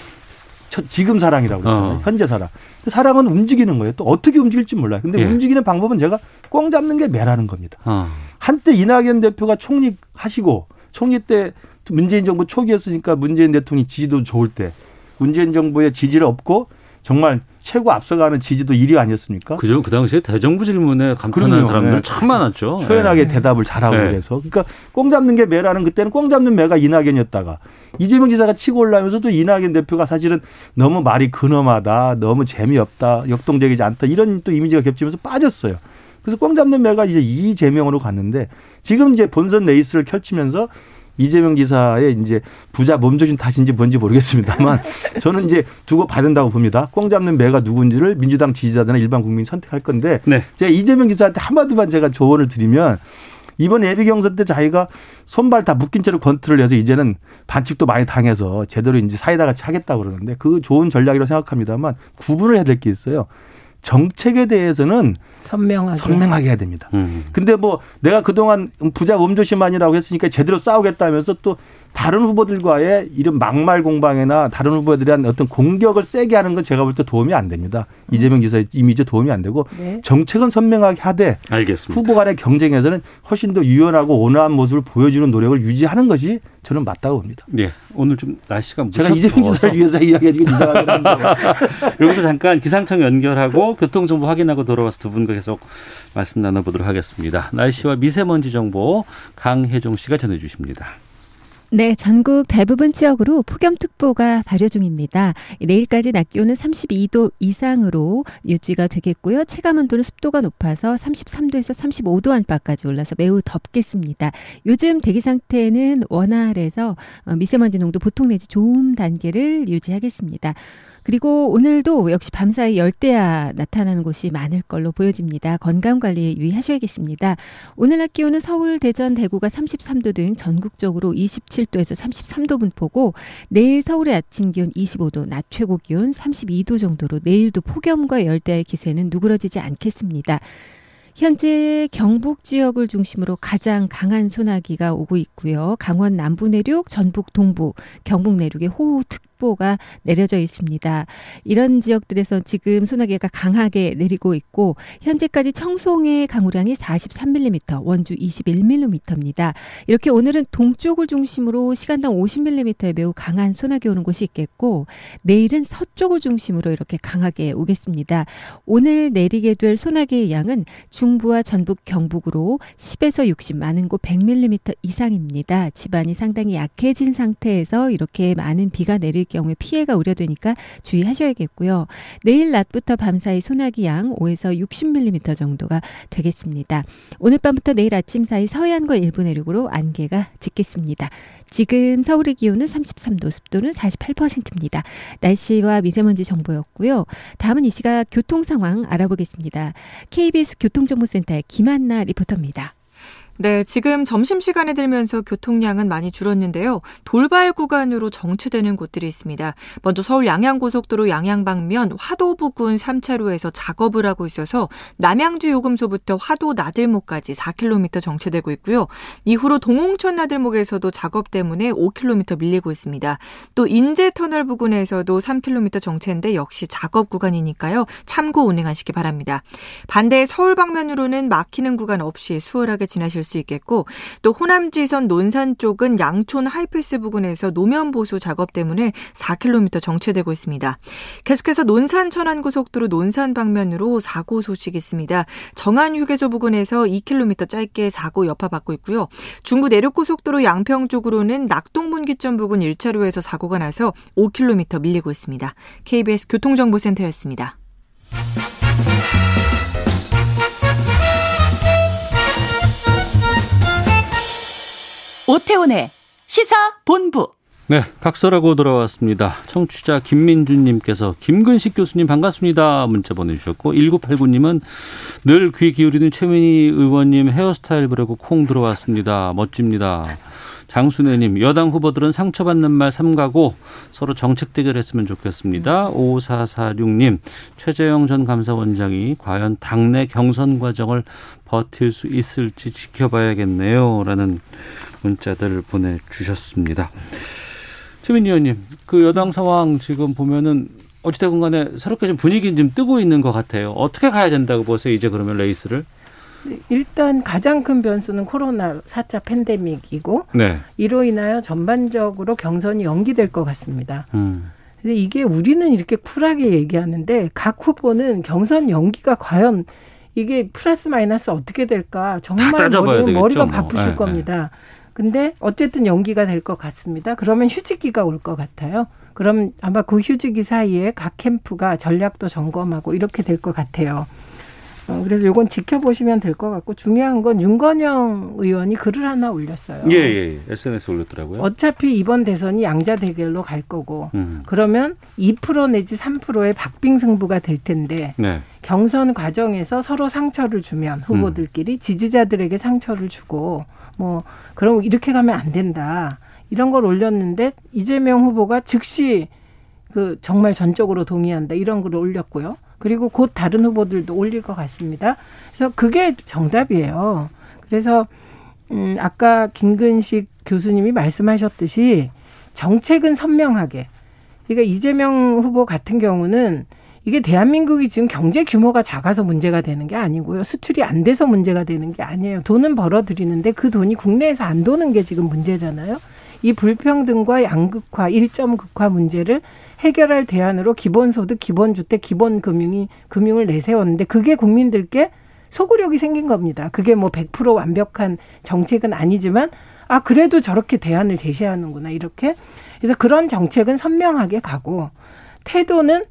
첫- 0.69 0.89
지금 0.91 1.19
사랑이라고 1.19 1.63
그랬잖아요. 1.63 1.93
어. 1.93 2.01
현재 2.03 2.27
사랑. 2.27 2.49
사랑은 2.89 3.27
움직이는 3.27 3.79
거예요. 3.79 3.93
또 3.97 4.05
어떻게 4.05 4.39
움직일지 4.39 4.75
몰라요. 4.77 5.01
근데 5.03 5.21
예. 5.21 5.25
움직이는 5.25 5.65
방법은 5.65 5.99
제가 5.99 6.19
꽁 6.49 6.71
잡는 6.71 6.97
게 6.99 7.09
매라는 7.09 7.47
겁니다. 7.47 7.79
어. 7.85 8.09
한때 8.39 8.73
이낙연 8.75 9.21
대표가 9.21 9.57
총리 9.57 9.97
하시고 10.15 10.67
총리 10.93 11.19
때 11.19 11.53
문재인 11.91 12.25
정부 12.25 12.47
초기였으니까 12.47 13.17
문재인 13.17 13.53
대통령이 13.53 13.87
지지도 13.87 14.23
좋을 14.25 14.49
때 14.49 14.73
문재인 15.19 15.53
정부의 15.53 15.93
지지를 15.93 16.27
얻고 16.27 16.69
정말 17.03 17.41
최고 17.67 17.91
앞서가는 17.91 18.39
지지도 18.39 18.75
1위 18.75 18.97
아니었습니까? 18.97 19.57
그죠. 19.57 19.83
그 19.83 19.91
당시에 19.91 20.21
대정부 20.21 20.65
질문에 20.65 21.15
감탄한. 21.15 21.65
사람들 21.65 21.97
네. 21.97 22.01
참 22.01 22.29
많았죠. 22.29 22.85
초연하게 22.87 23.27
네. 23.27 23.35
대답을 23.35 23.65
잘하고 23.65 23.97
네. 23.97 24.05
그래서 24.05 24.37
그러니까 24.37 24.65
꽁 24.93 25.11
잡는 25.11 25.35
게 25.35 25.47
매라는 25.47 25.83
그때는 25.83 26.13
꽁 26.13 26.29
잡는 26.29 26.55
매가 26.55 26.77
이낙연이었다가 26.77 27.59
이재명 27.99 28.29
지사가 28.29 28.53
치고 28.53 28.79
올라오면서도 28.79 29.31
이낙연 29.31 29.73
대표가 29.73 30.07
사실은 30.07 30.41
너무 30.75 31.03
말이 31.03 31.33
근엄하다, 31.33 32.19
너무 32.21 32.45
재미없다, 32.45 33.25
역동적이지 33.29 33.83
않다 33.83 34.07
이런 34.07 34.43
또 34.45 34.53
이미지가 34.53 34.83
겹치면서 34.83 35.19
빠졌어요. 35.21 35.75
그래서 36.23 36.39
꽁 36.39 36.55
잡는 36.55 36.83
매가 36.83 37.07
이제 37.07 37.19
이재명으로 37.19 37.99
갔는데 37.99 38.47
지금 38.85 39.13
이제 39.13 39.27
본선 39.27 39.65
레이스를 39.65 40.05
펼치면서 40.05 40.69
이재명 41.19 41.57
지사의 41.57 42.19
이제 42.21 42.41
부자 42.73 42.97
몸조신 42.97 43.37
탓인지 43.37 43.73
뭔지 43.73 43.99
모르겠습니다만 43.99 44.81
저는 45.21 45.45
이제 45.45 45.65
두고 45.87 46.07
봐야 46.07 46.23
된다고 46.23 46.51
봅니다. 46.51 46.89
꽁 46.91 47.09
잡는 47.09 47.37
매가 47.39 47.61
누군지를 47.61 48.17
민주당 48.17 48.53
지지자들이나 48.53 48.99
일반 49.03 49.23
국민이 49.23 49.45
선택할 49.45 49.81
건데 49.81 50.19
네. 50.25 50.43
제가 50.57 50.71
이재명 50.71 51.09
지사한테 51.09 51.41
한마디만 51.41 51.89
제가 51.89 52.11
조언을 52.11 52.49
드리면 52.49 52.99
이번 53.59 53.85
예비 53.85 54.05
경선 54.05 54.37
때 54.37 54.45
자기가 54.45 54.89
손발 55.25 55.65
다 55.65 55.73
묶인 55.75 56.03
채로 56.03 56.19
권투를 56.19 56.61
해서 56.61 56.75
이제는 56.75 57.15
반칙도 57.47 57.87
많이 57.87 58.05
당해서 58.05 58.67
제대로 58.67 58.99
이제 58.99 59.17
사이다 59.17 59.47
같이 59.47 59.63
하겠다고 59.63 60.03
그러는데 60.03 60.37
그 60.39 60.61
좋은 60.61 60.91
전략이라고 60.91 61.27
생각합니다만 61.27 61.95
구분을 62.17 62.57
해야 62.57 62.65
될 62.65 62.79
게 62.81 62.91
있어요. 62.91 63.27
정책에 63.87 64.47
대해서는 64.47 65.15
선명하게. 65.43 66.01
선명하게 66.01 66.49
해야 66.49 66.57
됩니다. 66.57 66.89
음. 66.93 67.25
근데 67.31 67.55
뭐 67.55 67.79
내가 68.01 68.21
그동안 68.21 68.73
부자 68.95 69.17
몸조심만이라고 69.17 69.95
했으니까 69.95 70.29
제대로 70.29 70.59
싸우겠다면서 70.59 71.37
또 71.41 71.57
다른 71.97 72.21
후보들과의 72.27 73.09
이런 73.17 73.39
막말 73.39 73.83
공방이나 73.83 74.49
다른 74.51 74.73
후보들에 74.73 75.07
대한 75.07 75.25
어떤 75.25 75.49
공격을 75.49 76.03
세게 76.03 76.37
하는 76.37 76.55
건 76.55 76.63
제가 76.63 76.85
볼 76.85 76.93
때 76.95 77.03
도움이 77.03 77.33
안 77.33 77.49
됩니다. 77.49 77.87
이재명 78.13 78.43
지사의 78.43 78.67
이미지 78.75 79.05
도움이 79.05 79.31
안 79.31 79.41
되고 79.41 79.67
네. 79.79 80.01
정책은 80.05 80.51
선명하게 80.51 81.01
하되 81.01 81.39
알겠습니다. 81.51 81.99
후보 81.99 82.15
간의 82.15 82.37
경쟁에서는 82.37 83.03
훨씬 83.31 83.55
더 83.55 83.65
유연하고 83.65 84.23
온화한 84.23 84.53
모습을 84.53 84.83
보여주는 84.83 85.31
노력을 85.31 85.59
유지하는 85.63 86.07
것이 86.07 86.41
저는 86.63 86.85
맞다고 86.85 87.21
봅니다. 87.23 87.47
예. 87.59 87.73
오늘 87.95 88.17
좀 88.19 88.39
날씨가 88.47 88.85
무척 88.85 89.03
제가 89.05 89.15
이재명 89.17 89.37
더워서 89.43 89.55
지사를 89.55 89.77
위해서 89.77 89.99
이야기하기가 89.99 90.51
이상하긴 90.53 91.05
여기서 92.07 92.23
잠깐 92.23 92.61
기상청 92.61 93.01
연결하고 93.03 93.77
교통정보 93.77 94.27
확인하고 94.29 94.65
돌아와서 94.65 94.99
두 94.99 95.11
분과 95.11 95.33
계속 95.33 95.61
말씀 96.15 96.43
나눠보도록 96.43 96.87
하겠습니다. 96.87 97.49
날씨와 97.53 97.97
미세먼지 97.97 98.51
정보 98.53 99.05
강혜종 99.35 99.97
씨가 99.97 100.19
전해주십니다. 100.19 100.87
네, 101.73 101.97
전국 101.97 102.45
대부분 102.47 102.93
지역으로 102.93 103.43
폭염특보가 103.43 104.45
발효 104.47 104.69
중입니다. 104.69 105.35
내일까지 105.61 106.13
낮 106.13 106.31
기온은 106.31 106.55
32도 106.55 107.33
이상으로 107.41 108.25
유지가 108.47 108.87
되겠고요. 108.87 109.45
체감 109.47 109.79
온도는 109.79 110.05
습도가 110.05 110.43
높아서 110.43 110.95
33도에서 110.95 111.75
35도 111.75 112.31
안팎까지 112.31 112.87
올라서 112.87 113.17
매우 113.19 113.43
덥겠습니다. 113.45 114.31
요즘 114.67 115.01
대기 115.01 115.21
상태는 115.21 116.05
원활해서 116.09 116.97
어, 117.25 117.35
미세먼지 117.35 117.79
농도 117.79 117.99
보통 117.99 118.29
내지 118.29 118.47
좋음 118.47 118.95
단계를 118.95 119.69
유지하겠습니다. 119.69 120.55
그리고 121.07 121.53
오늘도 121.53 122.11
역시 122.11 122.33
밤사이 122.33 122.79
열대야 122.79 123.53
나타나는 123.55 124.03
곳이 124.03 124.31
많을 124.33 124.61
걸로 124.63 124.91
보여집니다. 124.91 125.57
건강 125.59 126.01
관리에 126.01 126.37
유의하셔야겠습니다. 126.37 127.37
오늘 127.77 127.99
낮 127.99 128.13
기온은 128.13 128.41
서울, 128.41 128.81
대전, 128.81 129.15
대구가 129.15 129.47
33도 129.47 130.13
등 130.13 130.35
전국적으로 130.35 131.13
27도에서 131.13 131.95
33도 131.95 132.59
분포고 132.59 133.15
내일 133.49 133.83
서울의 133.83 134.17
아침 134.17 134.51
기온 134.51 134.73
25도, 134.73 135.29
낮 135.29 135.45
최고 135.49 135.79
기온 135.79 136.11
32도 136.11 136.77
정도로 136.81 137.21
내일도 137.23 137.61
폭염과 137.61 138.27
열대야의 138.27 138.65
기세는 138.65 139.11
누그러지지 139.13 139.61
않겠습니다. 139.61 140.41
현재 141.17 141.89
경북 141.93 142.45
지역을 142.45 142.89
중심으로 142.89 143.39
가장 143.41 143.89
강한 143.91 144.29
소나기가 144.29 144.93
오고 144.93 145.17
있고요. 145.17 145.75
강원 145.79 146.15
남부 146.15 146.47
내륙, 146.47 146.91
전북 146.91 147.33
동부, 147.33 147.73
경북 148.05 148.37
내륙에 148.37 148.67
호우 148.67 149.03
특보가 149.09 149.79
내려져 150.03 150.39
있습니다. 150.39 151.07
이런 151.45 151.81
지역들에서 151.81 152.41
지금 152.41 152.85
소나기가 152.85 153.29
강하게 153.33 153.95
내리고 153.97 154.35
있고 154.35 154.77
현재까지 155.01 155.55
청송의 155.55 156.27
강우량이 156.27 156.75
43mm, 156.75 157.83
원주 157.83 158.15
21mm입니다. 158.15 159.55
이렇게 159.87 160.11
오늘은 160.11 160.45
동쪽을 160.51 161.07
중심으로 161.07 161.73
시간당 161.73 162.13
50mm의 162.13 162.95
매우 162.95 163.15
강한 163.17 163.55
소나기 163.55 163.89
오는 163.89 164.03
곳이 164.03 164.25
있겠고 164.25 164.87
내일은 165.23 165.65
서쪽을 165.65 166.21
중심으로 166.21 166.73
이렇게 166.73 166.99
강하게 167.01 167.53
오겠습니다. 167.53 168.27
오늘 168.67 169.11
내리게 169.15 169.55
될 169.55 169.79
소나기의 169.79 170.31
양은 170.31 170.67
중 170.91 171.06
중부와 171.07 171.45
전북, 171.45 171.85
경북으로 171.85 172.59
10에서 172.77 173.29
60, 173.29 173.59
많은 173.59 173.89
곳 173.89 174.03
100mm 174.03 174.75
이상입니다. 174.83 175.71
집안이 175.71 176.15
상당히 176.15 176.57
약해진 176.57 177.15
상태에서 177.15 177.93
이렇게 177.93 178.35
많은 178.35 178.71
비가 178.71 178.99
내릴 178.99 179.25
경우에 179.25 179.55
피해가 179.57 179.95
우려되니까 179.95 180.57
주의하셔야겠고요. 180.83 181.87
내일 182.25 182.51
낮부터 182.51 182.97
밤사이 182.97 183.41
소나기 183.41 183.85
양 183.85 184.17
5에서 184.17 184.59
60mm 184.67 185.37
정도가 185.37 185.81
되겠습니다. 186.11 186.83
오늘 187.21 187.39
밤부터 187.39 187.75
내일 187.75 187.95
아침 187.95 188.25
사이 188.25 188.49
서해안과 188.49 188.97
일부 188.97 189.23
내륙으로 189.23 189.69
안개가 189.69 190.31
짙겠습니다. 190.41 191.09
지금 191.49 192.03
서울의 192.03 192.35
기온은 192.35 192.67
33도, 192.67 193.31
습도는 193.31 193.73
48%입니다. 193.73 194.83
날씨와 195.21 195.81
미세먼지 195.83 196.25
정보였고요. 196.25 197.05
다음은 197.39 197.65
이 197.65 197.71
시각 197.71 198.05
교통 198.11 198.43
상황 198.43 198.85
알아보겠습니다. 198.89 199.73
KBS 200.11 200.57
교통정 200.59 200.96
보센터의 201.01 201.43
김한나 201.49 202.05
리포터입니다. 202.05 202.76
네, 203.39 203.65
지금 203.65 204.07
점심시간에 204.07 204.73
들면서 204.73 205.21
교통량은 205.21 205.89
많이 205.89 206.11
줄었는데요. 206.11 206.81
돌발 207.05 207.53
구간으로 207.53 208.09
정체되는 208.09 208.77
곳들이 208.77 209.07
있습니다. 209.09 209.55
먼저 209.83 210.03
서울 210.03 210.27
양양고속도로 210.27 211.11
양양 211.11 211.45
방면 211.45 211.93
화도 211.99 212.37
부근 212.37 212.77
3차로에서 212.77 213.51
작업을 213.53 214.07
하고 214.07 214.25
있어서 214.25 214.69
남양주 214.97 215.51
요금소부터 215.51 216.17
화도 216.17 216.55
나들목까지 216.55 217.35
4km 217.35 218.01
정체되고 218.01 218.51
있고요. 218.53 218.87
이후로 219.27 219.59
동홍천 219.59 220.17
나들목에서도 220.17 220.91
작업 220.91 221.31
때문에 221.31 221.73
5km 221.73 222.39
밀리고 222.39 222.71
있습니다. 222.71 223.19
또 223.55 223.67
인제터널 223.67 224.47
부근에서도 224.47 225.19
3km 225.19 225.83
정체인데 225.83 226.35
역시 226.35 226.67
작업 226.69 227.11
구간이니까요. 227.11 227.85
참고 228.07 228.47
운행하시기 228.47 228.93
바랍니다. 228.93 229.43
반대 229.89 230.25
서울 230.25 230.55
방면으로는 230.55 231.29
막히는 231.29 231.77
구간 231.77 232.01
없이 232.01 232.41
수월하게 232.41 232.87
지나실 232.87 233.26
수 233.27 233.39
있겠고 233.39 233.87
또 234.23 234.33
호남지선 234.33 235.09
논산 235.09 235.59
쪽은 235.59 235.99
양촌 235.99 236.47
하이패스 236.47 236.99
부근에서 236.99 237.51
노면 237.51 237.91
보수 237.91 238.19
작업 238.19 238.53
때문에 238.53 238.93
4km 239.15 239.83
정체되고 239.83 240.33
있습니다. 240.33 240.79
계속해서 241.25 241.65
논산 241.65 242.09
천안 242.09 242.41
고속도로 242.41 242.87
논산 242.87 243.35
방면으로 243.35 244.01
사고 244.01 244.41
소식 244.41 244.77
있습니다. 244.77 245.25
정안 245.55 245.97
휴게소 245.97 246.29
부근에서 246.31 246.85
2km 246.85 247.49
짧게 247.49 247.91
사고 247.91 248.27
여파받고 248.27 248.73
있고요. 248.75 249.09
중부 249.43 249.69
내륙 249.69 249.95
고속도로 249.95 250.45
양평 250.45 250.89
쪽으로는 250.89 251.47
낙동분기점 251.47 252.37
부근 252.37 252.61
1차로에서 252.61 253.21
사고가 253.21 253.59
나서 253.59 253.93
5km 254.17 254.81
밀리고 254.81 255.11
있습니다. 255.11 255.55
KBS 255.85 256.27
교통정보센터였습니다. 256.29 257.59
오태훈의 265.29 265.91
시사 266.27 266.55
본부. 266.85 267.29
네, 267.69 267.83
각서라고 268.01 268.55
돌아왔습니다. 268.55 269.35
청취자 269.49 269.99
김민준님께서 269.99 271.17
김근식 271.19 271.75
교수님 271.75 272.07
반갑습니다. 272.07 272.87
문자 272.87 273.13
보내주셨고 273.13 273.73
1989님은 273.73 274.61
늘 275.25 275.51
귀 275.51 275.73
기울이는 275.73 276.13
최민희 276.13 276.69
의원님 276.69 277.29
헤어스타일 277.29 277.89
보려고 277.89 278.15
콩 278.15 278.47
들어왔습니다. 278.47 279.33
멋집니다. 279.35 280.07
장순애님 280.69 281.41
여당 281.41 281.71
후보들은 281.71 282.11
상처받는 282.13 282.71
말 282.73 282.91
삼가고 282.91 283.55
서로 283.93 284.15
정책 284.15 284.53
대결했으면 284.53 285.07
좋겠습니다. 285.07 285.91
5446님 285.91 287.19
최재형 287.57 288.07
전 288.09 288.25
감사원장이 288.25 289.17
과연 289.19 289.57
당내 289.61 290.07
경선 290.07 290.59
과정을 290.59 291.05
버틸 291.47 291.93
수 291.93 292.07
있을지 292.07 292.71
지켜봐야겠네요. 292.71 294.03
라는 294.05 294.41
문자들을 295.03 295.63
보내주셨습니다. 295.63 296.91
최민희 298.03 298.29
의원님, 298.29 298.59
그 298.85 299.05
여당 299.05 299.33
상황 299.33 299.79
지금 299.79 300.15
보면은 300.15 300.69
어찌됐건 301.03 301.41
간에 301.41 301.69
새롭게 301.77 302.07
좀 302.07 302.17
분위기는 302.17 302.57
좀 302.57 302.73
뜨고 302.75 303.01
있는 303.01 303.21
것 303.21 303.33
같아요. 303.33 303.71
어떻게 303.71 304.11
가야 304.11 304.29
된다고 304.31 304.65
보세요, 304.65 304.93
이제 304.93 305.09
그러면 305.09 305.37
레이스를? 305.37 305.85
일단 306.69 307.23
가장 307.23 307.63
큰 307.63 307.83
변수는 307.83 308.25
코로나 308.25 308.81
4차 308.81 309.25
팬데믹이고 309.25 310.27
네. 310.35 310.59
이로 310.77 311.03
인하여 311.03 311.41
전반적으로 311.41 312.37
경선이 312.37 312.85
연기될 312.85 313.33
것 313.33 313.45
같습니다. 313.45 314.07
음. 314.15 314.51
근데 314.81 314.95
이게 314.95 315.23
우리는 315.23 315.73
이렇게 315.73 315.97
쿨하게 315.97 316.53
얘기하는데 316.53 317.31
각 317.35 317.59
후보는 317.61 318.23
경선 318.23 318.71
연기가 318.71 319.17
과연 319.17 319.65
이게 320.17 320.49
플러스 320.49 320.89
마이너스 320.89 321.31
어떻게 321.31 321.67
될까 321.67 322.21
정말 322.25 322.51
머리, 322.71 323.13
머리가 323.13 323.45
뭐. 323.45 323.53
바쁘실 323.53 323.91
네, 323.91 323.95
겁니다. 323.97 324.51
근데 324.95 325.35
어쨌든 325.41 325.85
연기가 325.87 326.25
될 326.27 326.41
것 326.41 326.57
같습니다. 326.57 327.15
그러면 327.15 327.49
휴직기가 327.51 328.03
올 328.05 328.19
것 328.19 328.35
같아요. 328.35 328.87
그럼 329.13 329.51
아마 329.61 329.83
그 329.83 329.99
휴직기 330.01 330.43
사이에 330.43 330.93
각 330.95 331.13
캠프가 331.19 331.77
전략도 331.77 332.29
점검하고 332.31 332.95
이렇게 332.95 333.23
될 333.23 333.39
것 333.41 333.55
같아요. 333.55 334.07
어, 334.89 335.03
그래서 335.05 335.27
요건 335.27 335.49
지켜보시면 335.49 336.21
될 336.21 336.35
것 336.37 336.51
같고 336.51 336.75
중요한 336.75 337.23
건 337.23 337.41
윤건영 337.41 338.35
의원이 338.39 338.77
글을 338.77 339.09
하나 339.09 339.31
올렸어요. 339.31 339.85
예, 339.91 339.95
예, 339.97 340.39
예. 340.49 340.53
SNS 340.53 340.91
올렸더라고요. 340.91 341.41
어차피 341.41 341.97
이번 341.97 342.25
대선이 342.25 342.63
양자 342.63 342.97
대결로 342.97 343.43
갈 343.43 343.63
거고 343.63 344.11
음. 344.15 344.43
그러면 344.47 344.97
2% 345.19 345.71
내지 345.71 345.97
3%의 345.97 346.53
박빙 346.53 346.99
승부가 346.99 347.39
될 347.39 347.59
텐데 347.63 348.15
네. 348.19 348.41
경선 348.63 349.15
과정에서 349.15 349.81
서로 349.81 350.09
상처를 350.09 350.61
주면 350.61 351.01
후보들끼리 351.01 351.73
음. 351.75 351.79
지지자들에게 351.79 352.59
상처를 352.59 353.09
주고 353.09 353.65
뭐 353.97 354.25
그럼 354.55 354.83
이렇게 354.83 355.13
가면 355.13 355.35
안 355.39 355.53
된다 355.53 356.19
이런 356.51 356.71
걸 356.71 356.85
올렸는데 356.85 357.53
이재명 357.73 358.25
후보가 358.25 358.61
즉시 358.61 359.29
그 359.93 360.19
정말 360.21 360.53
전적으로 360.53 361.05
동의한다 361.07 361.55
이런 361.55 361.81
글을 361.83 361.97
올렸고요. 361.99 362.57
그리고 362.79 363.09
곧 363.09 363.31
다른 363.35 363.65
후보들도 363.65 364.15
올릴 364.15 364.43
것 364.43 364.55
같습니다. 364.55 365.17
그래서 365.55 365.73
그게 365.75 366.15
정답이에요. 366.25 367.31
그래서 367.69 368.07
음 368.71 368.97
아까 368.99 369.49
김근식 369.49 370.29
교수님이 370.45 370.93
말씀하셨듯이 370.93 372.11
정책은 372.55 373.15
선명하게. 373.15 373.89
그러니까 374.47 374.71
이재명 374.71 375.41
후보 375.43 375.65
같은 375.67 375.99
경우는 375.99 376.67
이게 377.05 377.21
대한민국이 377.21 377.89
지금 377.89 378.09
경제 378.09 378.43
규모가 378.43 378.83
작아서 378.83 379.23
문제가 379.23 379.61
되는 379.61 379.87
게 379.87 379.95
아니고요. 379.95 380.43
수출이 380.43 380.83
안 380.83 381.05
돼서 381.05 381.25
문제가 381.25 381.63
되는 381.63 381.93
게 381.93 382.03
아니에요. 382.03 382.43
돈은 382.43 382.75
벌어들이는데 382.75 383.53
그 383.53 383.71
돈이 383.71 383.95
국내에서 383.95 384.43
안 384.43 384.65
도는 384.65 384.93
게 384.93 385.03
지금 385.03 385.29
문제잖아요. 385.29 385.99
이 386.43 386.53
불평등과 386.53 387.45
양극화, 387.45 388.09
일점 388.09 388.57
극화 388.57 388.89
문제를 388.89 389.41
해결할 389.81 390.25
대안으로 390.25 390.75
기본소득, 390.75 391.39
기본주택, 391.41 392.01
기본금융이 392.01 392.89
금융을 393.09 393.47
내세웠는데 393.47 394.05
그게 394.05 394.35
국민들께 394.35 395.11
소구력이 395.51 395.99
생긴 395.99 396.27
겁니다. 396.27 396.69
그게 396.73 396.95
뭐 396.95 397.11
100% 397.11 397.55
완벽한 397.55 398.19
정책은 398.43 398.93
아니지만 398.93 399.51
아 399.89 400.01
그래도 400.01 400.41
저렇게 400.41 400.77
대안을 400.77 401.17
제시하는구나 401.17 401.91
이렇게 401.91 402.35
그래서 402.79 402.95
그런 402.99 403.29
정책은 403.29 403.77
선명하게 403.77 404.41
가고 404.41 404.91
태도는 405.45 406.05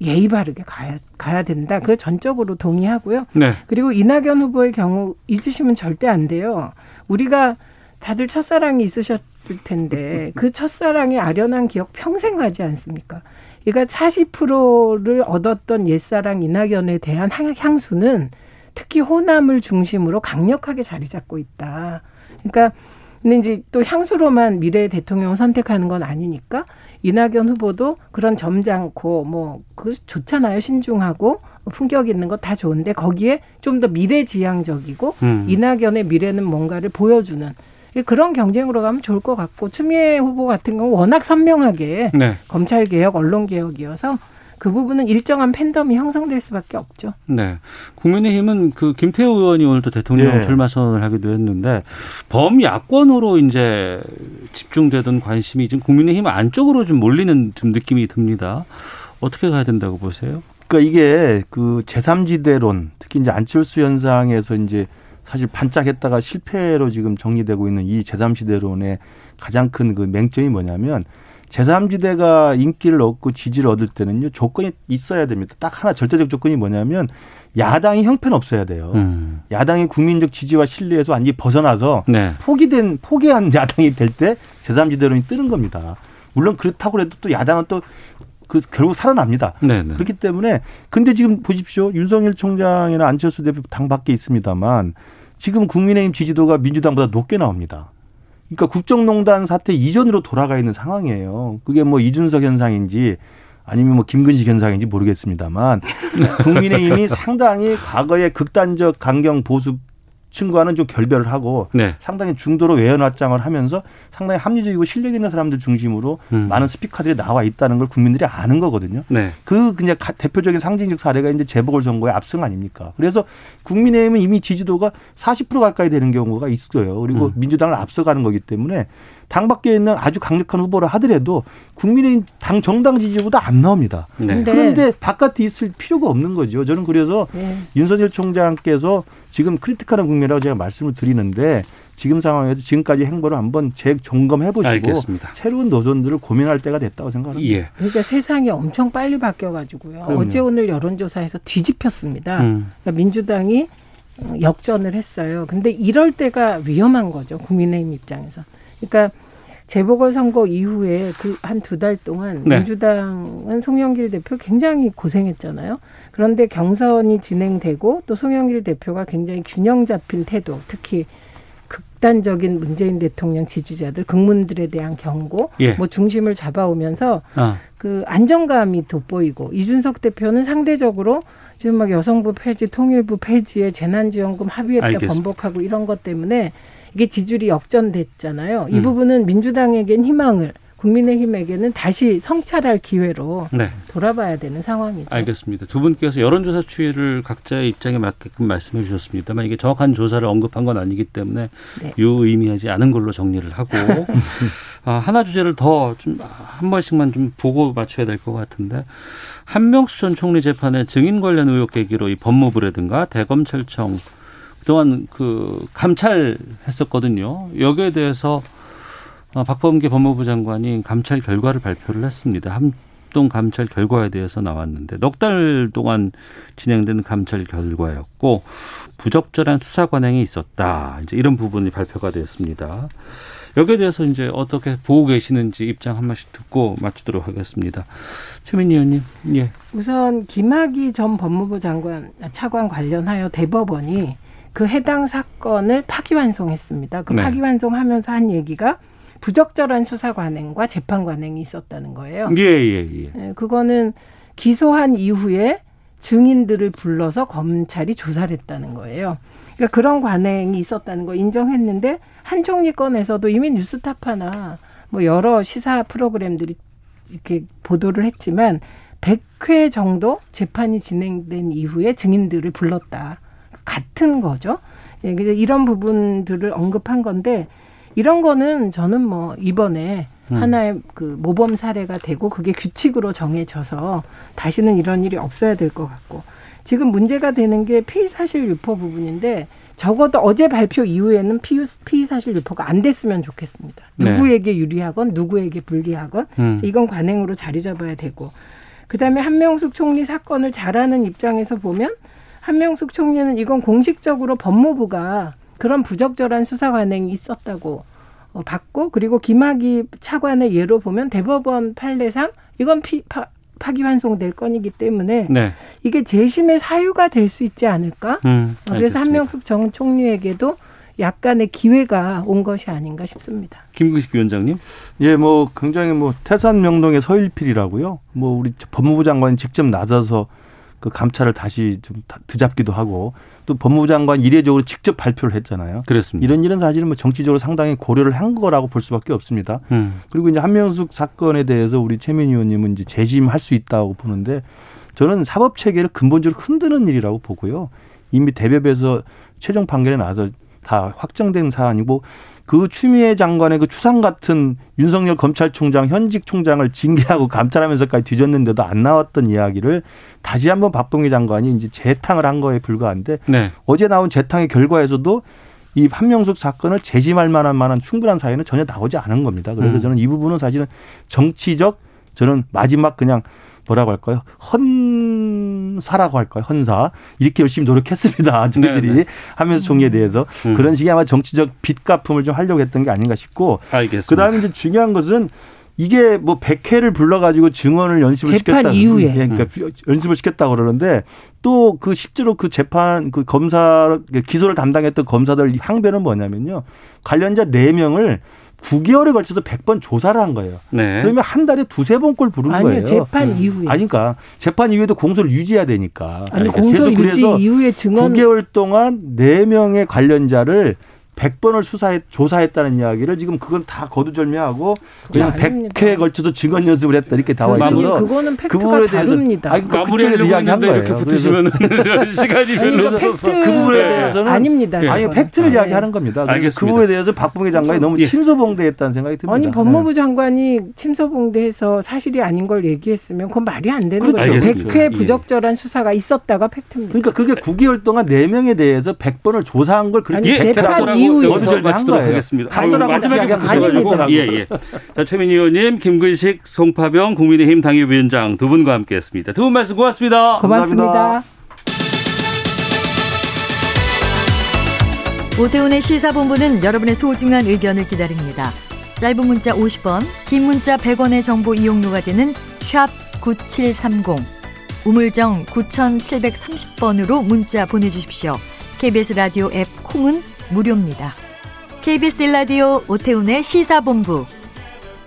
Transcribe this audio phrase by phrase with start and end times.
[0.00, 1.80] 예의 바르게 가야 가야 된다.
[1.80, 3.26] 그 전적으로 동의하고요.
[3.34, 3.52] 네.
[3.66, 6.72] 그리고 이낙연 후보의 경우 잊으시면 절대 안 돼요.
[7.08, 7.56] 우리가
[8.02, 13.22] 다들 첫사랑이 있으셨을 텐데 그 첫사랑의 아련한 기억 평생 가지 않습니까?
[13.64, 18.30] 그러니까 40%를 얻었던 옛사랑 이낙연에 대한 향수는
[18.74, 22.02] 특히 호남을 중심으로 강력하게 자리 잡고 있다.
[22.42, 22.72] 그러니까
[23.22, 26.64] 근데 이제 또 향수로만 미래 대통령을 선택하는 건 아니니까
[27.04, 31.40] 이낙연 후보도 그런 점잖고 뭐 그 좋잖아요 신중하고
[31.72, 35.46] 품격 있는 거다 좋은데 거기에 좀 더 미래지향적이고 음.
[35.48, 37.48] 이낙연의 미래는 뭔가를 보여주는
[38.00, 42.38] 그런 경쟁으로 가면 좋을 것 같고 추미애 후보 같은 경우 워낙 선명하게 네.
[42.48, 44.16] 검찰 개혁, 언론 개혁이어서
[44.62, 47.14] 그 부분은 일정한 팬덤이 형성될 수밖에 없죠.
[47.26, 47.58] 네.
[47.96, 50.40] 국민의힘은 그 김태호 의원이 오늘 또 대통령 예.
[50.40, 51.82] 출마 선언을 하기도 했는데
[52.28, 54.00] 범야권으로 이제
[54.52, 58.64] 집중되던 관심이 지금 국민의힘 안쪽으로 좀 몰리는 좀 느낌이 듭니다.
[59.20, 60.44] 어떻게 가야 된다고 보세요?
[60.68, 64.86] 그러니까 이게 그 제3지대론 특히 이제 안철수 현상에서 이제
[65.24, 68.98] 사실 반짝했다가 실패로 지금 정리되고 있는 이 제3지대론의
[69.40, 71.02] 가장 큰 그 맹점이 뭐냐면
[71.48, 75.54] 제3지대가 인기를 얻고 지지를 얻을 때는요 조건이 있어야 됩니다.
[75.58, 77.06] 딱 하나 절대적 조건이 뭐냐면
[77.58, 78.92] 야당이 형편없어야 돼요.
[78.94, 79.42] 음.
[79.50, 82.32] 야당이 국민적 지지와 신뢰에서 완전히 벗어나서 네.
[82.40, 85.96] 포기된 포기한 야당이 될 때 제3지대론이 뜨는 겁니다.
[86.34, 87.82] 물론 그렇다고 해도 또 야당은 또
[88.52, 89.54] 그 결국 살아납니다.
[89.60, 89.94] 네, 네.
[89.94, 91.90] 그렇기 때문에 근데 지금 보십시오.
[91.94, 94.92] 윤석열 총장이나 안철수 대표 당 밖에 있습니다만
[95.38, 97.90] 지금 국민의힘 지지도가 민주당보다 높게 나옵니다.
[98.48, 101.62] 그러니까 국정농단 사태 이전으로 돌아가 있는 상황이에요.
[101.64, 103.16] 그게 뭐 이준석 현상인지
[103.64, 105.80] 아니면 뭐 김근식 현상인지 모르겠습니다만
[106.44, 109.78] 국민의힘이 상당히 과거의 극단적 강경 보수
[110.32, 111.94] 층과는 좀 결별을 하고 네.
[112.00, 116.46] 상당히 중도로 외연 확장을 하면서 상당히 합리적이고 실력 있는 사람들 중심으로 음.
[116.48, 119.04] 많은 스피커들이 나와 있다는 걸 국민들이 아는 거거든요.
[119.08, 119.30] 네.
[119.44, 122.92] 그 그냥 가- 대표적인 상징적 사례가 이제 재보궐 선거의 압승 아닙니까?
[122.96, 123.24] 그래서
[123.62, 126.98] 국민의힘은 이미 지지도가 40% 가까이 되는 경우가 있어요.
[127.00, 127.32] 그리고 음.
[127.36, 128.86] 민주당을 앞서가는 거기 때문에
[129.28, 131.42] 당 밖에 있는 아주 강력한 후보를 하더라도
[131.74, 134.06] 국민의힘 당 정당 지지보다 안 나옵니다.
[134.18, 134.42] 네.
[134.44, 136.64] 그런데 바깥에 있을 필요가 없는 거죠.
[136.64, 137.56] 저는 그래서 네.
[137.76, 141.64] 윤석열 총장께서 지금 critical한 국면이라고 제가 말씀을 드리는데
[141.96, 145.00] 지금 상황에서 지금까지 행보를 한번 재점검해 보시고.
[145.32, 147.50] 새로운 노선들을 고민할 때가 됐다고 생각합니다.
[147.50, 147.68] 예.
[147.76, 150.04] 그러니까 세상이 엄청 빨리 바뀌어 가지고요.
[150.04, 150.20] 그럼요.
[150.20, 152.42] 어제 오늘 여론조사에서 뒤집혔습니다.
[152.42, 152.70] 음.
[152.82, 153.68] 그러니까 민주당이
[154.18, 155.46] 어, 역전을 했어요.
[155.48, 157.38] 근데 이럴 때가 위험한 거죠.
[157.38, 158.44] 국민의힘 입장에서.
[158.80, 159.16] 그러니까
[159.76, 162.56] 재보궐선거 이후에 그 한 두 달 동안 네.
[162.58, 165.80] 민주당은 송영길 대표 굉장히 고생했잖아요.
[166.10, 171.06] 그런데 경선이 진행되고 또 송영길 대표가 굉장히 균형 잡힌 태도, 특히
[171.68, 175.72] 극단적인 문재인 대통령 지지자들, 국민들에 대한 경고, 예.
[175.72, 177.56] 뭐 중심을 잡아오면서 아.
[177.78, 181.22] 그 안정감이 돋보이고 이준석 대표는 상대적으로
[181.56, 185.14] 지금 막 여성부 폐지, 통일부 폐지에 재난지원금 합의했다 알겠습니다.
[185.14, 186.52] 번복하고 이런 것 때문에
[186.94, 188.68] 이게 지지율이 역전됐잖아요.
[188.70, 188.82] 이 음.
[188.82, 193.68] 부분은 민주당에겐 희망을 국민의힘에게는 다시 성찰할 기회로 네.
[193.92, 195.06] 돌아봐야 되는 상황이죠.
[195.10, 195.66] 알겠습니다.
[195.66, 201.04] 두 분께서 여론조사 추이를 각자의 입장에 맞게끔 말씀해 주셨습니다만 이게 정확한 조사를 언급한 건 아니기
[201.04, 201.50] 때문에
[201.82, 201.94] 네.
[201.98, 203.68] 유의미하지 않은 걸로 정리를 하고
[204.84, 208.84] 아, 하나 주제를 더 좀 한 번씩만 좀 보고 맞춰야 될 것 같은데
[209.44, 214.00] 한명수 전 총리 재판의 증인 관련 의혹 계기로 이 법무부라든가 대검찰청
[214.62, 217.50] 그동안 그 감찰했었거든요.
[217.58, 218.40] 여기에 대해서
[219.34, 222.54] 어, 박범계 법무부 장관이 감찰 결과를 발표를 했습니다.
[222.54, 226.12] 합동 감찰 결과에 대해서 나왔는데 넉 달 동안
[226.54, 228.44] 진행된 감찰 결과였고
[228.98, 231.00] 부적절한 수사 관행이 있었다.
[231.02, 232.88] 이제 이런 부분이 발표가 됐습니다.
[233.56, 237.84] 여기에 대해서 이제 어떻게 보고 계시는지 입장 한 번씩 듣고 맞추도록 하겠습니다.
[238.44, 239.02] 최민희 의원님,
[239.34, 239.50] 예.
[239.72, 244.16] 우선 김학의 전 법무부 장관 차관 관련하여 대법원이
[244.52, 247.02] 그 해당 사건을 파기환송했습니다.
[247.02, 247.22] 그 네.
[247.22, 248.78] 파기환송하면서 한 얘기가
[249.20, 252.28] 부적절한 수사 관행과 재판 관행이 있었다는 거예요.
[252.36, 253.12] 예, 예, 예.
[253.14, 253.92] 예, 그거는
[254.36, 255.60] 기소한 이후에
[256.00, 259.18] 증인들을 불러서 검찰이 조사를 했다는 거예요.
[259.56, 264.58] 그러니까 그런 관행이 있었다는 거 인정했는데 한 총리 건에서도 이미 뉴스타파나
[264.90, 266.56] 뭐 여러 시사 프로그램들이
[267.10, 268.60] 이렇게 보도를 했지만
[269.00, 273.18] 100회 정도 재판이 진행된 이후에 증인들을 불렀다.
[273.64, 274.58] 같은 거죠.
[275.04, 277.46] 예, 그래서 이런 부분들을 언급한 건데
[277.94, 280.36] 이런 거는 저는 뭐 이번에 음.
[280.36, 284.02] 하나의 그 모범 사례가 되고 그게 규칙으로 정해져서
[284.36, 286.22] 다시는 이런 일이 없어야 될 것 같고
[286.64, 292.36] 지금 문제가 되는 게 피의 사실 유포 부분인데 적어도 어제 발표 이후에는 피의, 피의 사실
[292.36, 293.82] 유포가 안 됐으면 좋겠습니다.
[293.96, 294.10] 네.
[294.12, 296.60] 누구에게 유리하건 누구에게 불리하건 음.
[296.62, 298.30] 이건 관행으로 자리 잡아야 되고
[298.86, 301.94] 그다음에 한명숙 총리 사건을 잘하는 입장에서 보면
[302.42, 307.84] 한명숙 총리는 이건 공식적으로 법무부가 그런 부적절한 수사 관행이 있었다고
[308.34, 313.26] 어, 봤고 그리고 김학의 차관의 예로 보면 대법원 판례상 이건 피, 파,
[313.60, 315.52] 파기환송될 건이기 때문에 네.
[315.84, 318.18] 이게 재심의 사유가 될 수 있지 않을까?
[318.24, 318.98] 음, 어, 그래서.
[318.98, 320.56] 한명숙 전 총리에게도
[320.98, 323.62] 약간의 기회가 온 것이 아닌가 싶습니다.
[323.72, 324.58] 김국식 위원장님.
[325.02, 328.00] 예, 뭐 굉장히 뭐 태산 명동의 서일필이라고요.
[328.12, 330.26] 뭐 우리 법무부 장관이 직접 나서서
[330.82, 333.14] 그 감찰을 다시 좀 다- 드잡기도 하고
[333.46, 335.84] 또 법무부 장관 이례적으로 직접 발표를 했잖아요.
[335.86, 336.24] 그렇습니다.
[336.24, 339.60] 이런 일은 사실은 뭐 정치적으로 상당히 고려를 한 거라고 볼 수밖에 없습니다.
[339.70, 340.00] 음.
[340.10, 344.42] 그리고 이제 한명숙 사건에 대해서 우리 최민희 의원님은 이제 재심할 수 있다고 보는데
[344.96, 347.70] 저는 사법 체계를 근본적으로 흔드는 일이라고 보고요.
[348.10, 349.02] 이미 대법에서
[349.38, 350.28] 최종 판결에 나와서
[350.64, 352.02] 다 확정된 사안이고
[352.46, 359.28] 그 추미애 장관의 그 추상 같은 윤석열 검찰총장 현직 총장을 징계하고 감찰하면서까지 뒤졌는데도 안 나왔던
[359.28, 359.82] 이야기를
[360.22, 363.50] 다시 한번 박봉희 장관이 이제 재탕을 한 거에 불과한데 네.
[363.64, 365.22] 어제 나온 재탕의 결과에서도
[365.74, 369.54] 이 한명숙 사건을 재심할 만한 만한 충분한 사유는 전혀 나오지 않은 겁니다.
[369.54, 369.80] 그래서 음.
[369.80, 370.66] 저는 이 부분은 사실은
[371.08, 371.78] 정치적
[372.14, 373.22] 저는 마지막 그냥
[373.66, 374.22] 뭐라고 할까요?
[374.52, 374.60] 헌
[375.80, 376.44] 사라고 할까요?
[376.48, 376.90] 헌사.
[377.18, 378.50] 이렇게 열심히 노력했습니다.
[378.50, 379.04] 저희들이 네, 네.
[379.36, 380.54] 하면서 종이에 대해서 음.
[380.54, 384.08] 그런 식의 아마 정치적 빚갚음을 좀 하려고 했던 게 아닌가 싶고 알겠습니다.
[384.08, 385.28] 그다음에 이제 중요한 것은
[385.78, 388.70] 이게 뭐 100회를 불러가지고 증언을 연습을 재판 시켰다.
[388.70, 389.04] 이후에.
[389.16, 389.46] 예, 그러니까
[389.88, 391.02] 연습을 시켰다고 그러는데
[391.40, 396.62] 또 그 실제로 그 재판 그 검사 기소를 담당했던 검사들 항변은 뭐냐면요.
[397.04, 398.20] 관련자 4명을
[398.62, 400.60] 9개월에 걸쳐서 100번 조사를 한 거예요.
[400.70, 401.02] 네.
[401.02, 402.84] 그러면 한 달에 두세 번 꼴 부른 아니요, 거예요.
[402.84, 403.66] 재판 이후에.
[403.68, 406.26] 아니, 그러니까 재판 이후에도 공소를 유지해야 되니까.
[406.30, 410.76] 아니, 그러니까 공소 유지 그래서 이후에 증언 9개월 동안 4명의 관련자를
[411.16, 414.74] 100번을 수사했, 조사했다는 이야기를 지금 그건 다 거두절미하고
[415.12, 415.32] 그냥.
[415.32, 419.52] 100회에 걸쳐서 증언 연습을 했다 이렇게 나와 있어서 그거는 팩트가 그 부분에 대해서 다릅니다.
[419.52, 420.76] 아니, 그 마무리하려고 그쪽에서 이야기한 거예요.
[420.76, 421.50] 이렇게 붙으시면
[422.10, 423.88] 시간이 별로 없어서 그 부분에 네.
[423.88, 424.78] 대해서는 아닙니다.
[424.78, 425.10] 아니 그거는.
[425.10, 425.54] 팩트를 네.
[425.56, 426.22] 이야기하는 겁니다.
[426.22, 426.60] 그래서 알겠습니다.
[426.60, 428.04] 그 부분에 대해서 박봉희 장관이 너무 예.
[428.06, 429.34] 침소봉대했다는 생각이 듭니다.
[429.34, 429.52] 아니 네.
[429.52, 434.16] 법무부 장관이 침소봉대해서 사실이 아닌 걸 얘기했으면 그건 말이 안 되는 그렇죠.
[434.16, 434.32] 거죠.
[434.32, 434.70] 알겠습니다.
[434.72, 434.88] 100회 예.
[434.88, 436.92] 부적절한 수사가 있었다가 팩트입니다.
[436.92, 441.30] 그러니까 그게 9개월 동안 4명에 대해서 100번을 조사한 걸 그렇게 아니, 예, 박수라고 이후에 여기서
[441.32, 442.12] 거두절미한 마치도록 거예요.
[442.12, 442.50] 하겠습니다.
[442.50, 444.06] 박수라고 마지막에 거예요.
[444.10, 444.46] 예, 예.
[444.96, 449.32] 자, 최민희 의원님, 김근식, 송파병 국민의힘 당협위원장 두 분과 함께했습니다.
[449.32, 450.38] 두 분 말씀 고맙습니다.
[450.40, 450.84] 고맙습니다.
[450.84, 451.32] 감사합니다.
[455.40, 458.50] 오태훈의 시사본부는 여러분의 소중한 의견을 기다립니다.
[458.96, 462.88] 짧은 문자 50원, 긴 문자 100원의 정보 이용료가 되는 샵
[463.20, 464.16] 9730,
[464.84, 468.34] 우물정 9730번으로 문자 보내주십시오.
[468.78, 470.22] KBS 라디오 앱 콩은
[470.52, 471.12] 무료입니다.
[471.82, 474.24] KBS 라디오 오태훈의 시사본부.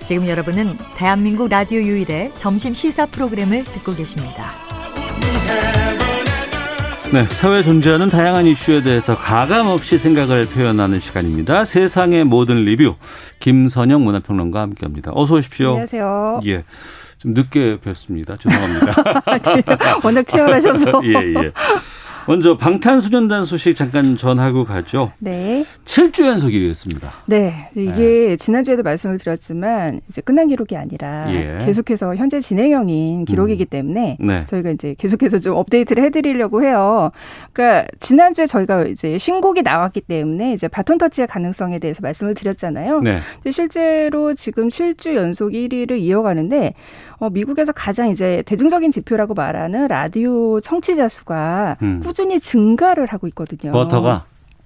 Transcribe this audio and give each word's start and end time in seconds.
지금 0.04 0.28
여러분은 0.28 0.78
대한민국 0.96 1.50
라디오 1.50 1.80
유일의 1.80 2.32
점심 2.36 2.74
시사 2.74 3.06
프로그램을 3.08 3.64
듣고 3.64 3.96
계십니다. 3.96 4.52
네, 7.14 7.24
사회에 7.24 7.64
존재하는 7.64 8.10
다양한 8.10 8.46
이슈에 8.46 8.82
대해서 8.82 9.16
가감 9.16 9.68
없이 9.68 9.98
생각을 9.98 10.46
표현하는 10.48 11.00
시간입니다. 11.00 11.64
세상의 11.64 12.26
모든 12.26 12.66
리뷰 12.66 12.96
김선영 13.40 14.04
문화평론가와 14.04 14.64
함께합니다. 14.64 15.12
어서 15.14 15.36
오십시오. 15.36 15.70
안녕하세요. 15.70 16.42
예, 16.46 16.64
좀 17.20 17.34
늦게 17.34 17.80
뵙습니다. 17.80 18.36
죄송합니다. 18.38 19.24
워낙 20.04 20.28
치열하셔서. 20.28 21.02
예, 21.06 21.14
예. 21.14 21.52
먼저 22.28 22.58
방탄소년단 22.58 23.46
소식 23.46 23.76
잠깐 23.76 24.18
전하고 24.18 24.66
가죠. 24.66 25.12
네. 25.20 25.64
7주 25.86 26.26
연속이었습니다. 26.26 27.14
네. 27.28 27.70
이게 27.76 28.36
지난주에도 28.38 28.82
말씀을 28.84 29.20
드렸지만 29.20 30.02
이제 30.10 30.22
끝난 30.22 30.48
기록이 30.48 30.76
아니라 30.76 31.32
예. 31.32 31.60
계속해서 31.66 32.16
현재 32.16 32.40
진행형인 32.40 33.26
기록이기 33.26 33.66
음. 33.66 33.70
때문에 33.70 34.18
네. 34.20 34.46
저희가 34.46 34.72
이제 34.72 34.96
계속해서 34.98 35.40
좀 35.40 35.56
업데이트를 35.56 36.04
해드리려고 36.04 36.64
해요. 36.64 37.12
그러니까 37.54 37.88
지난주에 38.00 38.46
저희가 38.48 38.86
이제 38.86 39.18
신곡이 39.18 39.62
나왔기 39.62 40.02
때문에 40.02 40.54
이제 40.54 40.68
바톤 40.68 40.98
터치의 40.98 41.28
가능성에 41.28 41.80
대해서 41.80 42.00
말씀을 42.02 42.34
드렸잖아요. 42.34 43.02
네. 43.02 43.20
근데 43.36 43.52
실제로 43.52 44.34
지금 44.34 44.70
7주 44.70 45.16
연속 45.16 45.52
1위를 45.52 46.00
이어가는데 46.00 46.74
어, 47.18 47.30
미국에서 47.30 47.72
가장 47.72 48.10
이제 48.10 48.44
대중적인 48.46 48.92
지표라고 48.92 49.34
말하는 49.34 49.88
라디오 49.88 50.60
청취자 50.60 51.08
수가 51.08 51.78
음. 51.82 52.02
꾸 52.04 52.14
준히 52.16 52.40
증가를 52.40 53.06
하고 53.08 53.28
있거든요. 53.28 53.72
버터가 53.72 54.26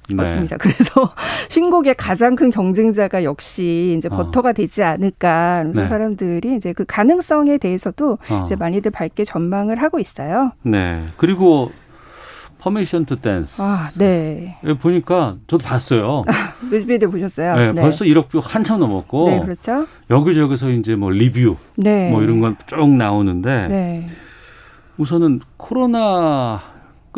네. 0.09 0.15
맞습니다. 0.15 0.57
그래서 0.57 1.11
신곡의 1.49 1.95
가장 1.95 2.35
큰 2.35 2.49
경쟁자가 2.49 3.23
역시 3.23 3.95
이제 3.97 4.07
어. 4.11 4.15
버터가 4.15 4.53
되지 4.53 4.81
않을까. 4.83 5.59
그래서 5.63 5.81
네. 5.81 5.87
사람들이 5.87 6.55
이제 6.55 6.71
그 6.73 6.85
가능성에 6.85 7.57
대해서도 7.57 8.17
어. 8.29 8.43
이제 8.45 8.55
많이들 8.55 8.91
밝게 8.91 9.23
전망을 9.25 9.81
하고 9.81 9.99
있어요. 9.99 10.51
네. 10.63 11.03
그리고 11.17 11.71
Permission 12.59 13.05
to 13.05 13.15
Dance. 13.15 13.61
아, 13.61 13.89
네. 13.97 14.57
예, 14.65 14.73
보니까 14.73 15.37
저도 15.47 15.63
봤어요. 15.65 16.23
뮤직비디오 16.69 17.09
보셨어요? 17.09 17.55
네, 17.55 17.73
벌써 17.81 18.03
1억 18.03 18.27
view 18.29 18.39
한참 18.43 18.79
넘었고 18.79 19.29
네, 19.29 19.39
그렇죠. 19.39 19.85
여기저기서 20.09 20.69
이제 20.71 20.95
뭐 20.95 21.09
리뷰 21.09 21.55
네. 21.77 22.11
뭐 22.11 22.21
이런 22.21 22.41
건 22.41 22.57
쭉 22.67 22.89
나오는데 22.89 23.67
네. 23.69 24.07
우선은 24.97 25.39
코로나 25.55 26.61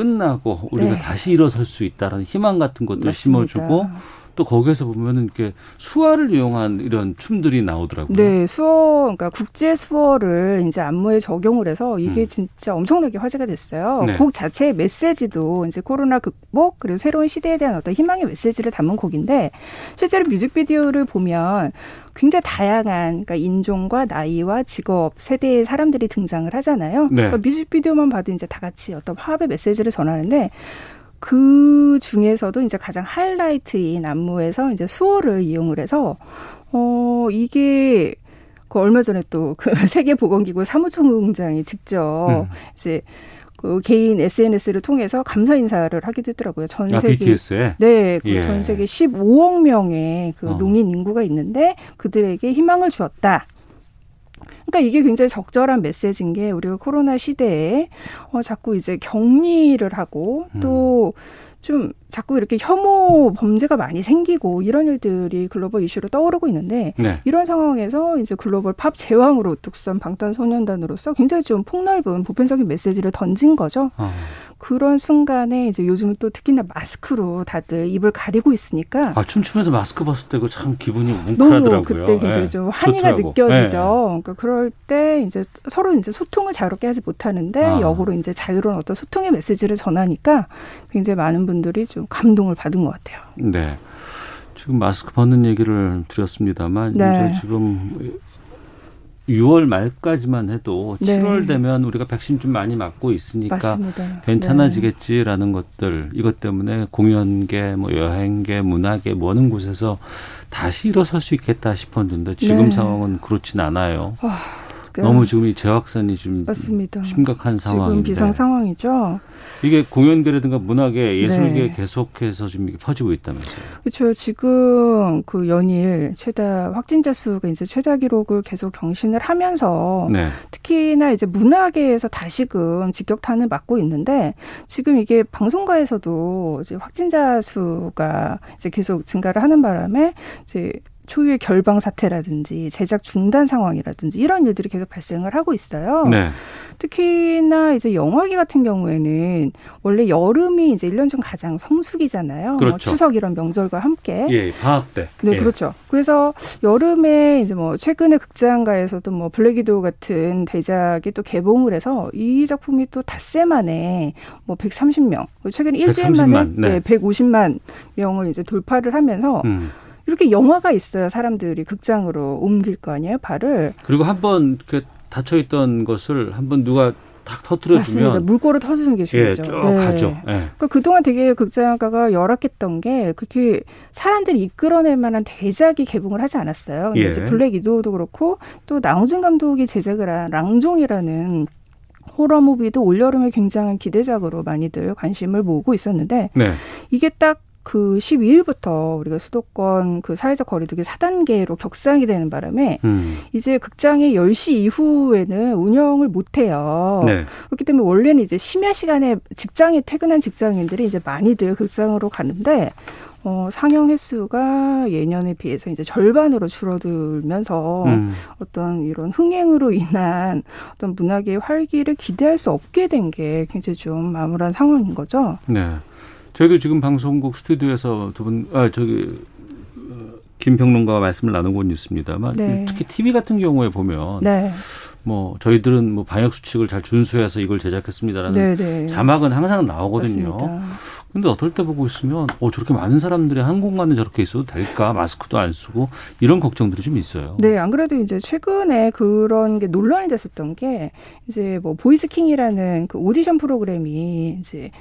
끝나고 0.02 0.70
우리가 0.72 0.94
네. 0.94 1.00
다시 1.00 1.32
일어설 1.32 1.64
수 1.64 1.84
있다는 1.84 2.24
희망 2.24 2.58
같은 2.58 2.88
맞습니다. 3.06 3.46
심어주고 3.48 3.90
또 4.36 4.44
거기에서 4.44 4.86
보면은 4.86 5.26
이렇게 5.26 5.54
수화를 5.78 6.32
이용한 6.32 6.80
이런 6.80 7.16
춤들이 7.18 7.62
나오더라고요. 7.62 8.16
네, 8.16 8.48
수어, 8.48 9.04
그러니까 9.04 9.30
국제 9.30 9.76
수어를 9.76 10.64
이제 10.68 10.82
안무에 10.82 11.20
적용을 11.20 11.68
해서 11.68 12.00
이게 12.00 12.22
음. 12.22 12.26
진짜 12.28 12.76
엄청나게 12.76 13.18
화제가 13.18 13.46
됐어요. 13.46 14.04
네. 14.06 14.16
곡 14.18 14.34
자체의 14.34 14.74
메시지도 14.74 15.66
이제 15.66 15.82
코로나 15.82 16.20
극복 16.20 16.80
그리고 16.80 16.98
새로운 16.98 17.28
시대에 17.28 17.58
대한 17.58 17.76
어떤 17.76 17.94
희망의 17.94 18.26
메시지를 18.26 18.72
담은 18.72 18.96
곡인데 18.96 19.52
실제로 19.96 20.26
뮤직비디오를 20.28 21.06
보면 21.06 21.72
굉장히 22.16 22.44
다양한 22.46 23.12
그러니까 23.12 23.36
인종과 23.36 24.06
나이와 24.06 24.64
직업 24.64 25.14
세대의 25.18 25.66
사람들이 25.66 26.08
등장을 26.08 26.54
하잖아요. 26.54 27.04
네. 27.04 27.16
그러니까 27.16 27.38
뮤직비디오만 27.38 28.10
봐도 28.10 28.32
이제 28.32 28.46
다 28.46 28.60
같이 28.60 28.94
어떤 28.94 29.16
화합의 29.18 29.48
메시지를 29.48 29.92
전하는데 29.92 30.50
그 31.22 32.00
중에서도 32.02 32.62
이제 32.64 32.78
가장 32.78 33.04
하이라이트인 33.06 34.06
안무에서 34.06 34.72
이제 34.72 34.88
수어를 34.88 35.44
이용을 35.44 35.80
해서 35.80 36.18
어 36.74 37.28
이게 37.32 38.16
그 38.68 38.80
얼마 38.80 39.04
전에 39.04 39.22
또 39.30 39.54
그 39.58 39.70
세계보건기구 39.88 40.66
사무총장이 40.66 41.64
직접 41.64 42.28
음. 42.30 42.50
이제 42.74 43.02
그 43.58 43.80
개인 43.82 44.20
SNS를 44.20 44.82
통해서 44.82 45.22
감사 45.22 45.56
인사를 45.56 46.02
하기도 46.04 46.30
했더라고요. 46.32 46.66
전 46.66 46.92
아, 46.96 46.98
세계 46.98 47.18
BTS에? 47.18 47.76
네, 47.78 48.20
그 48.20 48.30
예. 48.30 48.42
전 48.42 48.64
세계 48.64 48.86
15억 48.86 49.62
명의 49.62 50.34
그 50.40 50.50
어. 50.50 50.58
농인 50.58 50.88
인구가 50.88 51.22
있는데 51.22 51.76
그들에게 51.98 52.52
희망을 52.52 52.90
주었다. 52.90 53.46
그러니까 54.66 54.80
이게 54.80 55.02
굉장히 55.02 55.30
적절한 55.30 55.82
메시지인 55.82 56.34
게 56.34 56.52
우리가 56.52 56.78
코로나 56.78 57.18
시대에 57.18 57.90
어 58.32 58.42
자꾸 58.42 58.76
이제 58.76 58.98
격리를 58.98 59.88
하고 59.94 60.48
음. 60.56 60.60
또좀 60.60 61.92
자꾸 62.12 62.38
이렇게 62.38 62.58
혐오 62.60 63.34
범죄가 63.34 63.78
많이 63.78 64.04
생기고 64.04 64.62
이런 64.62 64.88
일들이 64.88 65.48
글로벌 65.48 65.84
이슈로 65.84 66.10
떠오르고 66.10 66.48
있는데 66.48 66.94
네. 66.98 67.22
이런 67.26 67.46
상황에서 67.46 68.18
이제 68.18 68.36
글로벌 68.36 68.74
팝 68.74 68.94
제왕으로 68.96 69.52
우뚝 69.52 69.76
선 69.76 70.00
방탄소년단으로서 70.00 71.14
굉장히 71.14 71.44
좀 71.44 71.64
폭넓은 71.64 72.24
보편적인 72.24 72.68
메시지를 72.68 73.12
던진 73.12 73.56
거죠. 73.56 73.92
어. 73.98 74.12
그런 74.62 75.00
순간에 75.00 75.70
이제 75.70 75.84
요즘은 75.84 76.18
또 76.20 76.30
특히나 76.30 76.62
마스크로 76.72 77.44
다들 77.46 77.88
입을 77.88 78.12
가리고 78.12 78.54
있으니까 78.54 79.12
아 79.16 79.24
춤추면서 79.24 79.72
마스크 79.72 80.04
벗을 80.04 80.30
때고 80.30 80.50
참 80.50 80.76
기분이 80.78 81.12
너무 81.36 81.60
뭉클하더라고요. 81.60 81.82
그때 81.82 82.20
굉장히 82.20 82.44
예, 82.44 82.48
좀 82.48 82.70
한이가 82.70 83.16
좋더라고. 83.16 83.30
느껴지죠. 83.30 83.78
예. 83.78 84.22
그러니까 84.22 84.34
그럴 84.34 84.72
때 84.86 85.24
이제 85.26 85.44
서로 85.68 85.94
이제 85.94 86.12
소통을 86.12 86.54
자유롭게 86.54 86.86
하지 86.86 87.02
못하는데 87.04 87.64
아. 87.64 87.82
역으로 87.82 88.14
이제 88.14 88.34
자유로운 88.34 88.76
어떤 88.78 88.94
소통의 88.94 89.32
메시지를 89.32 89.76
전하니까 89.76 90.46
굉장히 90.92 91.18
많은 91.18 91.48
분들이 91.48 91.88
좀 91.88 92.01
감동을 92.10 92.56
받은 92.56 92.84
것 92.84 92.92
같아요. 92.92 93.22
네. 93.36 93.78
지금 94.56 94.78
마스크 94.78 95.12
벗는 95.12 95.46
얘기를 95.46 96.04
드렸습니다만 96.08 96.94
네. 96.96 97.32
이제 97.32 97.42
지금 97.42 98.20
6월 99.28 99.66
말까지만 99.66 100.50
해도 100.50 100.98
네. 101.00 101.20
7월 101.20 101.48
되면 101.48 101.84
우리가 101.84 102.06
백신 102.06 102.40
좀 102.40 102.52
많이 102.52 102.76
맞고 102.76 103.12
있으니까 103.12 103.56
맞습니다. 103.56 104.04
네. 104.08 104.22
괜찮아지겠지라는 104.26 105.52
것들 105.52 106.10
이것 106.14 106.40
때문에 106.40 106.88
공연계, 106.92 107.76
뭐 107.76 107.94
여행계, 107.94 108.62
문화계 108.62 109.14
뭐 109.14 109.32
어느 109.32 109.48
곳에서 109.50 109.98
다시 110.50 110.90
일어설 110.90 111.22
수 111.22 111.34
있겠다 111.34 111.76
싶었는데 111.76 112.36
지금 112.36 112.66
네. 112.66 112.72
상황은 112.72 113.20
그렇진 113.20 113.60
않아요. 113.60 114.18
와, 114.22 114.32
그- 114.94 115.02
너무 115.02 115.26
지금 115.26 115.46
이 115.46 115.54
재확산이 115.54 116.18
좀 116.18 116.46
맞습니다. 116.46 117.04
심각한 117.04 117.58
지금 117.58 117.72
상황인데 117.72 118.04
비상 118.10 118.32
상황이죠. 118.32 119.20
이게 119.64 119.84
공연계라든가 119.84 120.60
문화계, 120.60 121.22
예술계 121.24 121.60
네. 121.62 121.70
계속해서 121.72 122.48
지금 122.48 122.70
이게 122.70 122.78
퍼지고 122.78 123.12
있다면서요. 123.14 123.56
그렇죠. 123.84 124.14
지금 124.14 125.24
그 125.24 125.48
연일 125.48 126.14
최다 126.16 126.74
확진자 126.74 127.14
수가 127.14 127.48
이제 127.48 127.66
최다 127.66 127.98
기록을 127.98 128.42
계속 128.44 128.72
경신을 128.74 129.20
하면서 129.20 130.08
네. 130.12 130.28
특히나 130.52 131.12
이제 131.12 131.26
문화계에서 131.26 132.08
다시금 132.08 132.92
직격탄을 132.92 133.48
맞고 133.48 133.78
있는데 133.80 134.34
지금 134.68 134.98
이게 134.98 135.24
방송가에서도 135.24 136.60
이제 136.62 136.76
확진자 136.76 137.42
수가 137.42 138.40
이제 138.58 138.70
계속 138.70 139.06
증가를 139.06 139.42
하는 139.42 139.62
바람에 139.62 140.14
이제 140.44 140.72
초유의 141.08 141.40
결방 141.40 141.80
사태라든지 141.80 142.70
제작 142.72 143.04
중단 143.04 143.46
상황이라든지 143.46 144.20
이런 144.20 144.46
일들이 144.46 144.70
계속 144.70 144.90
발생을 144.90 145.36
하고 145.36 145.54
있어요. 145.54 146.08
네. 146.08 146.30
특히나 146.78 147.74
이제 147.74 147.94
영화계 147.94 148.36
같은 148.36 148.64
경우에는 148.64 149.52
원래 149.84 150.08
여름이 150.08 150.72
이제 150.72 150.88
1년 150.88 151.10
중 151.10 151.20
가장 151.22 151.58
성수기잖아요. 151.58 152.50
뭐 152.50 152.58
그렇죠. 152.58 152.90
추석 152.90 153.16
이런 153.16 153.34
명절과 153.36 153.78
함께. 153.80 154.26
예, 154.30 154.52
방학 154.52 154.94
때. 154.94 155.08
네, 155.22 155.34
예. 155.34 155.38
그렇죠. 155.38 155.74
그래서 155.90 156.34
여름에 156.64 157.42
이제 157.42 157.54
뭐 157.54 157.78
최근에 157.78 158.18
극장가에서도 158.18 159.12
뭐 159.12 159.30
블랙이도 159.30 159.82
같은 159.82 160.46
대작이 160.46 161.12
또 161.12 161.22
개봉을 161.22 161.74
해서 161.74 162.10
이 162.14 162.46
작품이 162.48 162.88
또 162.90 163.02
닷새 163.02 163.46
만에 163.46 164.14
뭐 164.46 164.56
130명, 164.56 165.28
최근에 165.52 165.78
일주일 165.78 166.08
130만, 166.08 166.30
만에 166.30 166.50
네. 166.56 166.70
네, 166.70 166.80
150만 166.80 167.60
명을 167.96 168.30
이제 168.30 168.42
돌파를 168.44 168.94
하면서 168.94 169.42
음. 169.46 169.70
이렇게 170.12 170.30
영화가 170.30 170.72
있어야 170.72 171.08
사람들이 171.08 171.64
극장으로 171.64 172.40
옮길 172.42 172.76
거 172.76 172.92
아니에요, 172.92 173.18
발을. 173.20 173.74
그리고 173.84 174.04
한번 174.04 174.58
그 174.68 174.84
닫혀 175.10 175.38
있던 175.38 175.86
것을 175.86 176.34
한번 176.34 176.64
누가 176.66 176.92
탁 177.24 177.44
터트려 177.44 177.78
맞습니다. 177.78 178.12
주면 178.12 178.26
물꼬를 178.26 178.60
터주는 178.60 178.96
게 178.96 179.04
예, 179.04 179.06
중요하죠. 179.06 179.44
쭉 179.44 179.52
가죠. 179.52 180.08
예. 180.28 180.32
그러니까 180.32 180.68
그동안 180.68 181.04
되게 181.04 181.34
극장가가 181.34 182.12
열악했던 182.12 182.82
게 182.82 183.14
그렇게 183.14 183.62
사람들이 183.92 184.42
이끌어낼 184.42 184.98
만한 184.98 185.24
대작이 185.24 185.86
개봉을 185.86 186.22
하지 186.22 186.38
않았어요. 186.38 186.92
근데 186.94 187.06
예. 187.06 187.10
이제 187.10 187.24
블랙 187.24 187.54
이도우도 187.54 187.92
그렇고 187.92 188.38
또 188.66 188.80
나우진 188.82 189.22
감독이 189.22 189.68
제작을 189.68 190.10
한 190.10 190.32
랑종이라는 190.32 191.48
호러 192.18 192.42
무비도 192.42 192.84
올여름에 192.84 193.30
굉장한 193.30 193.78
기대작으로 193.78 194.44
많이들 194.44 194.96
관심을 194.96 195.44
모으고 195.44 195.74
있었는데 195.74 196.32
네. 196.34 196.52
이게 196.90 197.10
딱 197.10 197.40
그 197.64 197.98
12일부터 198.00 198.98
우리가 199.00 199.18
수도권 199.18 200.02
그 200.02 200.16
사회적 200.16 200.48
거리두기 200.48 200.82
4단계로 200.82 201.58
격상이 201.58 202.06
되는 202.06 202.30
바람에 202.30 202.80
음. 202.84 203.20
이제 203.34 203.58
극장이 203.58 204.14
10시 204.16 204.52
이후에는 204.54 205.54
운영을 205.56 206.08
못 206.08 206.38
해요. 206.38 207.04
네. 207.06 207.26
그렇기 207.48 207.64
때문에 207.64 207.86
원래는 207.88 208.24
이제 208.24 208.38
심야 208.38 208.74
시간에 208.74 209.16
직장에 209.36 209.82
퇴근한 209.82 210.22
직장인들이 210.22 210.86
이제 210.86 211.00
많이들 211.04 211.56
극장으로 211.56 212.10
가는데 212.10 212.72
어, 213.24 213.50
상영 213.52 213.92
횟수가 213.92 214.90
예년에 214.90 215.36
비해서 215.36 215.70
이제 215.70 215.84
절반으로 215.84 216.48
줄어들면서 216.48 217.84
음. 217.86 218.14
어떤 218.40 218.82
이런 218.82 219.12
흥행으로 219.12 219.72
인한 219.74 220.42
어떤 220.74 220.96
문학의 220.96 221.38
활기를 221.38 221.94
기대할 221.96 222.38
수 222.40 222.50
없게 222.52 222.88
된 222.88 223.12
게 223.12 223.46
굉장히 223.50 223.76
좀 223.76 224.16
암울한 224.16 224.54
상황인 224.54 224.96
거죠. 224.96 225.38
네. 225.46 225.70
저희도 226.34 226.60
지금 226.60 226.80
방송국 226.82 227.36
스튜디오에서 227.36 228.12
두 228.14 228.24
분, 228.24 228.48
아, 228.54 228.70
저기, 228.72 229.20
어, 229.76 230.14
김평론가와 230.40 231.00
말씀을 231.00 231.34
나누고 231.34 231.64
있습니다만, 231.64 232.36
네. 232.36 232.66
특히 232.68 232.86
TV 232.86 233.12
같은 233.12 233.38
경우에 233.40 233.70
보면, 233.70 234.22
네. 234.22 234.52
뭐, 235.04 235.36
저희들은 235.40 235.92
뭐 235.92 236.04
방역 236.04 236.34
수칙을 236.34 236.68
잘 236.68 236.82
준수해서 236.84 237.42
이걸 237.42 237.60
제작했습니다라는 237.60 238.56
네, 238.56 238.56
네. 238.56 238.88
자막은 238.88 239.32
항상 239.32 239.66
나오거든요. 239.66 240.32
맞습니다. 240.38 240.62
근데 241.12 241.28
어떨 241.28 241.52
때 241.52 241.64
보고 241.64 241.86
있으면, 241.88 242.28
어, 242.40 242.52
저렇게 242.52 242.74
많은 242.74 243.00
사람들이 243.00 243.42
한 243.42 243.60
공간에 243.60 243.96
저렇게 243.96 244.24
있어도 244.24 244.46
될까? 244.46 244.94
마스크도 244.94 245.38
안 245.38 245.52
쓰고, 245.52 245.90
이런 246.22 246.40
걱정들이 246.40 246.82
좀 246.82 246.98
있어요. 246.98 247.36
네, 247.40 247.58
안 247.58 247.70
그래도 247.72 247.98
이제 247.98 248.18
최근에 248.20 248.92
그런 248.92 249.60
게 249.60 249.68
논란이 249.68 250.08
됐었던 250.08 250.56
게 250.56 250.92
이제 251.28 251.60
뭐 251.62 251.74
보이스킹이라는 251.74 252.88
그 252.88 252.98
오디션 252.98 253.38
프로그램이 253.40 254.38
이제 254.40 254.72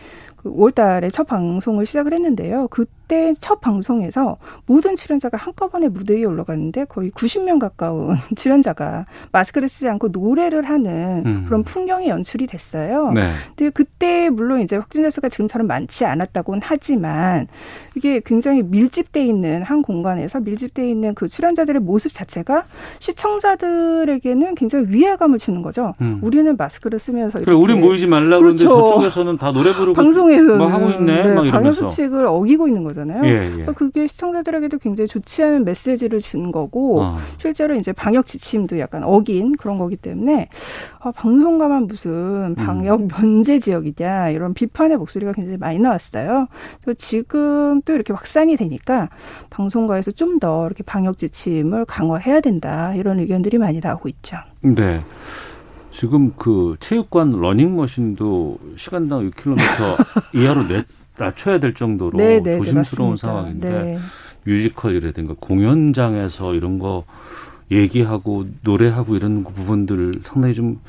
그 0.42 0.50
5월 0.50 0.74
달에 0.74 1.08
첫 1.08 1.26
방송을 1.26 1.84
시작을 1.84 2.14
했는데요. 2.14 2.68
그때 2.68 3.32
첫 3.40 3.60
방송에서 3.60 4.38
모든 4.64 4.96
출연자가 4.96 5.36
한꺼번에 5.36 5.88
무대 5.88 6.14
위에 6.14 6.24
올라갔는데 6.24 6.86
거의 6.86 7.10
90명 7.10 7.58
가까운 7.58 8.16
출연자가 8.36 9.04
마스크를 9.32 9.68
쓰지 9.68 9.88
않고 9.88 10.08
노래를 10.08 10.62
하는 10.62 11.22
음. 11.26 11.44
그런 11.46 11.62
풍경이 11.62 12.08
연출이 12.08 12.46
됐어요. 12.46 13.12
네. 13.12 13.30
근데 13.48 13.70
그때 13.70 14.30
물론 14.30 14.60
이제 14.62 14.76
확진자 14.76 15.10
수가 15.10 15.28
지금처럼 15.28 15.66
많지 15.66 16.06
않았다고는 16.06 16.62
하지만 16.64 17.46
이게 17.94 18.22
굉장히 18.24 18.62
밀집돼 18.62 19.24
있는 19.24 19.62
한 19.62 19.82
공간에서 19.82 20.40
밀집돼 20.40 20.88
있는 20.88 21.14
그 21.14 21.28
출연자들의 21.28 21.82
모습 21.82 22.12
자체가 22.12 22.64
시청자들에게는 22.98 24.54
굉장히 24.54 24.86
위화감을 24.88 25.38
주는 25.38 25.60
거죠. 25.60 25.92
음. 26.00 26.18
우리는 26.22 26.56
마스크를 26.56 26.98
쓰면서 26.98 27.40
그래, 27.40 27.54
우리 27.54 27.74
모이지 27.74 28.06
말라고 28.06 28.42
그러는데 28.42 28.64
그렇죠. 28.64 28.86
저쪽에서는 28.88 29.36
다 29.36 29.52
노래 29.52 29.74
부르고 29.74 29.92
방송 30.00 30.29
에서는 30.32 30.58
뭐 30.58 30.66
하고 30.66 30.90
있네, 30.90 31.34
막 31.34 31.44
방역. 31.50 31.74
수칙을 31.74 32.26
어기고 32.26 32.66
있는 32.68 32.82
거잖아요. 32.82 33.22
예, 33.24 33.44
예. 33.44 33.48
그러니까 33.50 33.72
그게 33.72 34.06
시청자들에게도 34.06 34.78
굉장히 34.78 35.06
좋지 35.06 35.44
않은 35.44 35.64
메시지를 35.64 36.18
준 36.18 36.50
거고 36.50 37.02
어. 37.02 37.18
실제로 37.38 37.74
이제 37.76 37.92
방역 37.92 38.26
지침도 38.26 38.78
약간 38.78 39.04
어긴 39.04 39.52
그런 39.56 39.78
거기 39.78 39.96
때문에 39.96 40.48
아, 40.98 41.12
방송가만 41.12 41.86
무슨 41.86 42.54
방역 42.56 43.06
면제 43.08 43.58
지역이냐 43.60 44.30
이런 44.30 44.54
비판의 44.54 44.96
목소리가 44.96 45.32
굉장히 45.32 45.58
많이 45.58 45.78
나왔어요. 45.78 46.48
그래서 46.82 46.96
지금 46.98 47.82
또 47.82 47.92
이렇게 47.94 48.12
확산이 48.12 48.56
되니까 48.56 49.08
방송가에서 49.50 50.10
좀 50.12 50.30
더 50.40 50.64
이렇게 50.66 50.82
방역 50.82 51.18
지침을 51.18 51.84
강화해야 51.84 52.40
된다 52.40 52.94
이런 52.94 53.18
의견들이 53.18 53.58
많이 53.58 53.78
나오고 53.82 54.08
있죠. 54.08 54.36
네. 54.62 55.00
지금 56.00 56.32
그 56.34 56.76
체육관 56.80 57.32
러닝머신도 57.32 58.58
시간당 58.76 59.28
6km 59.28 59.58
이하로 60.34 60.66
내, 60.66 60.82
낮춰야 61.18 61.60
될 61.60 61.74
정도로 61.74 62.16
네, 62.16 62.40
네, 62.40 62.52
네, 62.52 62.56
조심스러운 62.56 63.10
맞습니다. 63.10 63.28
상황인데 63.28 63.70
네. 63.70 63.98
뮤지컬이라든가 64.44 65.34
공연장에서 65.38 66.54
이런 66.54 66.78
거 66.78 67.04
얘기하고 67.70 68.46
노래하고 68.62 69.14
이런 69.14 69.44
부분들 69.44 70.22
상당히 70.24 70.54
좀 70.54 70.80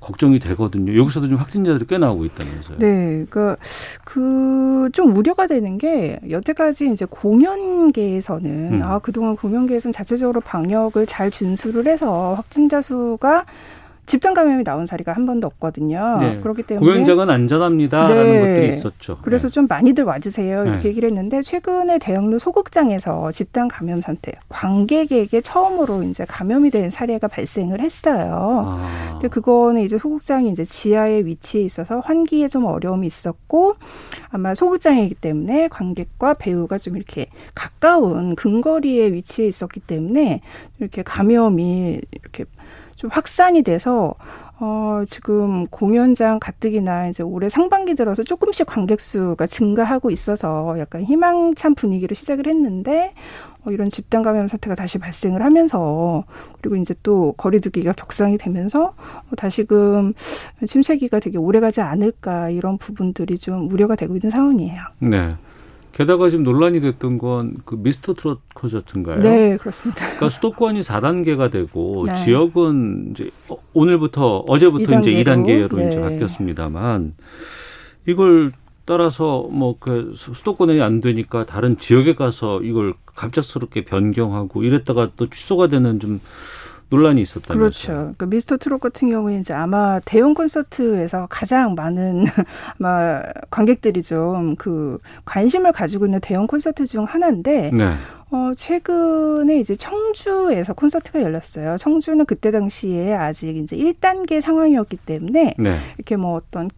걱정이 0.00 0.40
되거든요. 0.40 1.00
여기서도 1.00 1.28
좀 1.28 1.38
확진자들이 1.38 1.86
꽤 1.88 1.98
나오고 1.98 2.24
있다면서요. 2.24 2.78
네, 2.80 3.24
그러니까 3.30 3.56
그좀 4.02 5.14
우려가 5.14 5.46
되는 5.46 5.78
게 5.78 6.18
여태까지 6.28 6.90
이제 6.90 7.06
공연계에서는 7.08 8.72
음. 8.72 8.82
아 8.82 8.98
그동안 8.98 9.36
공연계에서는 9.36 9.92
자체적으로 9.92 10.40
방역을 10.40 11.06
잘 11.06 11.30
준수를 11.30 11.86
해서 11.86 12.34
확진자 12.34 12.80
수가 12.80 13.44
집단 14.06 14.34
감염이 14.34 14.62
나온 14.64 14.86
사례가 14.86 15.12
한 15.12 15.26
번도 15.26 15.46
없거든요. 15.48 16.18
네. 16.20 16.40
그렇기 16.40 16.62
때문에 16.62 16.86
공연장은 16.86 17.28
안전합니다라는 17.28 18.24
네. 18.24 18.40
것들이 18.40 18.68
있었죠. 18.70 19.18
그래서 19.22 19.48
좀 19.48 19.66
많이들 19.66 20.04
와주세요 20.04 20.64
이렇게 20.64 20.82
네. 20.82 20.88
얘기를 20.88 21.08
했는데 21.08 21.42
최근에 21.42 21.98
대학로 21.98 22.38
소극장에서 22.38 23.32
집단 23.32 23.68
감염 23.68 24.00
상태 24.00 24.32
관객에게 24.48 25.40
처음으로 25.40 26.04
이제 26.04 26.24
감염이 26.24 26.70
된 26.70 26.88
사례가 26.88 27.28
발생을 27.28 27.80
했어요. 27.80 28.64
아. 28.66 29.08
근데 29.12 29.28
그거는 29.28 29.82
이제 29.82 29.98
소극장이 29.98 30.50
이제 30.50 30.64
지하에 30.64 31.24
위치해 31.24 31.64
있어서 31.64 32.00
환기에 32.00 32.48
좀 32.48 32.64
어려움이 32.64 33.06
있었고 33.06 33.74
아마 34.30 34.54
소극장이기 34.54 35.16
때문에 35.16 35.68
관객과 35.68 36.34
배우가 36.34 36.78
좀 36.78 36.96
이렇게 36.96 37.26
가까운 37.54 38.36
근거리에 38.36 39.12
위치해 39.12 39.48
있었기 39.48 39.80
때문에 39.80 40.42
이렇게 40.78 41.02
감염이 41.02 42.00
이렇게 42.12 42.44
좀 42.96 43.10
확산이 43.12 43.62
돼서 43.62 44.14
어, 44.58 45.02
지금 45.08 45.66
공연장 45.66 46.38
가뜩이나 46.40 47.08
이제 47.08 47.22
올해 47.22 47.48
상반기 47.50 47.94
들어서 47.94 48.22
조금씩 48.22 48.66
관객 48.66 49.02
수가 49.02 49.46
증가하고 49.46 50.10
있어서 50.10 50.76
약간 50.78 51.04
희망찬 51.04 51.74
분위기로 51.74 52.14
시작을 52.14 52.46
했는데 52.46 53.12
어, 53.66 53.70
이런 53.70 53.90
집단 53.90 54.22
감염 54.22 54.48
사태가 54.48 54.74
다시 54.74 54.96
발생을 54.96 55.42
하면서 55.42 56.24
그리고 56.60 56.76
이제 56.76 56.94
또 57.02 57.32
거리두기가 57.36 57.92
격상이 57.92 58.38
되면서 58.38 58.94
어, 59.30 59.36
다시금 59.36 60.14
침체기가 60.66 61.20
되게 61.20 61.36
오래가지 61.36 61.82
않을까 61.82 62.48
이런 62.48 62.78
부분들이 62.78 63.36
좀 63.36 63.70
우려가 63.70 63.94
되고 63.94 64.16
있는 64.16 64.30
상황이에요. 64.30 64.80
네. 65.00 65.34
게다가 65.96 66.28
지금 66.28 66.44
논란이 66.44 66.80
됐던 66.80 67.16
건 67.16 67.56
그 67.64 67.74
미스터 67.76 68.12
트롯 68.14 68.40
콘서트인가요? 68.54 69.20
네, 69.20 69.56
그렇습니다. 69.56 70.00
그러니까 70.04 70.28
수도권이 70.28 70.80
4단계가 70.80 71.50
되고 71.50 72.04
네. 72.06 72.14
지역은 72.16 73.12
이제 73.12 73.30
어, 73.48 73.56
오늘부터 73.72 74.44
어제부터 74.46 75.00
이제 75.00 75.10
2단계로. 75.12 75.70
2단계로 75.70 75.72
이제 75.88 75.96
네. 75.96 76.00
바뀌었습니다만 76.00 77.14
이걸 78.06 78.50
따라서 78.84 79.48
뭐 79.50 79.76
그 79.80 80.12
수도권이 80.16 80.80
안 80.82 81.00
되니까 81.00 81.44
다른 81.44 81.78
지역에 81.78 82.14
가서 82.14 82.60
이걸 82.62 82.94
갑작스럽게 83.16 83.84
변경하고 83.84 84.62
이랬다가 84.62 85.10
또 85.16 85.28
취소가 85.30 85.66
되는 85.68 85.98
좀 85.98 86.20
논란이 86.88 87.20
있었다면서요. 87.22 87.58
그렇죠. 87.58 87.92
그러니까 87.92 88.26
미스터 88.26 88.56
트롯 88.58 88.80
같은 88.80 89.10
경우에 89.10 89.38
이제 89.38 89.54
아마 89.54 90.00
대형 90.04 90.34
콘서트에서 90.34 91.26
가장 91.28 91.74
많은 91.74 92.24
아마 92.78 93.22
관객들이 93.50 94.02
좀 94.02 94.56
그 94.56 94.98
관심을 95.24 95.72
가지고 95.72 96.06
있는 96.06 96.20
대형 96.20 96.46
콘서트 96.46 96.84
중 96.86 97.04
하나인데 97.04 97.70
네. 97.72 97.92
어, 98.30 98.52
최근에 98.56 99.60
이제 99.60 99.76
청주에서 99.76 100.74
콘서트가 100.74 101.22
열렸어요. 101.22 101.76
청주는 101.76 102.24
그때 102.26 102.50
당시에 102.50 103.14
아직 103.14 103.56
이제 103.56 103.76
1단계 103.76 104.40
상황이었기 104.40 104.96
때문에 104.98 105.54
네. 105.58 105.78
이렇게 105.96 106.16
뭐 106.16 106.34
어떤 106.34 106.68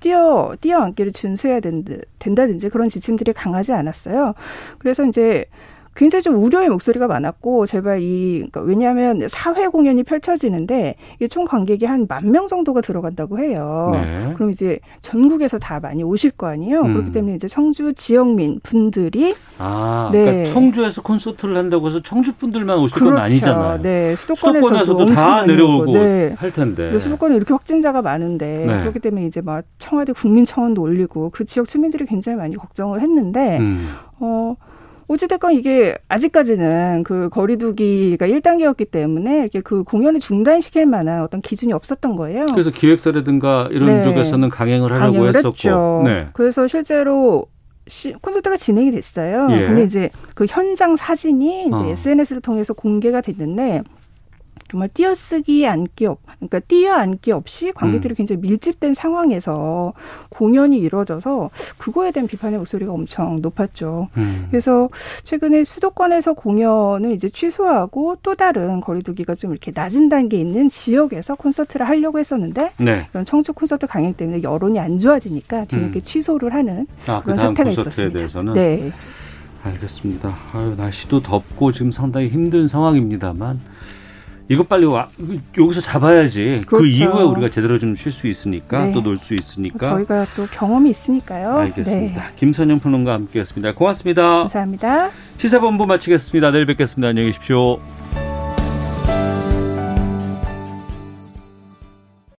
뛰어 0.00 0.54
뛰어앉기를 0.60 1.12
준수해야 1.12 1.60
된다, 1.60 1.94
된다든지 2.18 2.68
그런 2.68 2.88
지침들이 2.88 3.32
강하지 3.32 3.72
않았어요. 3.72 4.34
그래서 4.78 5.04
이제 5.06 5.46
굉장히 5.94 6.22
좀 6.22 6.36
우려의 6.42 6.68
목소리가 6.70 7.06
많았고 7.06 7.66
제발 7.66 8.00
이 8.02 8.36
그러니까 8.50 8.60
왜냐하면 8.62 9.26
사회 9.28 9.68
공연이 9.68 10.02
펼쳐지는데 10.02 10.96
이게 11.16 11.28
총 11.28 11.44
관객이 11.44 11.84
한 11.86 12.06
만 12.08 12.30
명 12.32 12.46
정도가 12.48 12.80
들어간다고 12.80 13.38
해요. 13.38 13.90
네. 13.92 14.32
그럼 14.34 14.50
이제 14.50 14.78
전국에서 15.02 15.58
다 15.58 15.80
많이 15.80 16.02
오실 16.02 16.30
거 16.32 16.46
아니에요. 16.46 16.80
음. 16.82 16.92
그렇기 16.94 17.12
때문에 17.12 17.34
이제 17.34 17.46
청주 17.46 17.92
지역민 17.94 18.60
분들이 18.62 19.34
아, 19.58 20.08
네. 20.12 20.24
그러니까 20.24 20.52
청주에서 20.52 21.02
콘서트를 21.02 21.56
한다고 21.56 21.86
해서 21.88 22.00
청주 22.02 22.34
분들만 22.34 22.78
오실 22.78 22.98
건 22.98 23.08
그렇죠. 23.08 23.22
아니잖아요. 23.22 23.82
네, 23.82 24.16
수도권에서도, 24.16 24.84
수도권에서도 24.84 25.06
다 25.14 25.44
내려오고 25.46 25.82
오고, 25.82 25.92
네. 25.92 26.34
할 26.36 26.50
텐데. 26.52 26.98
수도권에 26.98 27.36
이렇게 27.36 27.52
확진자가 27.52 28.02
많은데 28.02 28.64
네. 28.66 28.80
그렇기 28.80 28.98
때문에 29.00 29.26
이제 29.26 29.40
막 29.40 29.64
청와대 29.78 30.12
국민청원도 30.12 30.80
올리고 30.82 31.30
그 31.30 31.44
지역 31.44 31.68
주민들이 31.68 32.06
굉장히 32.06 32.38
많이 32.38 32.56
걱정을 32.56 33.00
했는데 33.00 33.58
음. 33.58 33.88
어 34.20 34.54
어찌됐건 35.12 35.52
이게 35.52 35.96
아직까지는 36.08 37.04
그 37.04 37.28
거리두기가 37.30 38.26
1단계였기 38.26 38.90
때문에 38.90 39.40
이렇게 39.40 39.60
그 39.60 39.84
공연을 39.84 40.20
중단시킬 40.20 40.86
만한 40.86 41.22
어떤 41.22 41.40
기준이 41.40 41.72
없었던 41.72 42.16
거예요. 42.16 42.46
그래서 42.46 42.70
기획사라든가 42.70 43.68
이런 43.70 43.88
네. 43.88 44.04
쪽에서는 44.04 44.48
강행을 44.48 44.90
하려고 44.90 45.12
강행을 45.12 45.28
했었고. 45.28 45.48
했죠. 45.48 46.02
네. 46.04 46.28
그래서 46.32 46.66
실제로 46.66 47.46
시, 47.88 48.12
콘서트가 48.12 48.56
진행이 48.56 48.90
됐어요. 48.92 49.48
예. 49.50 49.66
근데 49.66 49.84
이제 49.84 50.10
그 50.34 50.46
현장 50.48 50.96
사진이 50.96 51.66
이제 51.66 51.82
어. 51.82 51.88
SNS를 51.88 52.40
통해서 52.40 52.74
공개가 52.74 53.20
됐는데 53.20 53.82
정말 54.72 54.88
띄어쓰기 54.88 55.66
앉기 55.66 56.06
없, 56.06 56.20
그러니까 56.38 56.58
띄어 56.60 56.94
앉기 56.94 57.30
없이 57.30 57.68
음. 57.68 57.72
관객들이 57.74 58.14
굉장히 58.14 58.40
밀집된 58.40 58.94
상황에서 58.94 59.92
공연이 60.30 60.78
이루어져서 60.78 61.50
그거에 61.76 62.10
대한 62.10 62.26
비판의 62.26 62.56
목소리가 62.56 62.90
엄청 62.90 63.42
높았죠. 63.42 64.08
음. 64.16 64.46
그래서 64.50 64.88
최근에 65.24 65.62
수도권에서 65.62 66.32
공연을 66.32 67.12
이제 67.12 67.28
취소하고 67.28 68.16
또 68.22 68.34
다른 68.34 68.80
거리두기가 68.80 69.34
좀 69.34 69.50
이렇게 69.50 69.72
낮은 69.74 70.08
단계에 70.08 70.40
있는 70.40 70.70
지역에서 70.70 71.34
콘서트를 71.34 71.86
하려고 71.86 72.18
했었는데 72.18 72.72
네. 72.78 73.06
이런 73.12 73.26
청주 73.26 73.52
콘서트 73.52 73.86
강행 73.86 74.14
때문에 74.14 74.42
여론이 74.42 74.78
안 74.78 74.98
좋아지니까 74.98 75.66
뒤늦게 75.66 75.98
음. 75.98 76.00
취소를 76.00 76.54
하는 76.54 76.86
아, 77.06 77.18
그 77.18 77.24
그런 77.24 77.36
사태가 77.36 77.68
있었습니다. 77.68 78.16
대해서는 78.16 78.54
네. 78.54 78.90
알겠습니다. 79.64 80.34
아유, 80.54 80.74
날씨도 80.78 81.20
덥고 81.20 81.72
지금 81.72 81.92
상당히 81.92 82.28
힘든 82.28 82.66
상황입니다만 82.66 83.60
이거 84.48 84.62
빨리 84.64 84.84
와 84.84 85.08
여기서 85.56 85.80
잡아야지. 85.80 86.62
그 86.66 86.76
그렇죠. 86.78 86.86
이후에 86.86 87.22
우리가 87.22 87.48
제대로 87.50 87.78
좀 87.78 87.94
쉴 87.96 88.10
수 88.12 88.26
있으니까 88.26 88.86
네. 88.86 88.92
또놀 88.92 89.16
수 89.16 89.34
있으니까. 89.34 89.90
저희가 89.90 90.26
또 90.36 90.46
경험이 90.46 90.90
있으니까요. 90.90 91.56
알겠습니다. 91.56 92.20
네. 92.20 92.26
김선영 92.36 92.80
평론가 92.80 93.12
함께했습니다. 93.14 93.74
고맙습니다. 93.74 94.22
감사합니다. 94.40 95.10
시사본부 95.38 95.86
마치겠습니다. 95.86 96.50
내일 96.50 96.66
뵙겠습니다. 96.66 97.08
안녕히 97.08 97.28
계십시오. 97.28 98.31